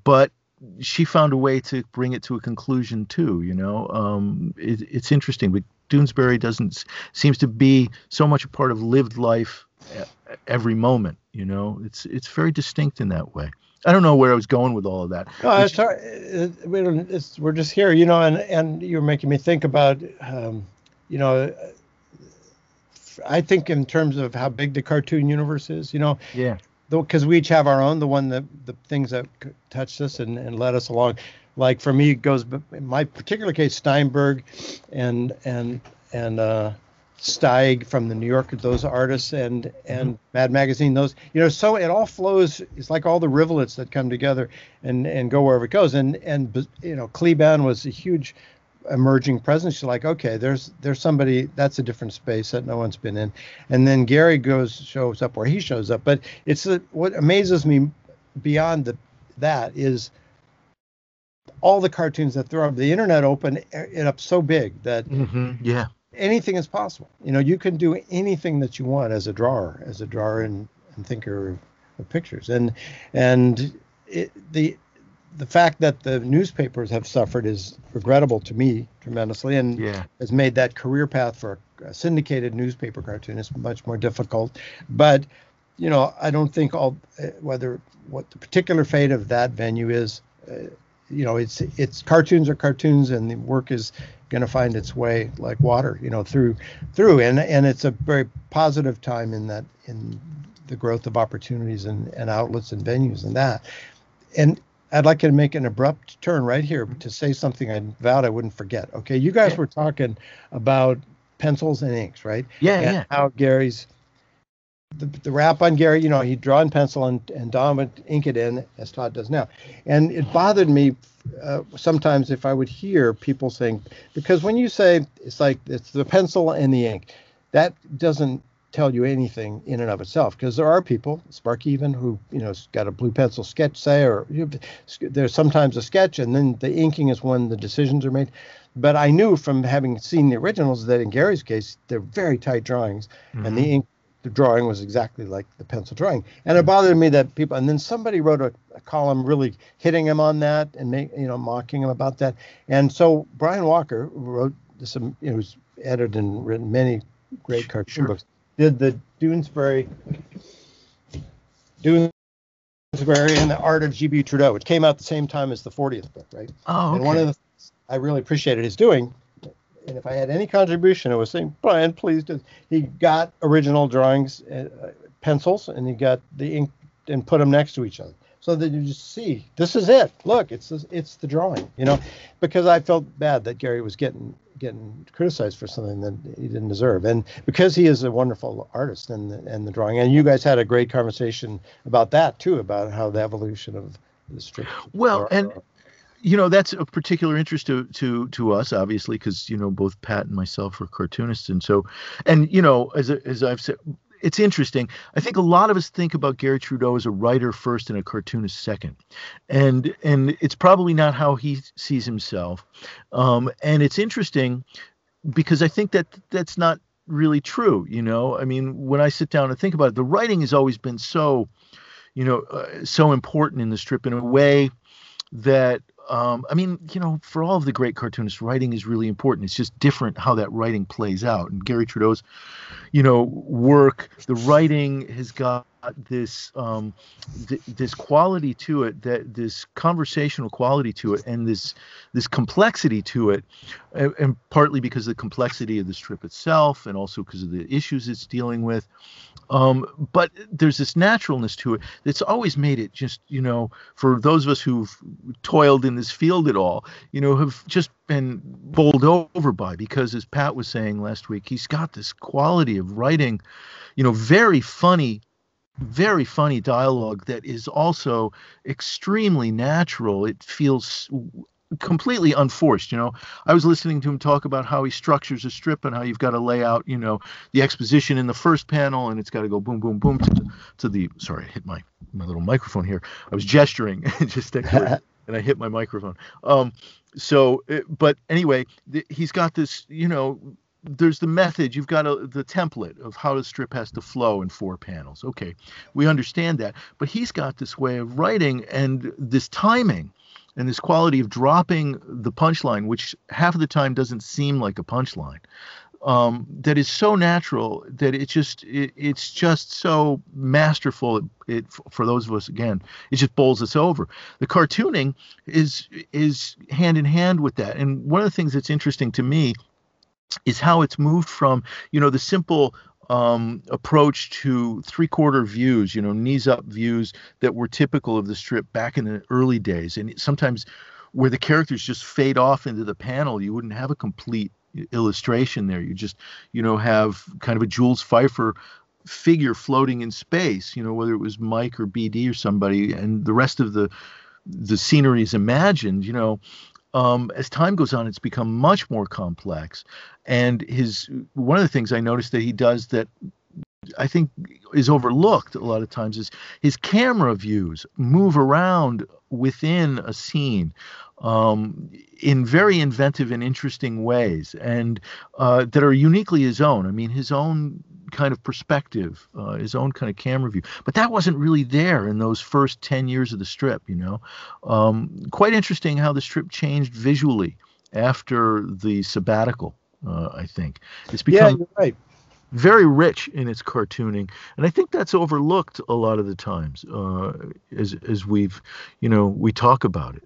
[0.03, 0.32] but
[0.80, 3.41] she found a way to bring it to a conclusion too.
[3.41, 6.84] You know, um, it, it's interesting, but Doonesbury doesn't
[7.14, 9.66] seems to be so much a part of lived life
[10.47, 11.18] every moment.
[11.34, 13.51] You know, it's it's very distinct in that way.
[13.85, 15.27] I don't know where I was going with all of that.
[15.43, 15.77] No, it's,
[16.65, 20.01] we don't, it's, we're just here, you know, and, and you're making me think about,
[20.19, 20.65] um,
[21.09, 21.53] you know,
[23.26, 26.57] I think in terms of how big the cartoon universe is, you know, yeah,
[26.89, 29.26] because we each have our own, the one that the things that
[29.69, 31.19] touched us and, and led us along.
[31.55, 34.43] Like for me, it goes in my particular case, Steinberg,
[34.91, 35.81] and and
[36.14, 36.72] and uh,
[37.19, 40.23] Steig from the New Yorker, those artists, and and mm-hmm.
[40.34, 42.61] Mad Magazine, those you know, so it all flows.
[42.76, 44.49] It's like all the rivulets that come together
[44.84, 45.94] and and go wherever it goes.
[45.94, 48.35] And and you know, Kliban was a huge
[48.91, 49.81] emerging presence.
[49.81, 53.34] You're like, okay, there's there's somebody that's a different space that no one's been in.
[53.69, 56.02] And then Gary goes shows up where he shows up.
[56.03, 57.89] But it's a, what amazes me
[58.41, 58.98] beyond the
[59.39, 60.11] that is
[61.61, 62.76] all the cartoons that throw up.
[62.76, 65.53] The internet open it up so big that mm-hmm.
[65.61, 65.88] yeah
[66.18, 67.10] anything is possible.
[67.23, 70.41] You know, you can do anything that you want as a drawer, as a drawer
[70.41, 71.60] and, and thinker of,
[71.99, 72.49] of pictures.
[72.49, 72.73] And
[73.14, 73.73] and
[74.07, 74.77] it, the
[75.38, 80.03] the fact that the newspapers have suffered is regrettable to me tremendously, and yeah.
[80.19, 84.57] has made that career path for a syndicated newspaper cartoonist much more difficult.
[84.89, 85.26] But
[85.77, 87.80] you know, I don't think all uh, whether
[88.10, 90.22] what the particular fate of that venue is.
[90.49, 90.69] Uh,
[91.10, 93.94] you know, it's it's cartoons are cartoons, and the work is
[94.30, 96.56] going to find its way like water, you know, through
[96.94, 100.20] through, and and it's a very positive time in that in
[100.68, 103.64] the growth of opportunities and, and outlets and venues and that.
[104.36, 104.60] And
[104.91, 106.99] I'd like to make an abrupt turn right here mm-hmm.
[106.99, 108.94] to say something I vowed I wouldn't forget.
[108.94, 110.18] Okay, you guys were talking
[110.52, 110.98] about
[111.38, 112.45] pencils and inks, right?
[112.60, 113.04] Yeah, and yeah.
[113.10, 113.88] How Garry's
[114.95, 118.04] the, the rap on Garry, you know, he'd draw in pencil and, and Don would
[118.08, 119.48] ink it in as Todd does now.
[119.86, 120.95] And it bothered me
[121.41, 123.84] uh, sometimes if I would hear people saying,
[124.14, 127.14] because when you say it's like it's the pencil and the ink,
[127.52, 128.41] that doesn't
[128.72, 132.40] tell you anything in and of itself because there are people, Spark even, who, you
[132.40, 134.60] know, got a blue pencil sketch, say, or you know,
[135.02, 138.32] there's sometimes a sketch and then the inking is when the decisions are made.
[138.76, 142.64] But I knew from having seen the originals that in Garry's case, they're very tight
[142.64, 143.45] drawings mm-hmm.
[143.45, 143.72] and the mm-hmm.
[143.72, 143.86] ink
[144.23, 146.23] the drawing was exactly like the pencil drawing.
[146.45, 150.06] And it bothered me that people, and then somebody wrote a, a, column really hitting
[150.06, 152.35] him on that and make, you know, mocking him about that.
[152.68, 154.53] And so Brian Walker wrote
[154.84, 157.02] some, um, you know, who's edited and written many
[157.44, 158.07] great cartoon sure.
[158.07, 158.26] books,
[158.57, 159.88] did the Doonesbury,
[161.84, 162.11] Doonesbury
[163.38, 164.23] and the Art of G.B.
[164.23, 166.52] Trudeau, which came out the same time as the 40th book, right?
[166.65, 166.95] Oh, okay.
[166.98, 169.14] And one of the things I really appreciated his doing
[169.88, 172.39] and if I had any contribution, I was saying, Brian, please do.
[172.69, 174.91] He got original drawings, uh,
[175.22, 176.72] pencils, and he got the ink
[177.07, 180.11] and put them next to each other so that you just see this is it.
[180.26, 181.99] Look, it's it's the drawing, you know,
[182.39, 186.68] because I felt bad that Garry was getting getting criticized for something that he didn't
[186.68, 190.43] deserve, and because he is a wonderful artist and and the drawing, and you guys
[190.43, 193.97] had a great conversation about that too, about how the evolution of
[194.30, 194.68] the strip.
[194.93, 195.51] Well, and
[196.22, 199.99] you know that's a particular interest to to to us obviously because you know both
[200.02, 201.49] pat and myself are cartoonists.
[201.49, 201.85] And so
[202.26, 203.77] and you know as as i've said
[204.23, 204.89] it's interesting.
[205.15, 207.99] I think a lot of us think about garry trudeau as a writer first and
[207.99, 208.95] a cartoonist second.
[209.48, 212.65] And and it's probably not how he sees himself.
[213.11, 214.64] Um, and it's interesting
[215.30, 218.38] because i think that that's not really true you know?
[218.38, 220.98] I mean when i sit down and think about it the writing has always been
[220.98, 221.48] so
[222.14, 224.69] you know uh, so important in the strip in a way
[225.32, 229.08] that um, I mean, you know, for all of the great cartoonists, writing is really
[229.08, 229.45] important.
[229.45, 231.52] It's just different how that writing plays out.
[231.52, 232.24] And Garry Trudeau's,
[232.91, 235.68] you know, work, the writing has got
[236.09, 236.93] this um,
[237.47, 241.73] th- this quality to it, that this conversational quality to it, and this
[242.14, 243.43] this complexity to it,
[243.93, 247.51] and, and partly because of the complexity of the strip itself, and also because of
[247.51, 248.88] the issues it's dealing with.
[249.49, 254.19] Um, but there's this naturalness to it that's always made it just, you know, for
[254.19, 254.95] those of us who've
[255.43, 260.14] toiled in this field at all, you know, have just been bowled over by because,
[260.15, 263.39] as Pat was saying last week, he's got this quality of writing,
[263.95, 265.22] you know, very funny
[265.80, 268.32] very funny dialogue that is also
[268.66, 270.26] extremely natural.
[270.26, 271.10] It feels
[271.80, 273.12] completely unforced you know?
[273.45, 276.20] I was listening to him talk about how he structures a strip and how you've
[276.20, 277.20] got to lay out you know
[277.52, 280.45] the exposition in the first panel and it's got to go boom boom boom to,
[280.78, 281.82] to the sorry i hit my
[282.14, 283.02] my little microphone here.
[283.32, 286.16] I was gesturing just and i hit my microphone.
[286.44, 286.72] Um
[287.16, 290.40] so but anyway the, he's got this you know
[290.84, 294.41] there's the method you've got a, the template of how the strip has to flow
[294.41, 295.56] in four panels okay
[295.94, 300.12] we understand that but he's got this way of writing and this timing
[300.58, 304.80] and this quality of dropping the punchline, which half of the time doesn't seem like
[304.80, 305.40] a punchline,
[306.04, 311.18] um, that is so natural that it just it, it's just so masterful.
[311.18, 312.82] It, it, for those of us again,
[313.12, 314.08] it just bowls us over.
[314.40, 318.70] The cartooning is is hand in hand with that, and one of the things that's
[318.70, 319.54] interesting to me
[320.45, 322.76] is how it's moved from you know the simple
[323.10, 328.28] um, approach to three quarter views, you know, knees up views that were typical of
[328.28, 329.98] the strip back in the early days.
[329.98, 330.66] And sometimes
[331.14, 334.52] where the characters just fade off into the panel, you wouldn't have a complete
[334.91, 335.82] illustration there.
[335.82, 336.18] You just,
[336.52, 338.54] you know, have kind of a Jules Feiffer
[339.06, 343.26] figure floating in space, you know, whether it was Mike or BD or somebody, and
[343.26, 343.90] the rest of the
[344.45, 346.40] the scenery is imagined, you know.
[346.93, 349.84] Um, as time goes on, it's become much more complex.
[350.26, 353.07] And his one of the things I noticed that he does that
[353.97, 354.30] I think
[354.73, 356.31] is overlooked a lot of times is
[356.61, 360.73] his camera views move around within a scene
[361.19, 361.89] um,
[362.22, 364.99] in very inventive and interesting ways, and
[365.38, 366.85] uh, that are uniquely his own.
[366.85, 370.61] I mean, his own kind of perspective, uh, his own kind of camera view.
[370.85, 374.22] But that wasn't really there in those first 10 years of the strip, you know.
[374.64, 377.57] Um, quite interesting how the strip changed visually
[377.94, 379.76] after the sabbatical,
[380.07, 380.80] uh, I think.
[381.11, 381.95] It's become yeah, you're right
[382.52, 386.86] very rich in its cartooning, and I think that's overlooked a lot of the times
[386.86, 387.34] uh,
[387.76, 388.61] as as we've
[388.99, 390.24] you know we talk about it.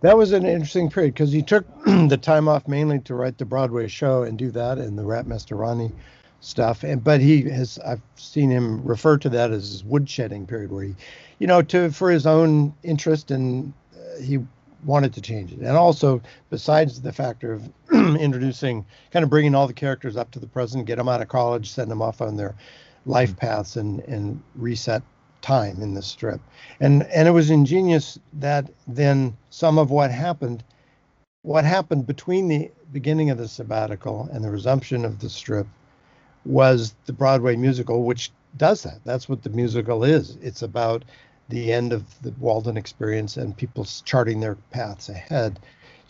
[0.00, 3.44] That was an interesting period because he took the time off mainly to write the
[3.44, 5.92] Broadway show and do that and the Rap Master Ronnie
[6.40, 6.82] stuff.
[6.82, 10.84] And but he has I've seen him refer to that as his woodshedding period where
[10.84, 10.94] he,
[11.38, 14.40] you know, to for his own interest and uh, he
[14.84, 15.60] wanted to change it.
[15.60, 16.20] And also,
[16.50, 17.70] besides the factor of
[18.18, 21.28] introducing, kind of bringing all the characters up to the present, get them out of
[21.28, 22.54] college, send them off on their
[23.06, 25.02] life paths, and and reset
[25.42, 26.40] time in the strip.
[26.80, 30.64] And and it was ingenious that then some of what happened,
[31.42, 35.66] what happened between the beginning of the sabbatical and the resumption of the strip,
[36.44, 39.00] was the Broadway musical, which does that.
[39.04, 40.36] That's what the musical is.
[40.42, 41.04] It's about
[41.48, 45.58] the end of the Walden experience and people charting their paths ahead.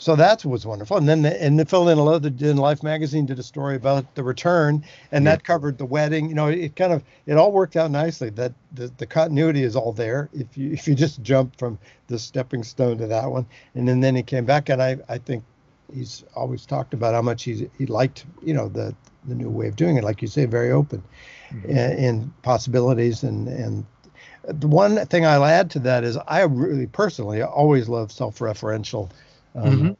[0.02, 0.96] So that was wonderful.
[0.96, 4.24] And then the, and the Phil Linalow in Life magazine did a story about the
[4.24, 5.30] return, and yeah.
[5.30, 6.28] that covered the wedding.
[6.28, 8.28] You know, it kind of it all worked out nicely.
[8.30, 10.28] That the, the continuity is all there.
[10.32, 13.46] If you if you just jump from the stepping stone to that one,
[13.76, 15.44] and then then he came back, and I I think
[15.94, 18.96] he's always talked about how much he's he liked you know the
[19.28, 20.02] the new way of doing it.
[20.02, 21.00] Like you say, very open
[21.52, 21.70] mm-hmm.
[21.70, 23.86] in, in possibilities and and
[24.48, 29.08] the one thing I'll add to that is I really personally always love self-referential
[29.54, 29.92] um, mm-hmm.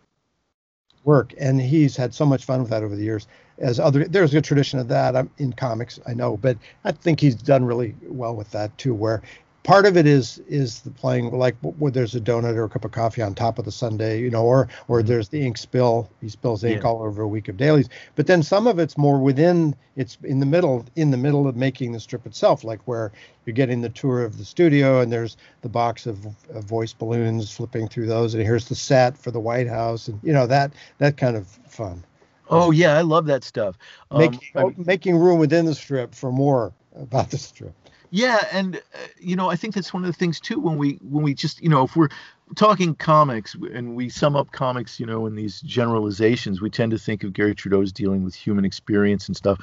[1.05, 3.27] work, and he's had so much fun with that over the years.
[3.59, 7.35] As other, there's a tradition of that in comics, I know, but I think he's
[7.35, 9.23] done really well with that too, where
[9.63, 12.85] part of it is is the playing like where there's a donut or a cup
[12.85, 15.09] of coffee on top of the sunday you know or or mm-hmm.
[15.09, 16.89] there's the ink spill he spills ink yeah.
[16.89, 20.41] all over a week of dailies but then some of it's more within it's in
[20.41, 23.13] the middle in the middle of making the strip itself like where
[23.45, 27.53] you're getting the tour of the studio and there's the box of, of voice balloons
[27.53, 30.73] flipping through those and here's the set for the white house and you know that
[30.99, 32.03] that kind of fun
[32.51, 33.79] oh yeah i love that stuff
[34.11, 37.75] um, making, I making room within the strip for more about the strip
[38.13, 40.99] yeah, and uh, you know, I think that's one of the things too when we
[41.01, 42.11] when we just you know if we're
[42.55, 46.99] talking comics and we sum up comics, you know, in these generalizations, we tend to
[46.99, 49.59] think of garry Trudeau as dealing with human experience and stuff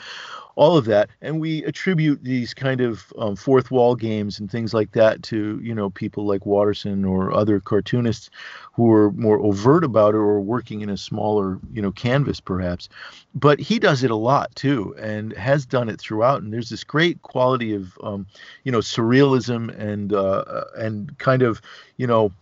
[0.60, 4.74] all of that and we attribute these kind of um, fourth wall games and things
[4.74, 8.30] like that to you know people like watterson or other cartoonists
[8.74, 12.90] who are more overt about it or working in a smaller you know canvas perhaps.
[13.34, 16.84] But he does it a lot too and has done it throughout and there's this
[16.84, 18.28] great quality of um,
[18.66, 21.62] you know surrealism and uh, and kind of
[21.96, 22.34] you know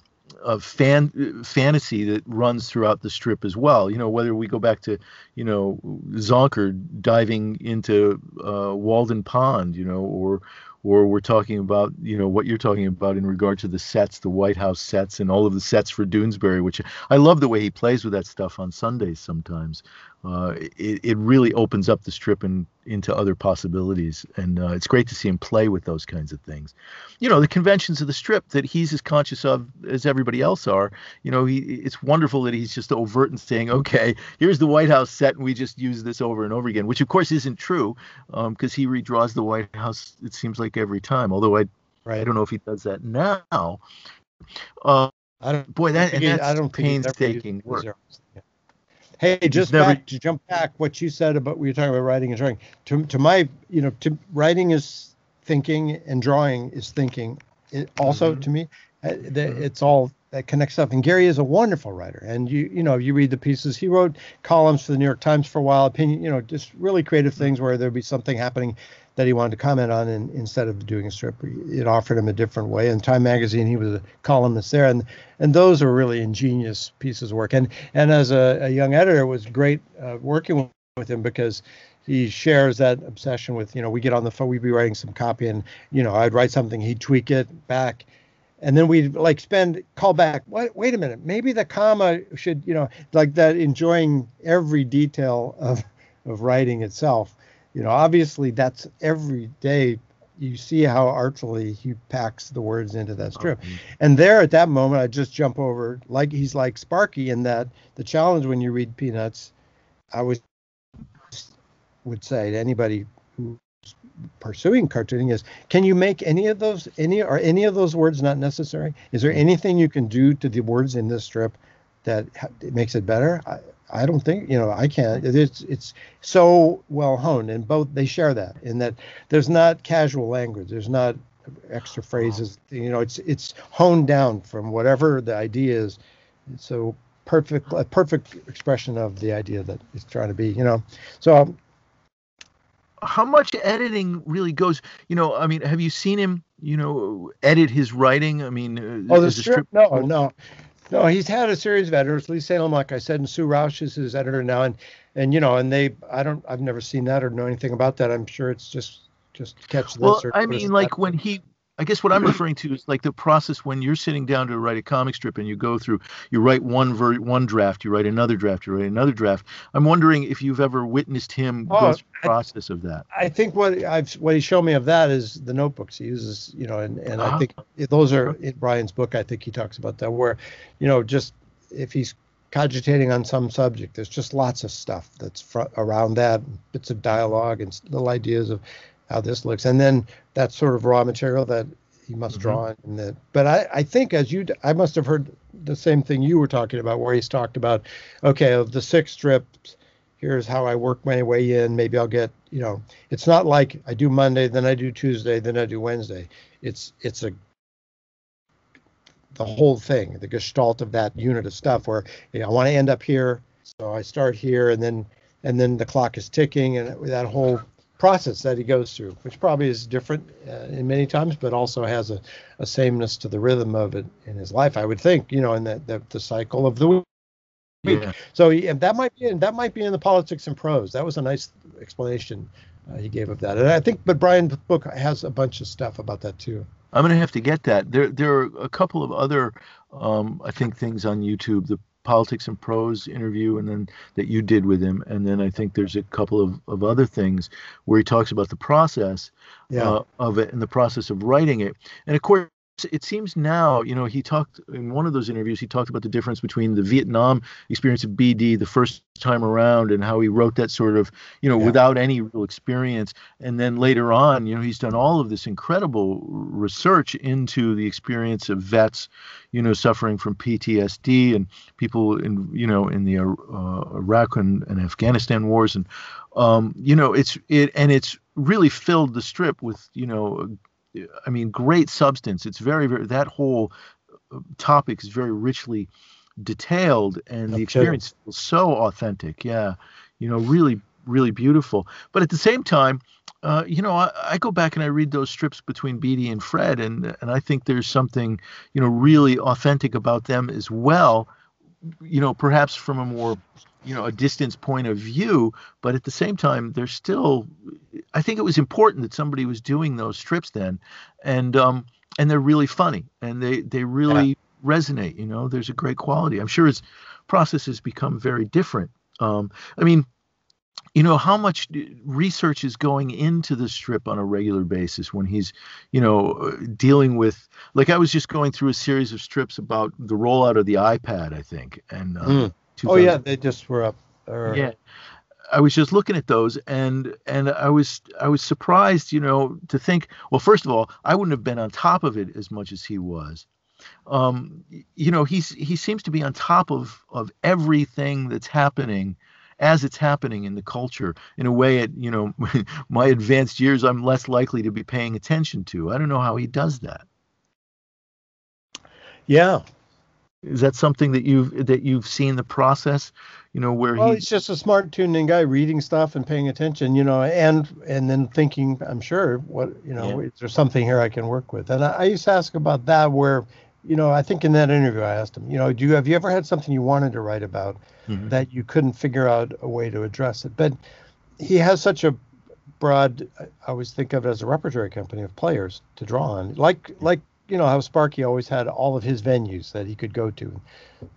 [0.44, 3.90] of fan fantasy that runs throughout the strip as well.
[3.90, 4.98] You know, whether we go back to,
[5.36, 5.80] you know,
[6.12, 10.42] Zonker diving into uh, Walden Pond, you know, or
[10.84, 14.20] or we're talking about you know what you're talking about in regard to the sets,
[14.20, 17.50] the White House sets, and all of the sets for Doonesbury, which I love the
[17.50, 19.20] way he plays with that stuff on Sundays.
[19.20, 19.84] Sometimes
[20.26, 24.88] uh, it it really opens up the strip and into other possibilities, and uh, it's
[24.88, 26.74] great to see him play with those kinds of things.
[27.20, 30.68] You know, the conventions of the strip that he's as conscious of as everybody else
[30.68, 30.92] are.
[31.24, 34.90] You know, he it's wonderful that he's just overt and saying, okay, here's the White
[34.90, 37.58] House set, and we just use this over and over again, which of course isn't
[37.58, 37.96] true,
[38.28, 40.16] because um, he redraws the White House.
[40.24, 41.32] It seems like every time.
[41.32, 41.66] Although I,
[42.06, 42.22] right.
[42.22, 43.80] I don't know if he does that now.
[44.84, 45.10] Uh,
[45.42, 45.76] I don't.
[45.76, 47.86] Boy, that and that's I don't painstaking work.
[49.20, 49.86] Hey, just never...
[49.86, 52.58] back to jump back what you said about we were talking about writing and drawing.
[52.86, 57.42] To to my, you know, to writing is thinking and drawing is thinking.
[57.72, 58.42] It also mm-hmm.
[58.42, 58.68] to me,
[59.04, 59.64] uh, mm-hmm.
[59.64, 60.92] it's all that connects stuff.
[60.92, 62.24] And Garry is a wonderful writer.
[62.26, 63.78] And you you know you read the pieces.
[63.78, 65.86] He wrote columns for the New York Times for a while.
[65.86, 68.76] Opinion, you know, just really creative things where there'd be something happening
[69.18, 72.28] that he wanted to comment on, and instead of doing a strip, it offered him
[72.28, 72.88] a different way.
[72.88, 75.04] In Time Magazine, he was a columnist there, and
[75.40, 77.54] and those are really ingenious pieces of work.
[77.54, 81.64] And and as a, a young editor, it was great uh, working with him because
[82.06, 84.96] he shares that obsession with you know we get on the phone we'd be writing
[84.96, 88.06] some copy and you know i'd write something he'd tweak it back
[88.62, 92.64] and then we'd like spend call back wait, wait a minute maybe the comma should
[92.66, 95.84] you know like that enjoying every detail of
[96.26, 97.37] of writing itself
[97.78, 100.00] you know obviously that's every day
[100.40, 103.76] you see how artfully he packs the words into that strip mm-hmm.
[104.00, 107.68] and there at that moment i just jump over like he's like sparky in that
[107.94, 109.54] the challenge when you read peanuts
[110.12, 110.42] i was
[112.04, 113.06] would say to anybody
[113.36, 113.60] who's
[114.40, 118.22] pursuing cartooning is can you make any of those any are any of those words
[118.24, 118.94] not necessary?
[119.12, 121.56] Is there anything you can do to the words in this strip
[122.06, 122.26] that
[122.74, 123.42] makes it better?
[123.46, 123.60] I,
[123.90, 128.06] I don't think you know I can't it's it's so well honed and both they
[128.06, 128.96] share that in that
[129.30, 131.16] there's not casual language there's not
[131.70, 136.00] extra phrases you know it's it's honed down from whatever the idea is.
[136.58, 136.96] So
[137.26, 140.84] perfect a perfect expression of the idea that it's trying to be you know.
[141.20, 141.56] So
[143.04, 147.32] how much editing really goes you know i mean have you seen him you know
[147.44, 148.44] edit his writing?
[148.44, 150.32] I mean uh, oh the strip, no no
[150.92, 152.30] no he's had a series of editors.
[152.30, 154.64] Lee salem like i said and sue roush is his editor now.
[154.64, 154.76] And
[155.16, 157.98] and you know and they i don't i've never seen that or know anything about
[157.98, 158.12] that.
[158.12, 159.02] I'm sure it's just
[159.34, 161.42] just catch this well i mean like when he
[161.78, 164.58] I guess what I'm referring to is like the process when you're sitting down to
[164.58, 166.00] write a comic strip and you go through,
[166.32, 169.46] you write one ver- one draft, you write another draft, you write another draft.
[169.74, 173.06] I'm wondering if you've ever witnessed him oh, go through the process of that.
[173.16, 176.54] I think what I've what he showed me of that is the notebooks he uses,
[176.58, 177.36] you know, and and uh-huh.
[177.36, 177.54] I think
[177.90, 179.16] those are in Brian's book.
[179.16, 180.38] I think he talks about that where,
[180.80, 181.34] you know, just
[181.72, 182.16] if he's
[182.52, 186.42] cogitating on some subject, there's just lots of stuff that's fr- around that,
[186.72, 188.62] bits of dialogue and little ideas of
[189.10, 191.66] how this looks, and then that sort of raw material that
[192.08, 192.42] he must mm-hmm.
[192.42, 192.96] draw in.
[192.96, 195.32] That, but I, I think as you, I must have heard
[195.66, 197.86] the same thing you were talking about, where he's talked about,
[198.24, 199.76] okay, of the six strips,
[200.18, 201.76] here's how I work my way in.
[201.76, 205.40] Maybe I'll get, you know, it's not like I do Monday, then I do Tuesday,
[205.40, 206.28] then I do Wednesday.
[206.62, 207.32] It's it's a
[209.36, 212.04] the whole thing, the gestalt of that unit of stuff, where
[212.34, 215.06] you know, I want to end up here, so I start here, and then
[215.44, 217.62] and then the clock is ticking, and that whole
[217.98, 221.84] process that he goes through, which probably is different uh, in many times, but also
[221.86, 222.22] has a,
[222.60, 224.78] a sameness to the rhythm of it in his life.
[224.78, 227.04] I would think, you know, in that the, the cycle of the week.
[227.84, 228.12] Yeah.
[228.34, 230.92] So he, that might be in, that might be in the politics and prose.
[230.92, 231.52] That was a nice
[231.82, 232.50] explanation
[232.92, 235.68] uh, he gave of that, and I think, but Brian's book has a bunch of
[235.68, 236.66] stuff about that too.
[236.94, 237.92] I'm gonna have to get that.
[237.92, 239.54] There, there are a couple of other,
[239.92, 241.68] um, I think, things on YouTube.
[241.68, 243.86] The politics and prose interview and then
[244.16, 247.06] that you did with him and then i think there's a couple of, of other
[247.06, 247.50] things
[247.84, 249.30] where he talks about the process
[249.70, 249.84] yeah.
[249.84, 251.76] uh, of it and the process of writing it
[252.08, 252.48] and of course
[252.86, 256.04] it seems now, you know, he talked in one of those interviews, he talked about
[256.04, 260.28] the difference between the Vietnam experience of BD the first time around and how he
[260.28, 261.66] wrote that sort of, you know, yeah.
[261.66, 263.14] without any real experience.
[263.40, 267.86] And then later on, you know, he's done all of this incredible research into the
[267.86, 269.10] experience of vets,
[269.52, 271.48] you know, suffering from PTSD and
[271.78, 275.76] people in, you know, in the uh, Iraq and, and Afghanistan wars.
[275.76, 275.88] And,
[276.36, 280.58] um, you know, it's, it, and it's really filled the strip with, you know,
[281.26, 282.46] I mean, great substance.
[282.46, 283.72] It's very, very that whole
[284.32, 285.88] uh, topic is very richly
[286.42, 289.44] detailed, and the experience feels so authentic.
[289.44, 289.76] Yeah,
[290.20, 291.88] you know, really, really beautiful.
[292.12, 293.02] But at the same time,
[293.44, 296.42] uh, you know, I, I, go back and I read those strips between BD and
[296.42, 298.40] Phred, and and I think there's something,
[298.74, 301.28] you know, really authentic about them as well.
[302.02, 303.38] You know, perhaps from a more
[303.86, 307.48] you know a distance point of view but at the same time there's still
[308.14, 310.80] i think it was important that somebody was doing those strips then
[311.24, 311.86] and um
[312.20, 314.36] and they're really funny and they they really yeah.
[314.66, 316.82] resonate you know there's a great quality i'm sure his
[317.28, 320.06] process has become very different um i mean
[320.94, 321.68] you know how much
[322.06, 325.54] research is going into the strip on a regular basis when he's
[325.92, 329.94] you know dealing with like i was just going through a series of strips about
[330.00, 332.54] the rollout of the ipad i think and um, mm.
[332.86, 333.96] Oh yeah, they just were up.
[334.28, 334.54] Or...
[334.56, 334.72] Yeah.
[335.52, 339.58] I was just looking at those and and I was I was surprised, you know,
[339.70, 342.52] to think, well, first of all, I wouldn't have been on top of it as
[342.52, 343.48] much as he was.
[344.08, 344.64] Um,
[344.96, 349.16] you know, he's he seems to be on top of of everything that's happening
[349.60, 352.34] as it's happening in the culture in a way at you know
[352.90, 355.92] my advanced years I'm less likely to be paying attention to.
[355.92, 357.08] I don't know how he does that.
[359.26, 359.62] Yeah,
[360.48, 363.12] is that something that you've that you've seen the process?
[363.54, 366.26] You know, where well, he, he's just a smart, tuned in guy, reading stuff and
[366.26, 366.96] paying attention.
[366.96, 370.28] You know, and and then thinking, I'm sure, what you know, yeah.
[370.28, 371.70] is there something here I can work with?
[371.70, 373.46] And I, I used to ask about that, where
[373.88, 376.08] you know, I think in that interview I asked him, you know, do you have
[376.08, 378.30] you ever had something you wanted to write about mm-hmm.
[378.30, 380.52] that you couldn't figure out a way to address it?
[380.58, 380.74] But
[381.40, 382.14] he has such a
[382.80, 386.56] broad I always think of it as a repertory company of players to draw on.
[386.56, 390.14] Like like you know how Sparky always had all of his venues that he could
[390.14, 390.62] go to,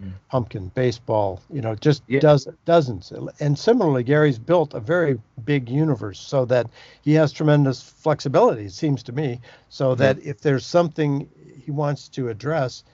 [0.02, 0.12] mm.
[0.30, 2.20] pumpkin, baseball, you know, just yeah.
[2.20, 3.12] does dozens.
[3.40, 6.68] And similarly, Garry's built a very big universe so that
[7.02, 8.66] he has tremendous flexibility.
[8.66, 10.02] It seems to me, so mm-hmm.
[10.02, 11.28] that if there's something
[11.64, 12.84] he wants to address,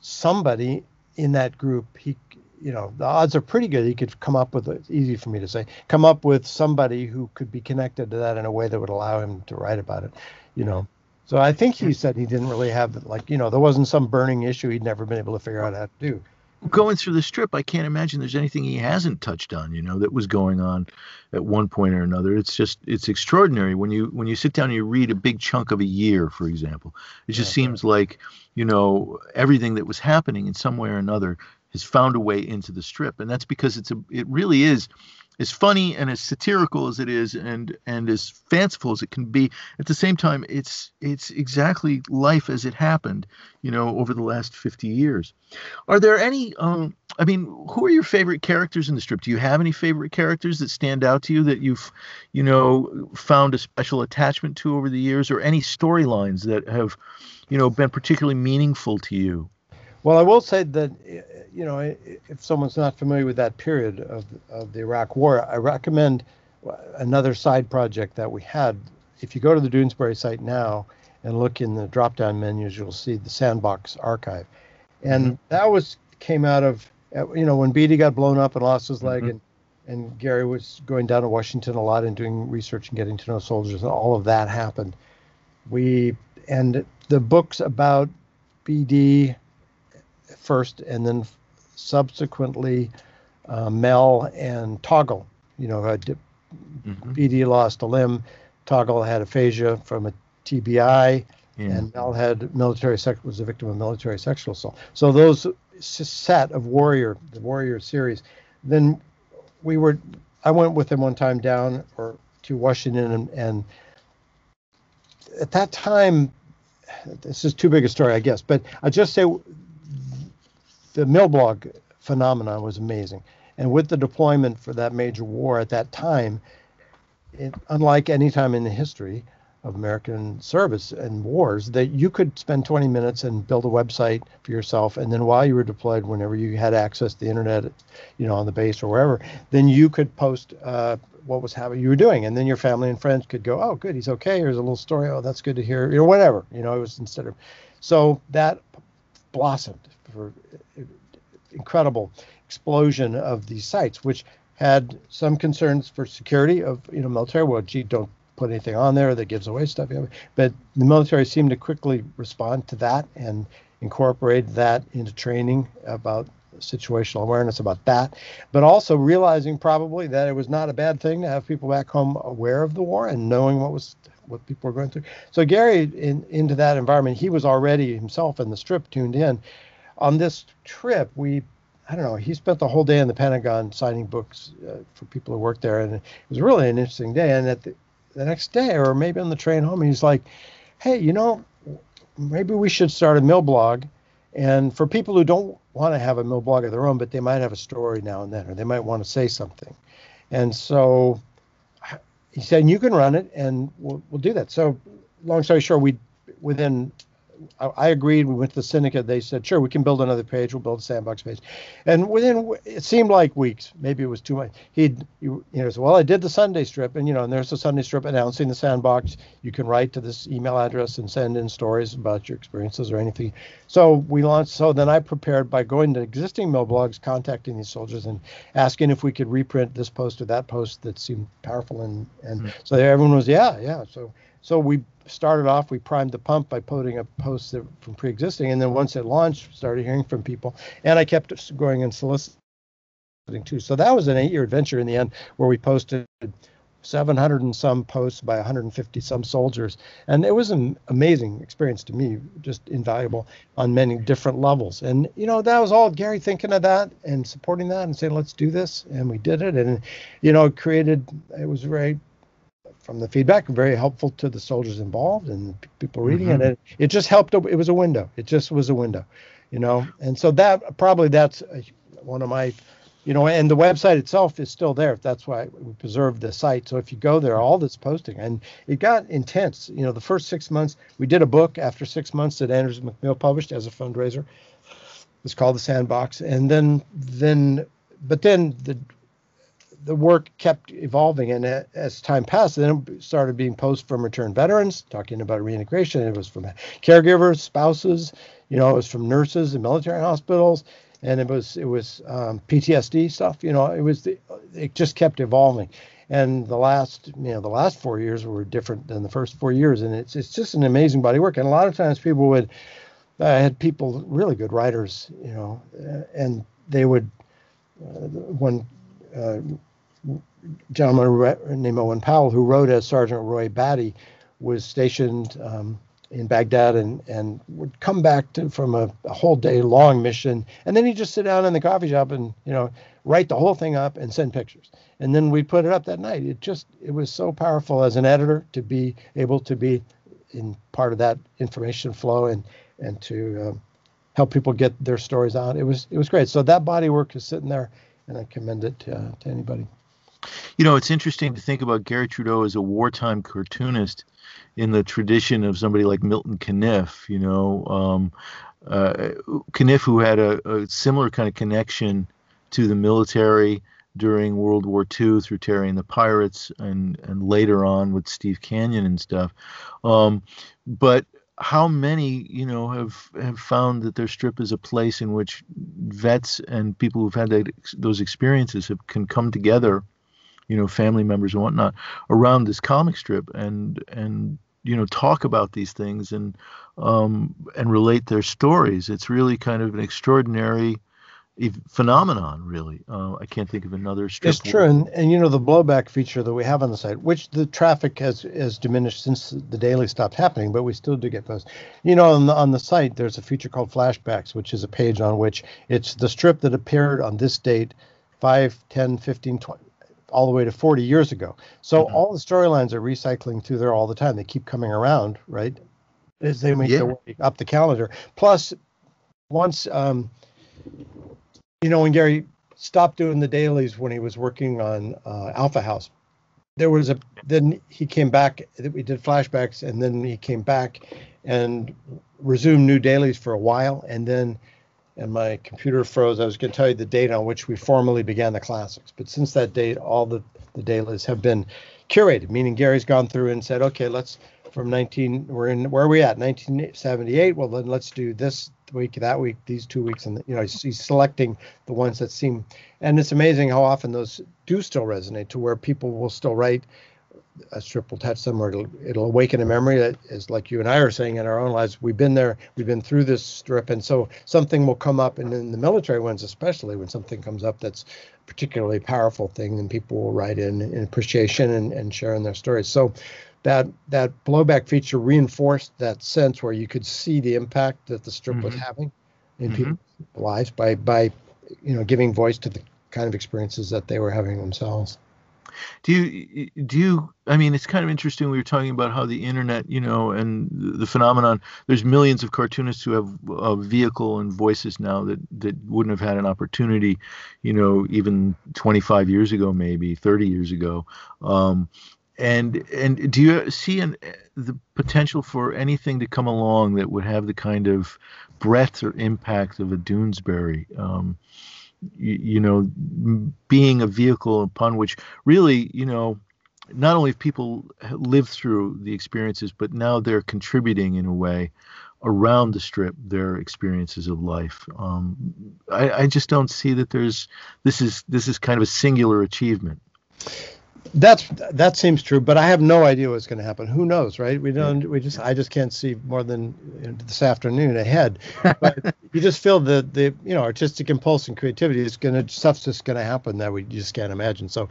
[0.00, 0.84] somebody
[1.16, 2.16] in that group he
[2.60, 5.30] you know the odds are pretty good he could come up with it's easy for
[5.30, 8.50] me to say come up with somebody who could be connected to that in a
[8.50, 10.12] way that would allow him to write about it
[10.56, 10.86] you know
[11.26, 14.06] so i think he said he didn't really have like you know there wasn't some
[14.06, 16.22] burning issue he'd never been able to figure out how to do.
[16.70, 19.98] Going through the strip i can't imagine there's anything he hasn't touched on you know
[19.98, 20.86] that was going on
[21.34, 22.36] at one point or another.
[22.36, 25.40] It's just it's extraordinary when you when you sit down and you read a big
[25.40, 26.94] chunk of a year for example.
[27.26, 28.18] It just yeah, seems like
[28.54, 31.36] you know everything that was happening in some way or another
[31.72, 34.88] has found a way into the strip, and that's because it's a it really is
[35.38, 39.24] as funny and as satirical as it is and and as fanciful as it can
[39.24, 43.26] be at the same time it's it's exactly life as it happened
[43.62, 45.32] you know over the last 50 years.
[45.88, 49.20] Are there any um i mean who are your favorite characters in the strip?
[49.20, 51.90] Do you have any favorite characters that stand out to you that you've
[52.32, 56.96] you know found a special attachment to over the years or any storylines that have
[57.48, 59.48] you know been particularly meaningful to you
[60.04, 60.92] well, I will say that
[61.52, 65.56] you know if someone's not familiar with that period of of the Iraq War, I
[65.56, 66.22] recommend
[66.96, 68.76] another side project that we had.
[69.22, 70.86] If you go to the Doonesbury site now
[71.24, 74.46] and look in the drop-down menus, you'll see the Sandbox archive,
[75.02, 75.34] and mm-hmm.
[75.48, 76.90] that was came out of
[77.34, 79.30] you know when BD got blown up and lost his leg, mm-hmm.
[79.30, 79.40] and
[79.86, 83.30] and Garry was going down to Washington a lot and doing research and getting to
[83.30, 84.94] know soldiers, and all of that happened.
[85.70, 86.14] We
[86.46, 88.10] and the books about
[88.66, 89.36] BD
[90.38, 91.24] first, and then
[91.76, 92.90] subsequently
[93.48, 95.26] uh, Mel and Toggle.
[95.58, 97.12] You know, uh, mm-hmm.
[97.12, 98.22] BD lost a limb,
[98.66, 100.12] Toggle had aphasia from a
[100.44, 101.24] TBI,
[101.56, 101.66] yeah.
[101.66, 104.76] and Mel had military sex was a victim of military sexual assault.
[104.94, 105.46] So those
[105.80, 108.22] set of Warrior, the Warrior series,
[108.62, 109.00] then
[109.62, 109.98] we were.
[110.46, 113.64] I went with him one time down or to Washington, and, and
[115.40, 116.30] at that time,
[117.22, 119.24] this is too big a story, I guess, but I just say
[120.94, 123.22] the Milblog phenomenon was amazing.
[123.58, 126.40] And with the deployment for that major war at that time,
[127.32, 129.24] it, unlike any time in the history
[129.64, 134.22] of American service and wars, that you could spend 20 minutes and build a website
[134.42, 137.64] for yourself, and then while you were deployed, whenever you had access to the internet,
[138.18, 141.82] you know, on the base or wherever, then you could post uh, what was happening
[141.82, 144.38] you were doing, and then your family and friends could go, "Oh, good, he's okay."
[144.38, 145.08] Here's a little story.
[145.08, 145.88] Oh, that's good to hear.
[145.88, 146.44] Know, whatever.
[146.52, 147.34] You know, it was instead of
[147.80, 148.60] so that
[149.34, 150.32] blossomed for
[150.78, 150.82] uh,
[151.52, 152.10] incredible
[152.46, 154.24] explosion of these sites, which
[154.54, 157.44] had some concerns for security of you know military.
[157.44, 159.90] Well, gee, don't put anything on there that gives away stuff.
[160.34, 163.46] But the military seemed to quickly respond to that and
[163.80, 166.26] incorporate that into training about
[166.58, 168.14] situational awareness about that,
[168.52, 171.88] but also realizing probably that it was not a bad thing to have people back
[171.88, 175.02] home aware of the war and knowing what was what people were going through.
[175.30, 179.40] So Garry, in, into that environment, he was already himself in the strip tuned in,
[179.98, 181.42] on this trip, we
[181.88, 182.16] I don't know.
[182.16, 185.60] He spent the whole day in the Pentagon signing books uh, for people who work
[185.60, 187.32] there, and it was really an interesting day.
[187.32, 187.74] And at the,
[188.14, 190.22] the next day, or maybe on the train home, he's like,
[190.78, 191.44] "Hey, you know,
[192.16, 193.84] maybe we should start a mill blog."
[194.32, 197.10] And for people who don't want to have a mill blog of their own, but
[197.10, 199.74] they might have a story now and then, or they might want to say something.
[200.30, 201.20] And so
[202.34, 204.78] he said, "You can run it, and we'll, we'll do that." So,
[205.24, 205.96] long story short, we
[206.40, 206.90] within
[207.60, 208.26] I agreed.
[208.26, 209.06] We went to the syndicate.
[209.06, 210.54] They said, sure, we can build another page.
[210.54, 211.40] We'll build a sandbox page.
[211.86, 214.56] And within, it seemed like weeks, maybe it was two months.
[214.72, 217.50] He'd, you, know, said, well, I did the Sunday strip, and you know, and there's
[217.50, 219.16] the Sunday strip announcing the sandbox.
[219.42, 222.98] You can write to this email address and send in stories about your experiences or
[222.98, 223.32] anything.
[223.66, 224.52] So we launched.
[224.52, 228.20] So then I prepared by going to existing Milblogs, contacting these soldiers, and
[228.54, 231.82] asking if we could reprint this post or that post that seemed powerful.
[231.82, 232.50] And and mm-hmm.
[232.64, 233.84] so everyone was, yeah, yeah.
[233.90, 234.12] So
[234.44, 238.60] so we started off, we primed the pump by putting a post from pre-existing, and
[238.60, 242.36] then once it launched, started hearing from people, and I kept going and soliciting
[243.44, 243.60] too.
[243.60, 246.06] So that was an eight-year adventure in the end, where we posted
[246.84, 249.78] 700 and some posts by 150 some soldiers.
[250.06, 253.26] And it was an amazing experience to me, just invaluable
[253.56, 254.82] on many different levels.
[254.82, 258.12] And, you know, that was all Garry thinking of that and supporting that and saying,
[258.12, 258.84] let's do this.
[258.90, 259.54] And we did it.
[259.54, 259.80] And,
[260.20, 261.08] you know, it created,
[261.38, 261.98] it was very,
[262.84, 266.42] from the feedback, very helpful to the soldiers involved and people reading mm-hmm.
[266.42, 266.46] it.
[266.46, 267.34] And it just helped.
[267.34, 268.10] It was a window.
[268.16, 269.04] It just was a window,
[269.50, 269.86] you know.
[270.00, 271.42] And so that probably that's
[272.02, 272.52] one of my
[273.04, 274.96] you know, and the website itself is still there.
[274.96, 276.68] That's why we preserved the site.
[276.68, 279.68] So if you go there, all this posting, and it got intense.
[279.68, 282.80] You know, the first six months, we did a book after six months that Andrews
[282.80, 284.24] McMeel published as a fundraiser.
[285.22, 287.66] It's called The Sandbox, and then then,
[288.06, 288.78] but then the
[289.84, 294.34] the work kept evolving, and as time passed, then it started being posts from returned
[294.34, 296.02] veterans talking about reintegration.
[296.02, 296.46] It was from
[296.82, 298.12] caregivers, spouses,
[298.48, 300.64] you know, it was from nurses in military hospitals
[301.04, 303.44] and it was it was um, PTSD stuff.
[303.44, 304.18] You know, it was the,
[304.54, 305.68] it just kept evolving,
[306.08, 309.52] and the last you know the last four years were different than the first four
[309.52, 311.36] years, and it's it's just an amazing body of work.
[311.36, 312.48] And a lot of times people would,
[313.20, 315.62] I had people really good writers, you know,
[316.14, 317.08] and they would
[317.82, 318.66] uh, one.
[319.14, 319.40] Uh,
[320.72, 323.94] gentleman named Owen Powell, who wrote as Sergeant Roy Batty,
[324.40, 325.78] was stationed um,
[326.10, 330.46] in Baghdad and and would come back to, from a, a, whole day long mission,
[330.64, 332.70] and then he'd just sit down in the coffee shop and you know
[333.04, 334.70] write the whole thing up and send pictures,
[335.00, 336.22] and then we'd put it up that night.
[336.22, 339.82] It just it was so powerful as an editor to be able to be
[340.32, 342.44] in part of that information flow and
[342.78, 343.62] and to um,
[344.14, 345.56] help people get their stories out.
[345.56, 346.28] It was it was great.
[346.28, 347.70] So that body work is sitting there,
[348.06, 349.66] and I commend it uh, to anybody.
[350.56, 354.04] You know, it's interesting to think about Garry Trudeau as a wartime cartoonist
[354.56, 358.12] in the tradition of somebody like Milton Caniff, you know, um,
[358.66, 359.10] uh,
[359.52, 362.06] Caniff, who had a, a, similar kind of connection
[362.50, 363.62] to the military
[363.96, 368.40] during World War II through Terry and the Pirates, and and later on with Steve
[368.40, 369.34] Canyon and stuff.
[369.84, 370.22] Um,
[370.66, 371.04] but
[371.38, 375.44] how many, you know, have have found that their strip is a place in which
[375.48, 379.82] vets and people who've had that, those experiences have, can come together
[380.48, 381.74] you know, family members and whatnot
[382.10, 386.36] around this comic strip and and you know talk about these things and
[386.78, 388.88] um, and relate their stories.
[388.88, 390.76] It's really kind of an extraordinary
[391.68, 392.80] phenomenon really.
[392.88, 394.62] Uh, i can't think of another strip it's true.
[394.62, 397.44] And, and you know the blowback feature that we have on the site which the
[397.44, 401.44] traffic has has diminished since the daily stopped happening but we still do get those.
[401.82, 404.68] You know on the, on the site there's a feature called flashbacks which is a
[404.68, 407.74] page on which it's the strip that appeared on this date
[408.20, 409.63] 5 10 15 20
[410.14, 411.36] all the way to 40 years ago.
[411.60, 411.94] So mm-hmm.
[411.94, 414.14] all the storylines are recycling through there all the time.
[414.14, 415.58] They keep coming around, right?
[416.20, 416.78] As they make yeah.
[416.78, 417.90] their way up the calendar.
[418.14, 418.54] Plus,
[419.28, 420.08] once, um,
[421.60, 422.24] you know, when Garry
[422.54, 425.90] stopped doing the dailies when he was working on uh, Alpha House,
[426.56, 428.42] there was a then he came back.
[428.56, 430.80] That we did flashbacks, and then he came back
[431.24, 431.74] and
[432.20, 434.38] resumed new dailies for a while, and then
[434.96, 436.20] and my computer froze.
[436.20, 438.92] I was going to tell you the date on which we formally began the classics,
[438.96, 440.22] but since that date, all the
[440.54, 441.46] the dailies have been
[441.90, 442.30] curated.
[442.30, 444.18] Meaning Garry's gone through and said, okay, let's
[444.52, 445.26] from 19.
[445.26, 446.16] We're in where are we at?
[446.16, 447.36] 1978.
[447.36, 450.62] Well, then let's do this week, that week, these two weeks, and you know he's,
[450.62, 452.44] he's selecting the ones that seem.
[452.80, 456.64] And it's amazing how often those do still resonate to where people will still write
[457.52, 460.60] a strip will touch them or it'll, it'll awaken a memory that is like you
[460.60, 461.82] and I are saying in our own lives.
[461.82, 463.70] We've been there, we've been through this strip.
[463.70, 467.44] And so something will come up, and in the military ones, especially when something comes
[467.44, 467.84] up that's
[468.26, 472.68] particularly powerful thing, then people will write in, in appreciation and, and sharing their stories.
[472.68, 472.92] So
[473.44, 478.10] that that blowback feature reinforced that sense where you could see the impact that the
[478.10, 478.46] strip mm-hmm.
[478.46, 478.90] was having
[479.38, 479.56] in mm-hmm.
[479.56, 479.78] people's
[480.14, 481.12] lives by by
[481.62, 484.98] you know giving voice to the kind of experiences that they were having themselves.
[485.82, 487.14] Do you do you?
[487.26, 488.30] I mean, it's kind of interesting.
[488.30, 491.40] We were talking about how the internet, you know, and the phenomenon.
[491.66, 496.06] There's millions of cartoonists who have a vehicle and voices now that that wouldn't have
[496.06, 496.98] had an opportunity,
[497.42, 500.86] you know, even 25 years ago, maybe 30 years ago.
[501.22, 501.68] Um,
[502.18, 503.96] and and do you see an,
[504.36, 507.98] the potential for anything to come along that would have the kind of
[508.38, 510.66] breadth or impact of a Doonesbury?
[510.78, 511.18] Um,
[511.96, 512.70] you, you know,
[513.48, 516.18] being a vehicle upon which really, you know,
[516.72, 521.50] not only have people lived through the experiences, but now they're contributing in a way
[522.02, 524.66] around the strip their experiences of life.
[524.78, 525.16] Um,
[525.70, 527.28] I, I, just don't see that there's
[527.64, 529.80] this is this is kind of a singular achievement.
[530.92, 533.66] That's that seems true, but I have no idea what's going to happen.
[533.66, 534.40] Who knows, right?
[534.40, 534.88] We don't.
[534.88, 535.18] We just.
[535.18, 536.54] I just can't see more than
[537.06, 538.18] this afternoon ahead.
[538.42, 542.32] But you just feel the the you know artistic impulse and creativity is going to
[542.32, 544.48] stuff's just going to happen that we just can't imagine.
[544.48, 544.68] So,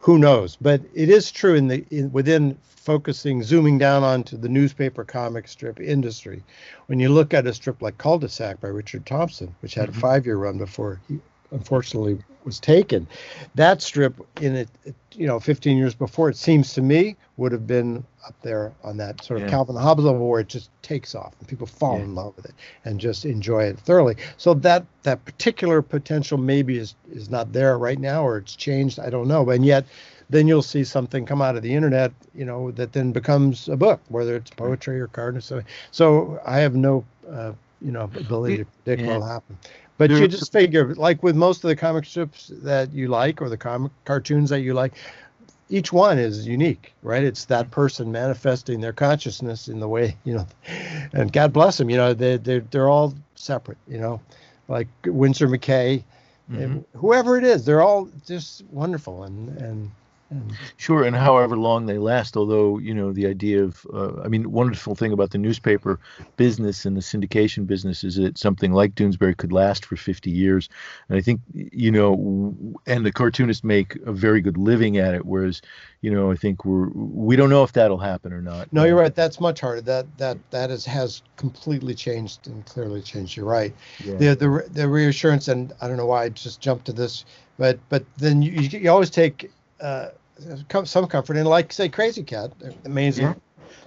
[0.00, 0.56] who knows?
[0.60, 5.46] But it is true in the in, within focusing zooming down onto the newspaper comic
[5.46, 6.42] strip industry.
[6.86, 9.98] When you look at a strip like Cul-de-sac by Richard Thompson, which had mm-hmm.
[9.98, 11.20] a five-year run before he
[11.52, 13.06] unfortunately was taken.
[13.54, 14.68] That strip in it,
[15.12, 18.96] you know, 15 years before, it seems to me would have been up there on
[18.96, 19.50] that sort of yeah.
[19.50, 22.04] Calvin Hobbes level where it just takes off and people fall yeah.
[22.04, 22.54] in love with it
[22.84, 24.16] and just enjoy it thoroughly.
[24.36, 28.98] So that that particular potential maybe is is not there right now or it's changed.
[28.98, 29.48] I don't know.
[29.50, 29.86] And yet
[30.30, 33.76] then you'll see something come out of the internet, you know, that then becomes a
[33.76, 35.66] book, whether it's poetry or card or something.
[35.90, 37.52] So I have no, uh,
[37.82, 39.08] you know, ability to predict yeah.
[39.08, 39.58] what'll happen.
[40.08, 43.48] But you just figure, like with most of the comic strips that you like or
[43.48, 44.94] the comic cartoons that you like,
[45.70, 47.22] each one is unique, right?
[47.22, 50.46] It's that person manifesting their consciousness in the way, you know,
[51.12, 54.20] and God bless them, you know, they, they're, they're all separate, you know,
[54.66, 56.02] like Winsor McCay,
[56.50, 56.80] mm-hmm.
[56.98, 59.22] whoever it is, they're all just wonderful.
[59.22, 59.90] And, and
[60.76, 62.36] Sure, and however long they last.
[62.36, 66.00] Although you know the idea of, uh, I mean, wonderful thing about the newspaper
[66.36, 70.68] business and the syndication business is that something like Doonesbury could last for 50 years,
[71.08, 72.54] and I think you know,
[72.86, 75.24] and the cartoonists make a very good living at it.
[75.26, 75.62] Whereas,
[76.00, 78.72] you know, I think we're we don't know if that'll happen or not.
[78.72, 79.14] No, you're right.
[79.14, 79.80] That's much harder.
[79.80, 83.36] That that that is has completely changed and clearly changed.
[83.36, 83.74] You're right.
[84.04, 84.14] Yeah.
[84.14, 87.24] The the the reassurance, and I don't know why I just jumped to this,
[87.58, 89.50] but but then you you always take.
[89.80, 90.10] Uh,
[90.84, 92.52] some comfort in, like say Krazy Kat,
[92.84, 93.26] amazing.
[93.26, 93.34] Yeah.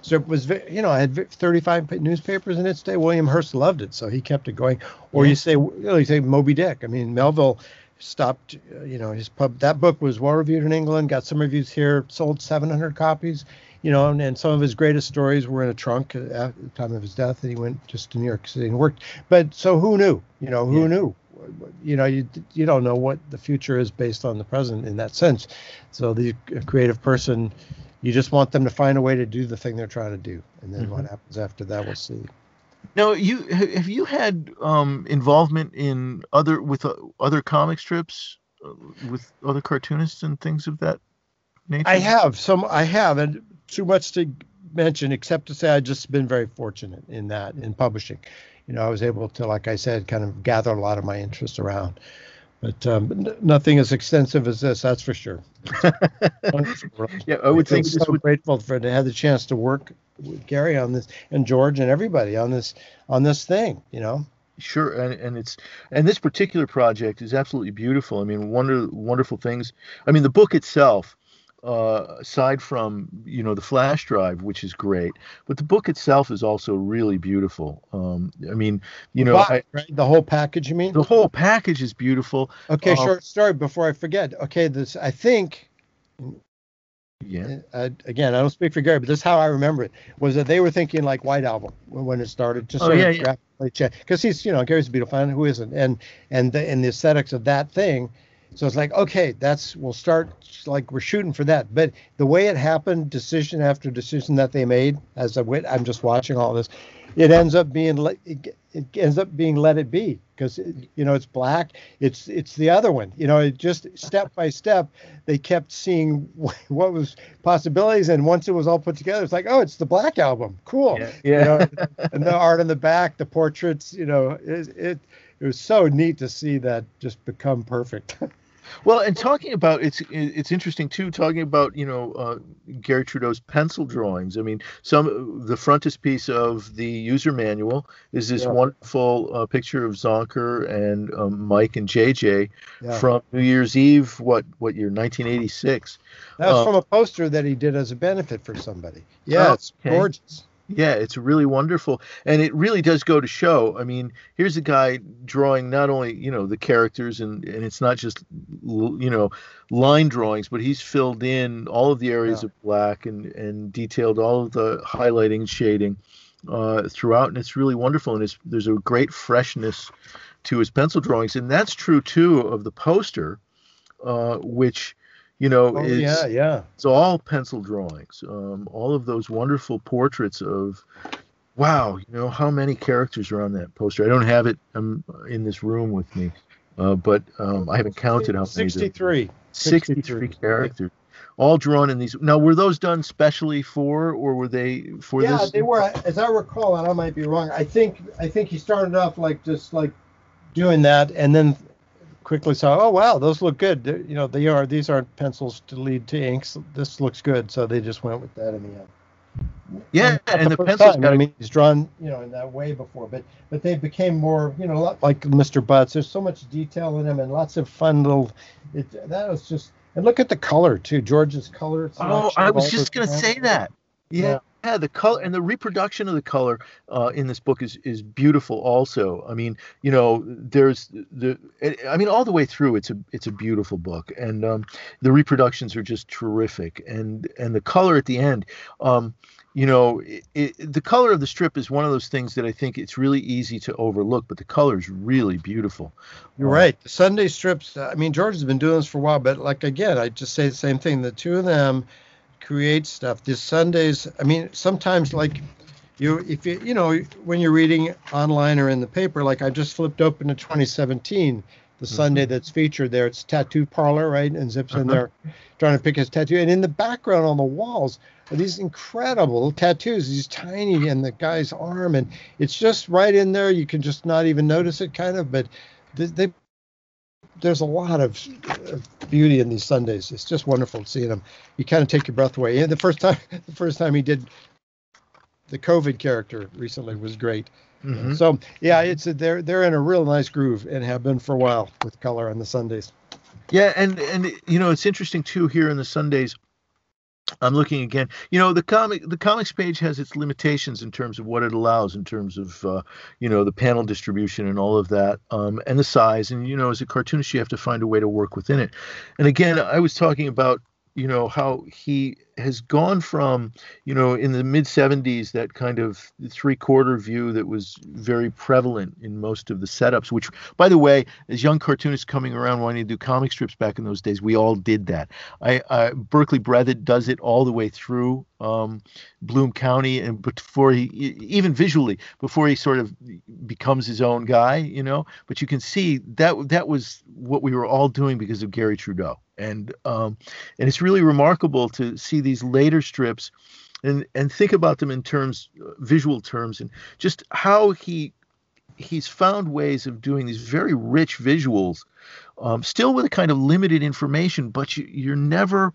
[0.02, 2.96] So it was, you know, I had 35 newspapers in its day.
[2.96, 4.80] William Hearst loved it, so he kept it going.
[5.12, 5.30] Or yeah.
[5.30, 6.84] you say, you, know, you say Moby Dick.
[6.84, 7.58] I mean, Melville
[7.98, 9.58] stopped, uh, you know, his pub.
[9.60, 13.44] That book was well reviewed in England, got some reviews here, sold 700 copies.
[13.82, 16.70] You know, and, and some of his greatest stories were in a trunk at the
[16.74, 19.02] time of his death, and he went just to New York City and worked.
[19.28, 20.22] But so who knew?
[20.40, 20.88] You know, who yeah.
[20.88, 21.14] knew?
[21.82, 24.96] you know you you don't know what the future is based on the present in
[24.96, 25.48] that sense
[25.90, 26.34] so the
[26.66, 27.52] creative person
[28.02, 30.16] you just want them to find a way to do the thing they're trying to
[30.16, 30.92] do and then mm-hmm.
[30.92, 32.22] what happens after that we'll see
[32.94, 38.72] now you have you had um, involvement in other with uh, other comic strips uh,
[39.10, 40.98] with other cartoonists and things of that
[41.68, 44.30] nature i have some i have and too much to
[44.74, 48.18] mention except to say i've just been very fortunate in that in publishing
[48.66, 51.04] you know, I was able to, like I said, kind of gather a lot of
[51.04, 52.00] my interest around.
[52.60, 55.42] But um, n- nothing as extensive as this, that's for sure.
[57.26, 58.22] yeah, I would think so would...
[58.22, 61.90] grateful for to have the chance to work with Garry on this and George and
[61.90, 62.74] everybody on this
[63.08, 63.82] on this thing.
[63.90, 64.26] You know.
[64.58, 65.58] Sure, and, and it's
[65.92, 68.20] and this particular project is absolutely beautiful.
[68.20, 69.74] I mean, wonder wonderful things.
[70.06, 71.14] I mean, the book itself
[71.66, 75.12] uh, aside from you know the flash drive, which is great,
[75.46, 77.82] but the book itself is also really beautiful.
[77.92, 78.80] Um, I mean,
[79.14, 79.84] you know, I, right?
[79.90, 80.68] the whole package.
[80.68, 82.50] You mean the whole package is beautiful.
[82.70, 84.32] Okay, uh, short story before I forget.
[84.40, 85.68] Okay, this I think.
[87.24, 87.60] Yeah.
[87.72, 89.90] Uh, again, I don't speak for Garry, but this is how I remember it.
[90.20, 93.08] Was that they were thinking like White Album when it started, just oh, sort yeah,
[93.08, 93.38] of
[93.74, 93.88] yeah.
[93.88, 95.98] because he's you know Garry's a Beatle fan, who isn't, and
[96.30, 98.10] and the and the aesthetics of that thing
[98.56, 100.30] so it's like, okay, that's we'll start
[100.66, 101.74] like we're shooting for that.
[101.74, 105.84] But the way it happened, decision after decision that they made, as I went, I'm
[105.84, 106.70] just watching all this,
[107.16, 110.58] it ends up being it, it ends up being let it be because
[110.94, 111.72] you know it's black.
[112.00, 113.12] It's it's the other one.
[113.18, 114.88] You know, it just step by step
[115.26, 116.20] they kept seeing
[116.68, 119.86] what was possibilities, and once it was all put together, it's like, oh, it's the
[119.86, 120.58] black album.
[120.64, 120.96] Cool.
[120.98, 121.10] Yeah.
[121.24, 121.38] yeah.
[121.38, 123.92] You know, and the art in the back, the portraits.
[123.92, 124.98] You know, it, it
[125.40, 128.16] it was so neat to see that just become perfect.
[128.84, 131.10] Well, and talking about it's it's interesting too.
[131.10, 132.38] Talking about you know uh,
[132.80, 134.36] Garry Trudeau's pencil drawings.
[134.36, 138.50] I mean, some the frontispiece of the user manual is this yeah.
[138.50, 142.50] wonderful uh, picture of Zonker and um, Mike and JJ
[142.82, 142.98] yeah.
[142.98, 144.18] from New Year's Eve.
[144.20, 144.86] What what year?
[144.86, 145.98] 1986.
[146.38, 149.02] That's was uh, from a poster that he did as a benefit for somebody.
[149.24, 149.96] Yeah, oh, it's okay.
[149.96, 150.45] gorgeous.
[150.68, 153.78] Yeah, it's really wonderful, and it really does go to show.
[153.78, 157.80] I mean, here's a guy drawing not only you know the characters, and and it's
[157.80, 158.24] not just
[158.64, 159.30] you know
[159.70, 162.46] line drawings, but he's filled in all of the areas yeah.
[162.46, 165.96] of black and and detailed all of the highlighting, shading
[166.48, 168.14] uh, throughout, and it's really wonderful.
[168.14, 169.92] And it's, there's a great freshness
[170.44, 173.38] to his pencil drawings, and that's true too of the poster,
[174.04, 174.96] uh, which
[175.38, 176.62] you know, oh, it's, yeah, yeah.
[176.74, 178.24] It's all pencil drawings.
[178.26, 180.82] Um, all of those wonderful portraits of,
[181.56, 184.04] wow, you know, how many characters are on that poster?
[184.04, 186.32] I don't have it um, in this room with me,
[186.78, 188.68] uh, but um, I haven't counted how many.
[188.68, 189.28] 63.
[189.52, 190.90] 63 characters.
[191.36, 192.16] all drawn in these.
[192.20, 195.42] Now, were those done specially for, or were they for yeah, this?
[195.42, 195.82] Yeah, they were.
[196.04, 197.50] As I recall, and I might be wrong.
[197.50, 199.92] I think I think he started off like just like
[200.54, 201.56] doing that, and then
[202.26, 203.84] quickly saw, oh wow, those look good.
[203.84, 204.66] They're, you know, they are.
[204.66, 206.58] These aren't pencils to lead to inks.
[206.74, 208.88] This looks good, so they just went with that in the end.
[209.92, 210.96] Yeah, and, and the, the pencils.
[210.96, 214.16] Got I mean, he's drawn, you know, in that way before, but but they became
[214.16, 215.64] more, you know, like Mr.
[215.64, 215.92] Butts.
[215.92, 218.32] There's so much detail in them and lots of fun little.
[218.74, 221.92] It that was just and look at the color too, George's color.
[222.00, 223.70] Oh, I was just gonna say that.
[224.10, 224.22] Yeah.
[224.22, 224.38] yeah.
[224.66, 224.78] Yeah.
[224.78, 228.58] the color and the reproduction of the color uh, in this book is is beautiful.
[228.58, 231.38] Also, I mean, you know, there's the,
[231.88, 234.64] I mean, all the way through, it's a it's a beautiful book, and um,
[235.00, 238.46] the reproductions are just terrific, and and the color at the end.
[238.80, 239.14] Um,
[239.56, 242.44] you know, it, it, the color of the strip is one of those things that
[242.44, 245.94] I think it's really easy to overlook, but the color is really beautiful.
[246.36, 246.80] You're uh, right.
[246.82, 249.64] The Sunday strips, I mean, George has been doing this for a while, but like
[249.64, 251.00] again, I just say the same thing.
[251.00, 251.86] The two of them
[252.40, 253.24] create stuff.
[253.24, 255.40] This Sundays, I mean, sometimes like
[255.98, 259.50] you, if you, you know, when you're reading online or in the paper, like I
[259.50, 261.42] just flipped open to 2017
[261.78, 261.94] the mm-hmm.
[261.94, 263.06] Sunday that's featured there.
[263.06, 264.30] It's tattoo parlor, right?
[264.30, 264.82] And Zip's uh-huh.
[264.82, 265.10] in there
[265.58, 266.38] trying to pick his tattoo.
[266.38, 267.98] And in the background on the walls
[268.30, 271.94] are these incredible tattoos, these tiny in the guy's arm.
[271.94, 273.50] And it's just right in there.
[273.50, 275.30] You can just not even notice it, kind of.
[275.30, 275.46] But
[275.94, 276.32] they, they
[277.40, 278.28] there's a lot of
[279.10, 280.10] beauty in these Sundays.
[280.10, 281.22] It's just wonderful seeing them.
[281.56, 282.58] You kind of take your breath away.
[282.58, 284.26] And the first time, the first time he did
[285.48, 287.48] the COVID character recently was great.
[287.84, 288.14] Mm-hmm.
[288.14, 291.34] So yeah, it's a, they're they're in a real nice groove and have been for
[291.34, 292.92] a while with color on the Sundays.
[293.50, 296.34] Yeah, and and you know it's interesting too here in the Sundays.
[297.40, 298.08] I'm looking again.
[298.30, 301.52] You know, the comic the comics page has its limitations in terms of what it
[301.52, 302.82] allows in terms of uh,
[303.20, 306.30] you know the panel distribution and all of that, um, and the size.
[306.30, 308.60] And you know, as a cartoonist, you have to find a way to work within
[308.60, 308.74] it.
[309.18, 310.60] And again, I was talking about
[310.96, 313.52] you know how he has gone from
[313.84, 318.30] you know in the mid 70s that kind of three quarter view that was very
[318.30, 322.60] prevalent in most of the setups which by the way as young cartoonists coming around
[322.60, 325.10] wanting to do comic strips back in those days we all did that.
[325.40, 328.82] I, I berkeley breathed does it all the way through um,
[329.22, 330.84] bloom county and before he
[331.20, 332.94] even visually before he sort of
[333.46, 335.06] becomes his own guy you know?
[335.26, 338.76] But you can see that that was what we were all doing because of gary
[338.76, 340.16] trudeau and um,
[340.58, 343.30] and it's really remarkable to see these later strips
[343.82, 348.12] and and think about them in terms uh, visual terms and just how he
[348.76, 351.84] he's found ways of doing these very rich visuals
[352.38, 355.72] um, still with a kind of limited information but you, you're never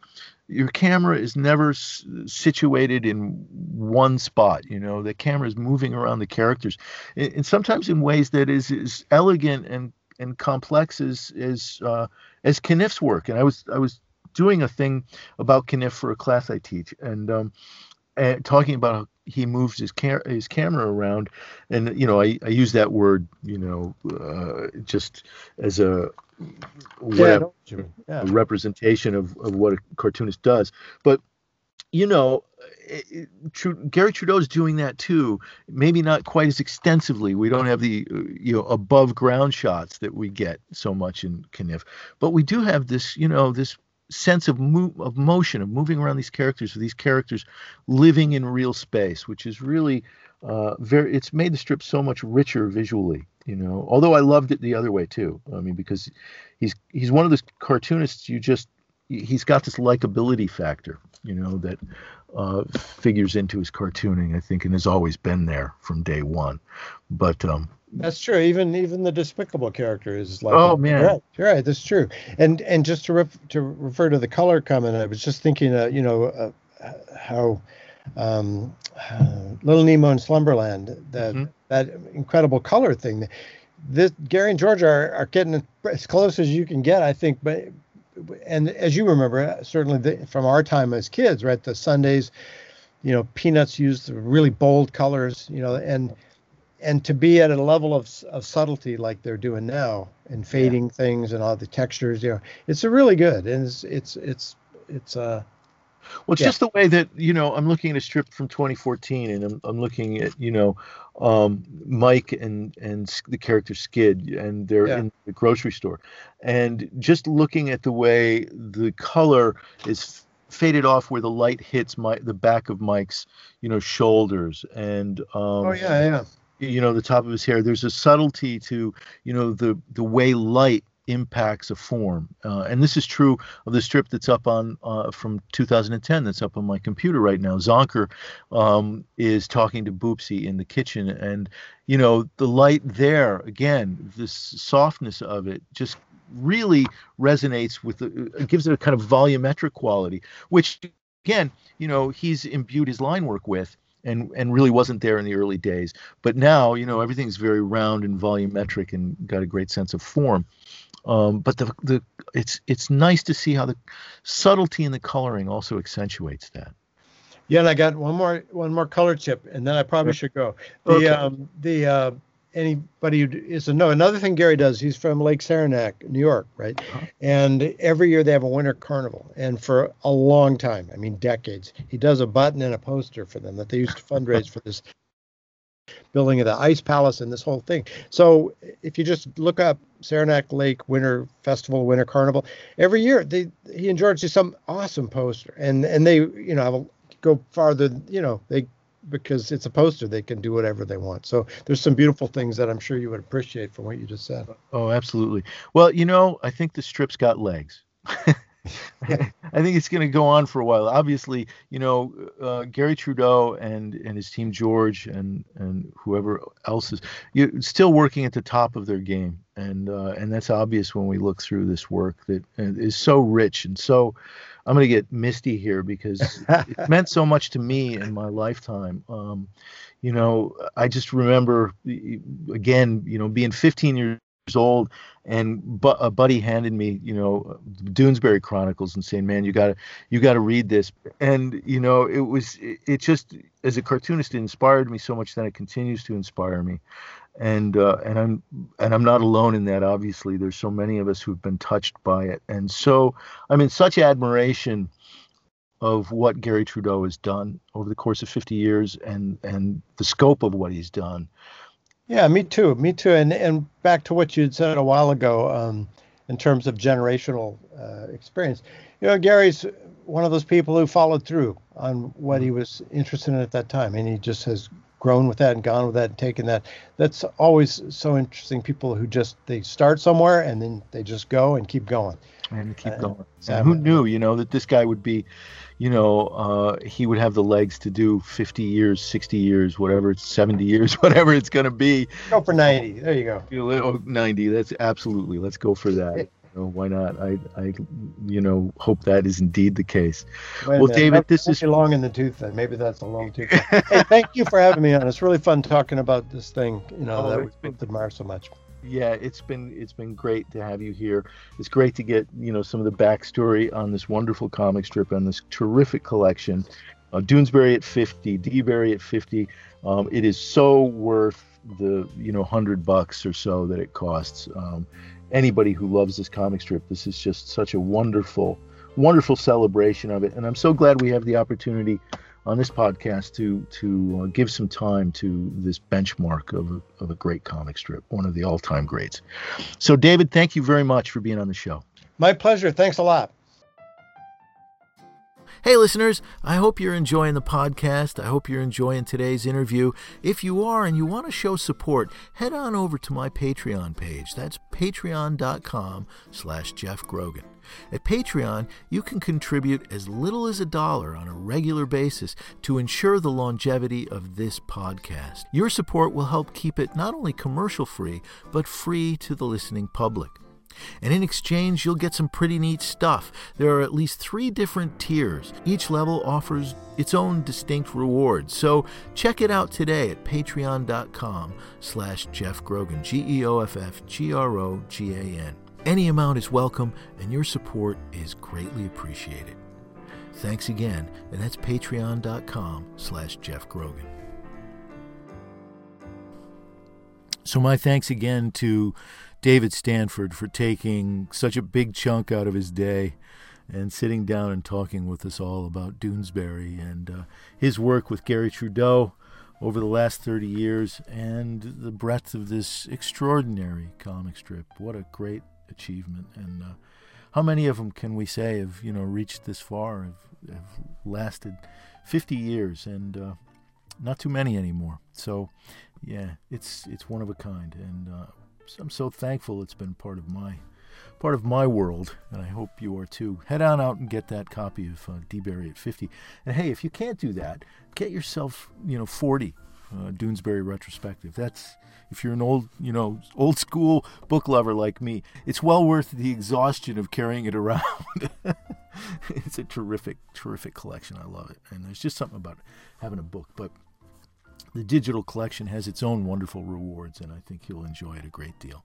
[0.48, 3.30] your camera is never s- situated in
[3.74, 5.02] one spot you know?
[5.02, 6.78] The camera is moving around the characters
[7.16, 12.08] and, and sometimes in ways that is is elegant and and complex as as uh,
[12.44, 13.30] as Caniff's work.
[13.30, 14.00] And I was I was
[14.34, 15.04] doing a thing
[15.40, 17.54] about Caniff for a class I teach, and um,
[18.18, 21.30] and talking about how he moves his cam- his camera around,
[21.70, 25.26] and you know I, I use that word you know uh, just
[25.60, 26.10] as a
[27.00, 27.78] whatever, yeah,
[28.08, 28.22] yeah.
[28.22, 30.72] a representation of, of what a cartoonist does,
[31.04, 31.22] but
[31.92, 32.44] you know
[32.88, 35.40] Garry it, Garry Trudeau's doing that too.
[35.70, 37.36] Maybe not quite as extensively.
[37.36, 41.24] We don't have the uh, you know above ground shots that we get so much
[41.24, 41.84] in Caniff,
[42.20, 43.78] but we do have this you know this
[44.10, 47.46] sense of mo- of motion of moving around these characters, of these characters
[47.88, 50.04] living in real space, which is really
[50.44, 51.14] uh, very.
[51.14, 53.26] It's made the strip so much richer visually.
[53.46, 55.42] You know, although I loved it the other way too.
[55.56, 56.10] I mean, because
[56.60, 58.68] he's he's one of those cartoonists you just
[59.08, 61.80] he's got this likability factor, you know, that
[62.36, 66.60] uh, figures into his cartooning, I think, and has always been there from day one.
[67.10, 68.38] But um, that's true.
[68.38, 70.54] Even even the despicable character is like.
[70.54, 71.66] Oh man, right, right.
[71.66, 72.08] That's true.
[72.38, 75.74] And and just to ref, to refer to the color comment, I was just thinking,
[75.74, 76.52] uh, you know, uh,
[77.18, 77.62] how
[78.16, 78.76] um,
[79.10, 81.46] uh, Little Nemo in Slumberland, that mm-hmm.
[81.68, 83.28] that incredible color thing.
[83.90, 87.40] This Garry and George are, are getting as close as you can get, I think,
[87.42, 87.66] but
[88.46, 91.62] and as you remember, certainly the, from our time as kids, right?
[91.62, 92.32] The Sundays,
[93.04, 96.14] you know, Peanuts used really bold colors, you know, and
[96.82, 100.86] and to be at a level of, of subtlety like they're doing now and fading
[100.86, 100.92] yeah.
[100.92, 104.56] things and all the textures, you know, it's a really good and it's it's it's
[104.90, 105.44] it's uh
[106.26, 106.48] well, it's yeah.
[106.48, 109.62] just the way that you know I'm looking at a strip from 2014, and I'm,
[109.64, 110.76] I'm looking at you know
[111.20, 115.00] um, Mike and and the character Skid, and they're yeah.
[115.00, 116.00] in the grocery store,
[116.42, 119.56] and just looking at the way the color
[119.86, 123.26] is faded off where the light hits my the back of Mike's
[123.62, 126.24] you know shoulders, and um, oh yeah, yeah
[126.60, 130.04] you know the top of his hair there's a subtlety to you know the the
[130.04, 132.30] way light impacts a form.
[132.44, 136.42] Uh, and this is true of the strip that's up on uh, from 2010 that's
[136.42, 137.58] up on my computer right now.
[137.58, 138.12] Zonker
[138.52, 141.50] um, is talking to Boopsie in the kitchen, and
[141.88, 145.98] you know the light there again, this softness of it just
[146.36, 146.86] really
[147.20, 150.80] resonates with the, it gives it a kind of volumetric quality, which
[151.26, 155.26] again, you know, he's imbued his line work with and and really wasn't there in
[155.26, 155.94] the early days.
[156.22, 160.02] But now, you know, everything's very round and volumetric and got a great sense of
[160.02, 160.46] form.
[161.06, 162.04] Um, but the the
[162.34, 163.76] it's it's nice to see how the
[164.24, 166.74] subtlety in the coloring also accentuates that.
[167.48, 170.34] Yeah, and I got one more one more color chip, and then I probably should
[170.34, 170.56] go.
[170.86, 171.08] The okay.
[171.08, 172.12] um the uh,
[172.54, 173.90] anybody who is a no.
[173.90, 176.80] Another thing Garry does, he's from Lake Saranac, New York, right?
[176.80, 177.06] Uh-huh.
[177.22, 181.16] And every year they have a winter carnival, and for a long time, I mean
[181.16, 184.50] decades, he does a button and a poster for them that they used to fundraise
[184.50, 184.82] for this
[186.14, 187.86] building of the ice palace and this whole thing.
[188.10, 192.46] So if you just look up Saranac Lake Winter Festival, Winter Carnival,
[192.78, 196.64] every year they he and George do some awesome poster, and and they you know
[196.64, 196.86] have a,
[197.22, 198.68] go farther, you know they
[199.10, 202.58] because it's a poster they can do whatever they want so there's some beautiful things
[202.58, 206.06] that i'm sure you would appreciate from what you just said oh absolutely well you
[206.06, 207.84] know i think the strip's got legs
[209.02, 210.88] I think it's going to go on for a while.
[210.88, 216.94] Obviously, you know, uh, Garry Trudeau and and his team, George and and whoever else
[216.94, 217.02] is,
[217.60, 221.18] still working at the top of their game, and uh, and that's obvious when we
[221.18, 224.14] look through this work that uh, so rich and so.
[224.66, 228.28] I'm going to get misty here because it meant so much to me in my
[228.28, 229.04] lifetime.
[229.10, 229.48] Um,
[230.02, 234.20] you know, I just remember again, you know, being 15 years
[234.56, 234.90] old
[235.26, 239.76] and but a buddy handed me you know doonesbury chronicles and saying man you gotta
[240.10, 244.34] you gotta read this and you know it was it, it just as a cartoonist
[244.34, 246.80] it inspired me so much that it continues to inspire me
[247.40, 248.44] and uh, and i'm
[248.80, 251.96] and i'm not alone in that obviously there's so many of us who've been touched
[252.04, 253.16] by it and so
[253.50, 254.90] i'm in such admiration
[255.84, 260.04] of what Garry Trudeau has done over the course of 50 years and and the
[260.04, 261.28] scope of what he's done
[262.12, 262.76] yeah, me too.
[262.76, 263.12] Me too.
[263.12, 265.88] And and back to what you had said a while ago, um,
[266.28, 268.64] in terms of generational uh, experience.
[269.00, 269.66] You know, Garry's
[270.06, 272.58] one of those people who followed through on what he mm-hmm.
[272.58, 274.70] was interested in at that time, and he just has
[275.02, 276.66] grown with that and gone with that and taken that.
[276.96, 278.62] That's always so interesting.
[278.62, 282.18] People who just they start somewhere and then they just go and keep going.
[282.52, 283.26] And keep uh, going.
[283.50, 285.26] And who knew, you know, that this guy would be
[285.82, 290.14] you know, uh, he would have the legs to do 50 years, 60 years, whatever,
[290.14, 292.08] 70 years, whatever it's going to be.
[292.30, 293.00] Go for 90.
[293.00, 293.44] There you go.
[293.84, 294.50] Oh, 90.
[294.50, 295.40] That's absolutely.
[295.40, 296.30] Let's go for that.
[296.56, 297.20] Know, why not?
[297.22, 297.74] I, I,
[298.28, 300.26] you know, hope that is indeed the case.
[300.68, 302.40] Well, David, this is long in the tooth.
[302.40, 303.50] Then maybe that's a long tooth.
[303.90, 305.08] hey, thank you for having me on.
[305.08, 306.82] It's really fun talking about this thing.
[306.92, 308.50] You know, oh, that we both admire so much
[308.84, 311.26] yeah, it's been it's been great to have you here.
[311.60, 315.12] It's great to get you know some of the backstory on this wonderful comic strip
[315.12, 316.66] and this terrific collection.
[317.14, 319.48] Uh, Doonesbury at 50, DBury at 50.
[319.84, 321.44] Um, it is so worth
[321.80, 324.48] the you know hundred bucks or so that it costs.
[324.56, 324.88] Um,
[325.32, 328.60] anybody who loves this comic strip, this is just such a wonderful,
[328.96, 330.34] wonderful celebration of it.
[330.34, 332.00] And I'm so glad we have the opportunity
[332.46, 337.12] on this podcast to to uh, give some time to this benchmark of a, of
[337.12, 339.22] a great comic strip, one of the all-time greats.
[339.78, 341.84] So, David, thank you very much for being on the show.
[342.18, 342.72] My pleasure.
[342.72, 343.32] Thanks a lot.
[345.64, 348.20] Hey, listeners, I hope you're enjoying the podcast.
[348.20, 349.92] I hope you're enjoying today's interview.
[350.24, 353.96] If you are and you want to show support, head on over to my Patreon
[353.96, 354.34] page.
[354.34, 357.44] That's patreon.com slash Geoff Grogan.
[357.92, 362.80] At Patreon, you can contribute as little as a dollar on a regular basis to
[362.80, 365.44] ensure the longevity of this podcast.
[365.54, 369.90] Your support will help keep it not only commercial free, but free to the listening
[369.90, 370.32] public.
[371.02, 373.32] And in exchange, you'll get some pretty neat stuff.
[373.58, 375.54] There are at least three different tiers.
[375.66, 378.56] Each level offers its own distinct rewards.
[378.56, 378.86] So
[379.16, 383.96] check it out today at patreon.com slash Geoff Grogan, G-E-O-F-F-G-R-O-G-A-N.
[385.84, 389.56] Any amount is welcome, and your support is greatly appreciated.
[390.34, 394.06] Thanks again, and that's patreon.com slash Geoff Grogan.
[397.44, 398.94] So my thanks again to
[399.42, 403.16] David Stanford for taking such a big chunk out of his day
[403.68, 407.24] and sitting down and talking with us all about Doonesbury and uh,
[407.58, 409.14] his work with Garry Trudeau
[409.60, 414.66] over the last 30 years and the breadth of this extraordinary comic strip.
[414.78, 416.28] What a great achievement.
[416.36, 416.74] And uh,
[417.32, 420.80] how many of them can we say have, you know, reached this far, have, have
[421.04, 421.56] lasted
[422.06, 423.34] 50 years and uh,
[424.00, 425.00] not too many anymore.
[425.14, 425.50] So,
[426.04, 427.76] yeah, it's it's one of a kind.
[427.76, 428.26] And uh,
[428.80, 430.56] I'm so thankful it's been part of my
[431.20, 433.40] part of my world, and I hope you are too.
[433.46, 436.10] Head on out and get that copy of uh, DBury at 50.
[436.46, 437.64] And hey, if you can't do that,
[437.96, 439.54] get yourself, you know, 40
[439.92, 441.36] uh, Doonesbury retrospective.
[441.36, 441.76] That's
[442.10, 446.12] if you're an old, you know, old school book lover like me, it's well worth
[446.12, 448.30] the exhaustion of carrying it around.
[449.30, 451.18] it's a terrific, terrific collection.
[451.18, 452.58] I love it, and there's just something about
[453.00, 453.50] having a book.
[453.56, 453.72] But
[454.74, 458.30] the digital collection has its own wonderful rewards, and I think you'll enjoy it a
[458.30, 458.84] great deal.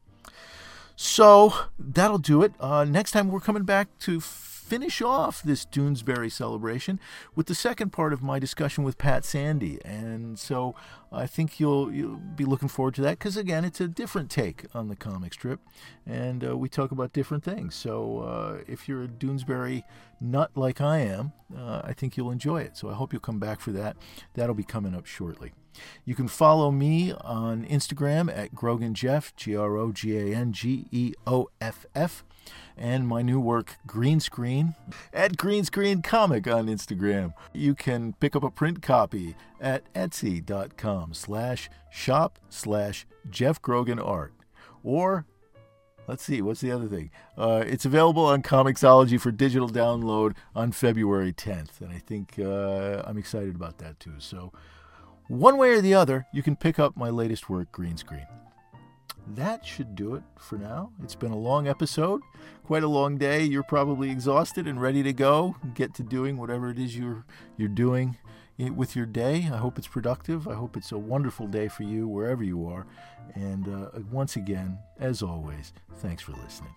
[0.96, 2.54] So that'll do it.
[2.58, 6.98] Uh, next time we're coming back to finish off this Doonesbury celebration
[7.36, 9.78] with the second part of my discussion with Pat Sandy.
[9.84, 10.74] And so
[11.12, 14.64] I think you'll, you'll be looking forward to that because, again, it's a different take
[14.74, 15.60] on the comic strip.
[16.04, 17.76] And uh, we talk about different things.
[17.76, 19.84] So uh, if you're a Doonesbury
[20.20, 22.76] nut like I am, uh, I think you'll enjoy it.
[22.76, 23.96] So I hope you'll come back for that.
[24.34, 25.52] That'll be coming up shortly.
[26.04, 30.52] You can follow me on Instagram at Grogan Geoff, G R O G A N
[30.52, 32.24] G E O F F
[32.76, 34.74] and my new work, Green Screen,
[35.12, 37.32] at Green Screen Comic on Instagram.
[37.52, 44.34] You can pick up a print copy at etsy.com slash shop slash Geoff Grogan Art.
[44.82, 45.24] Or,
[46.06, 47.10] let's see, what's the other thing?
[47.36, 53.02] Uh, it's available on Comixology for digital download on February 10th, and I think uh,
[53.06, 54.14] I'm excited about that too.
[54.18, 54.52] So,
[55.28, 58.26] one way or the other, you can pick up my latest work, Green Screen
[59.34, 60.90] that should do it for now.
[61.02, 62.22] It's been a long episode,
[62.64, 63.42] quite a long day.
[63.42, 67.24] You're probably exhausted and ready to go, get to doing whatever it is you're
[67.56, 68.16] you're doing
[68.58, 69.48] with your day.
[69.52, 70.48] I hope it's productive.
[70.48, 72.86] I hope it's a wonderful day for you wherever you are.
[73.34, 76.74] And uh, once again, as always, thanks for listening.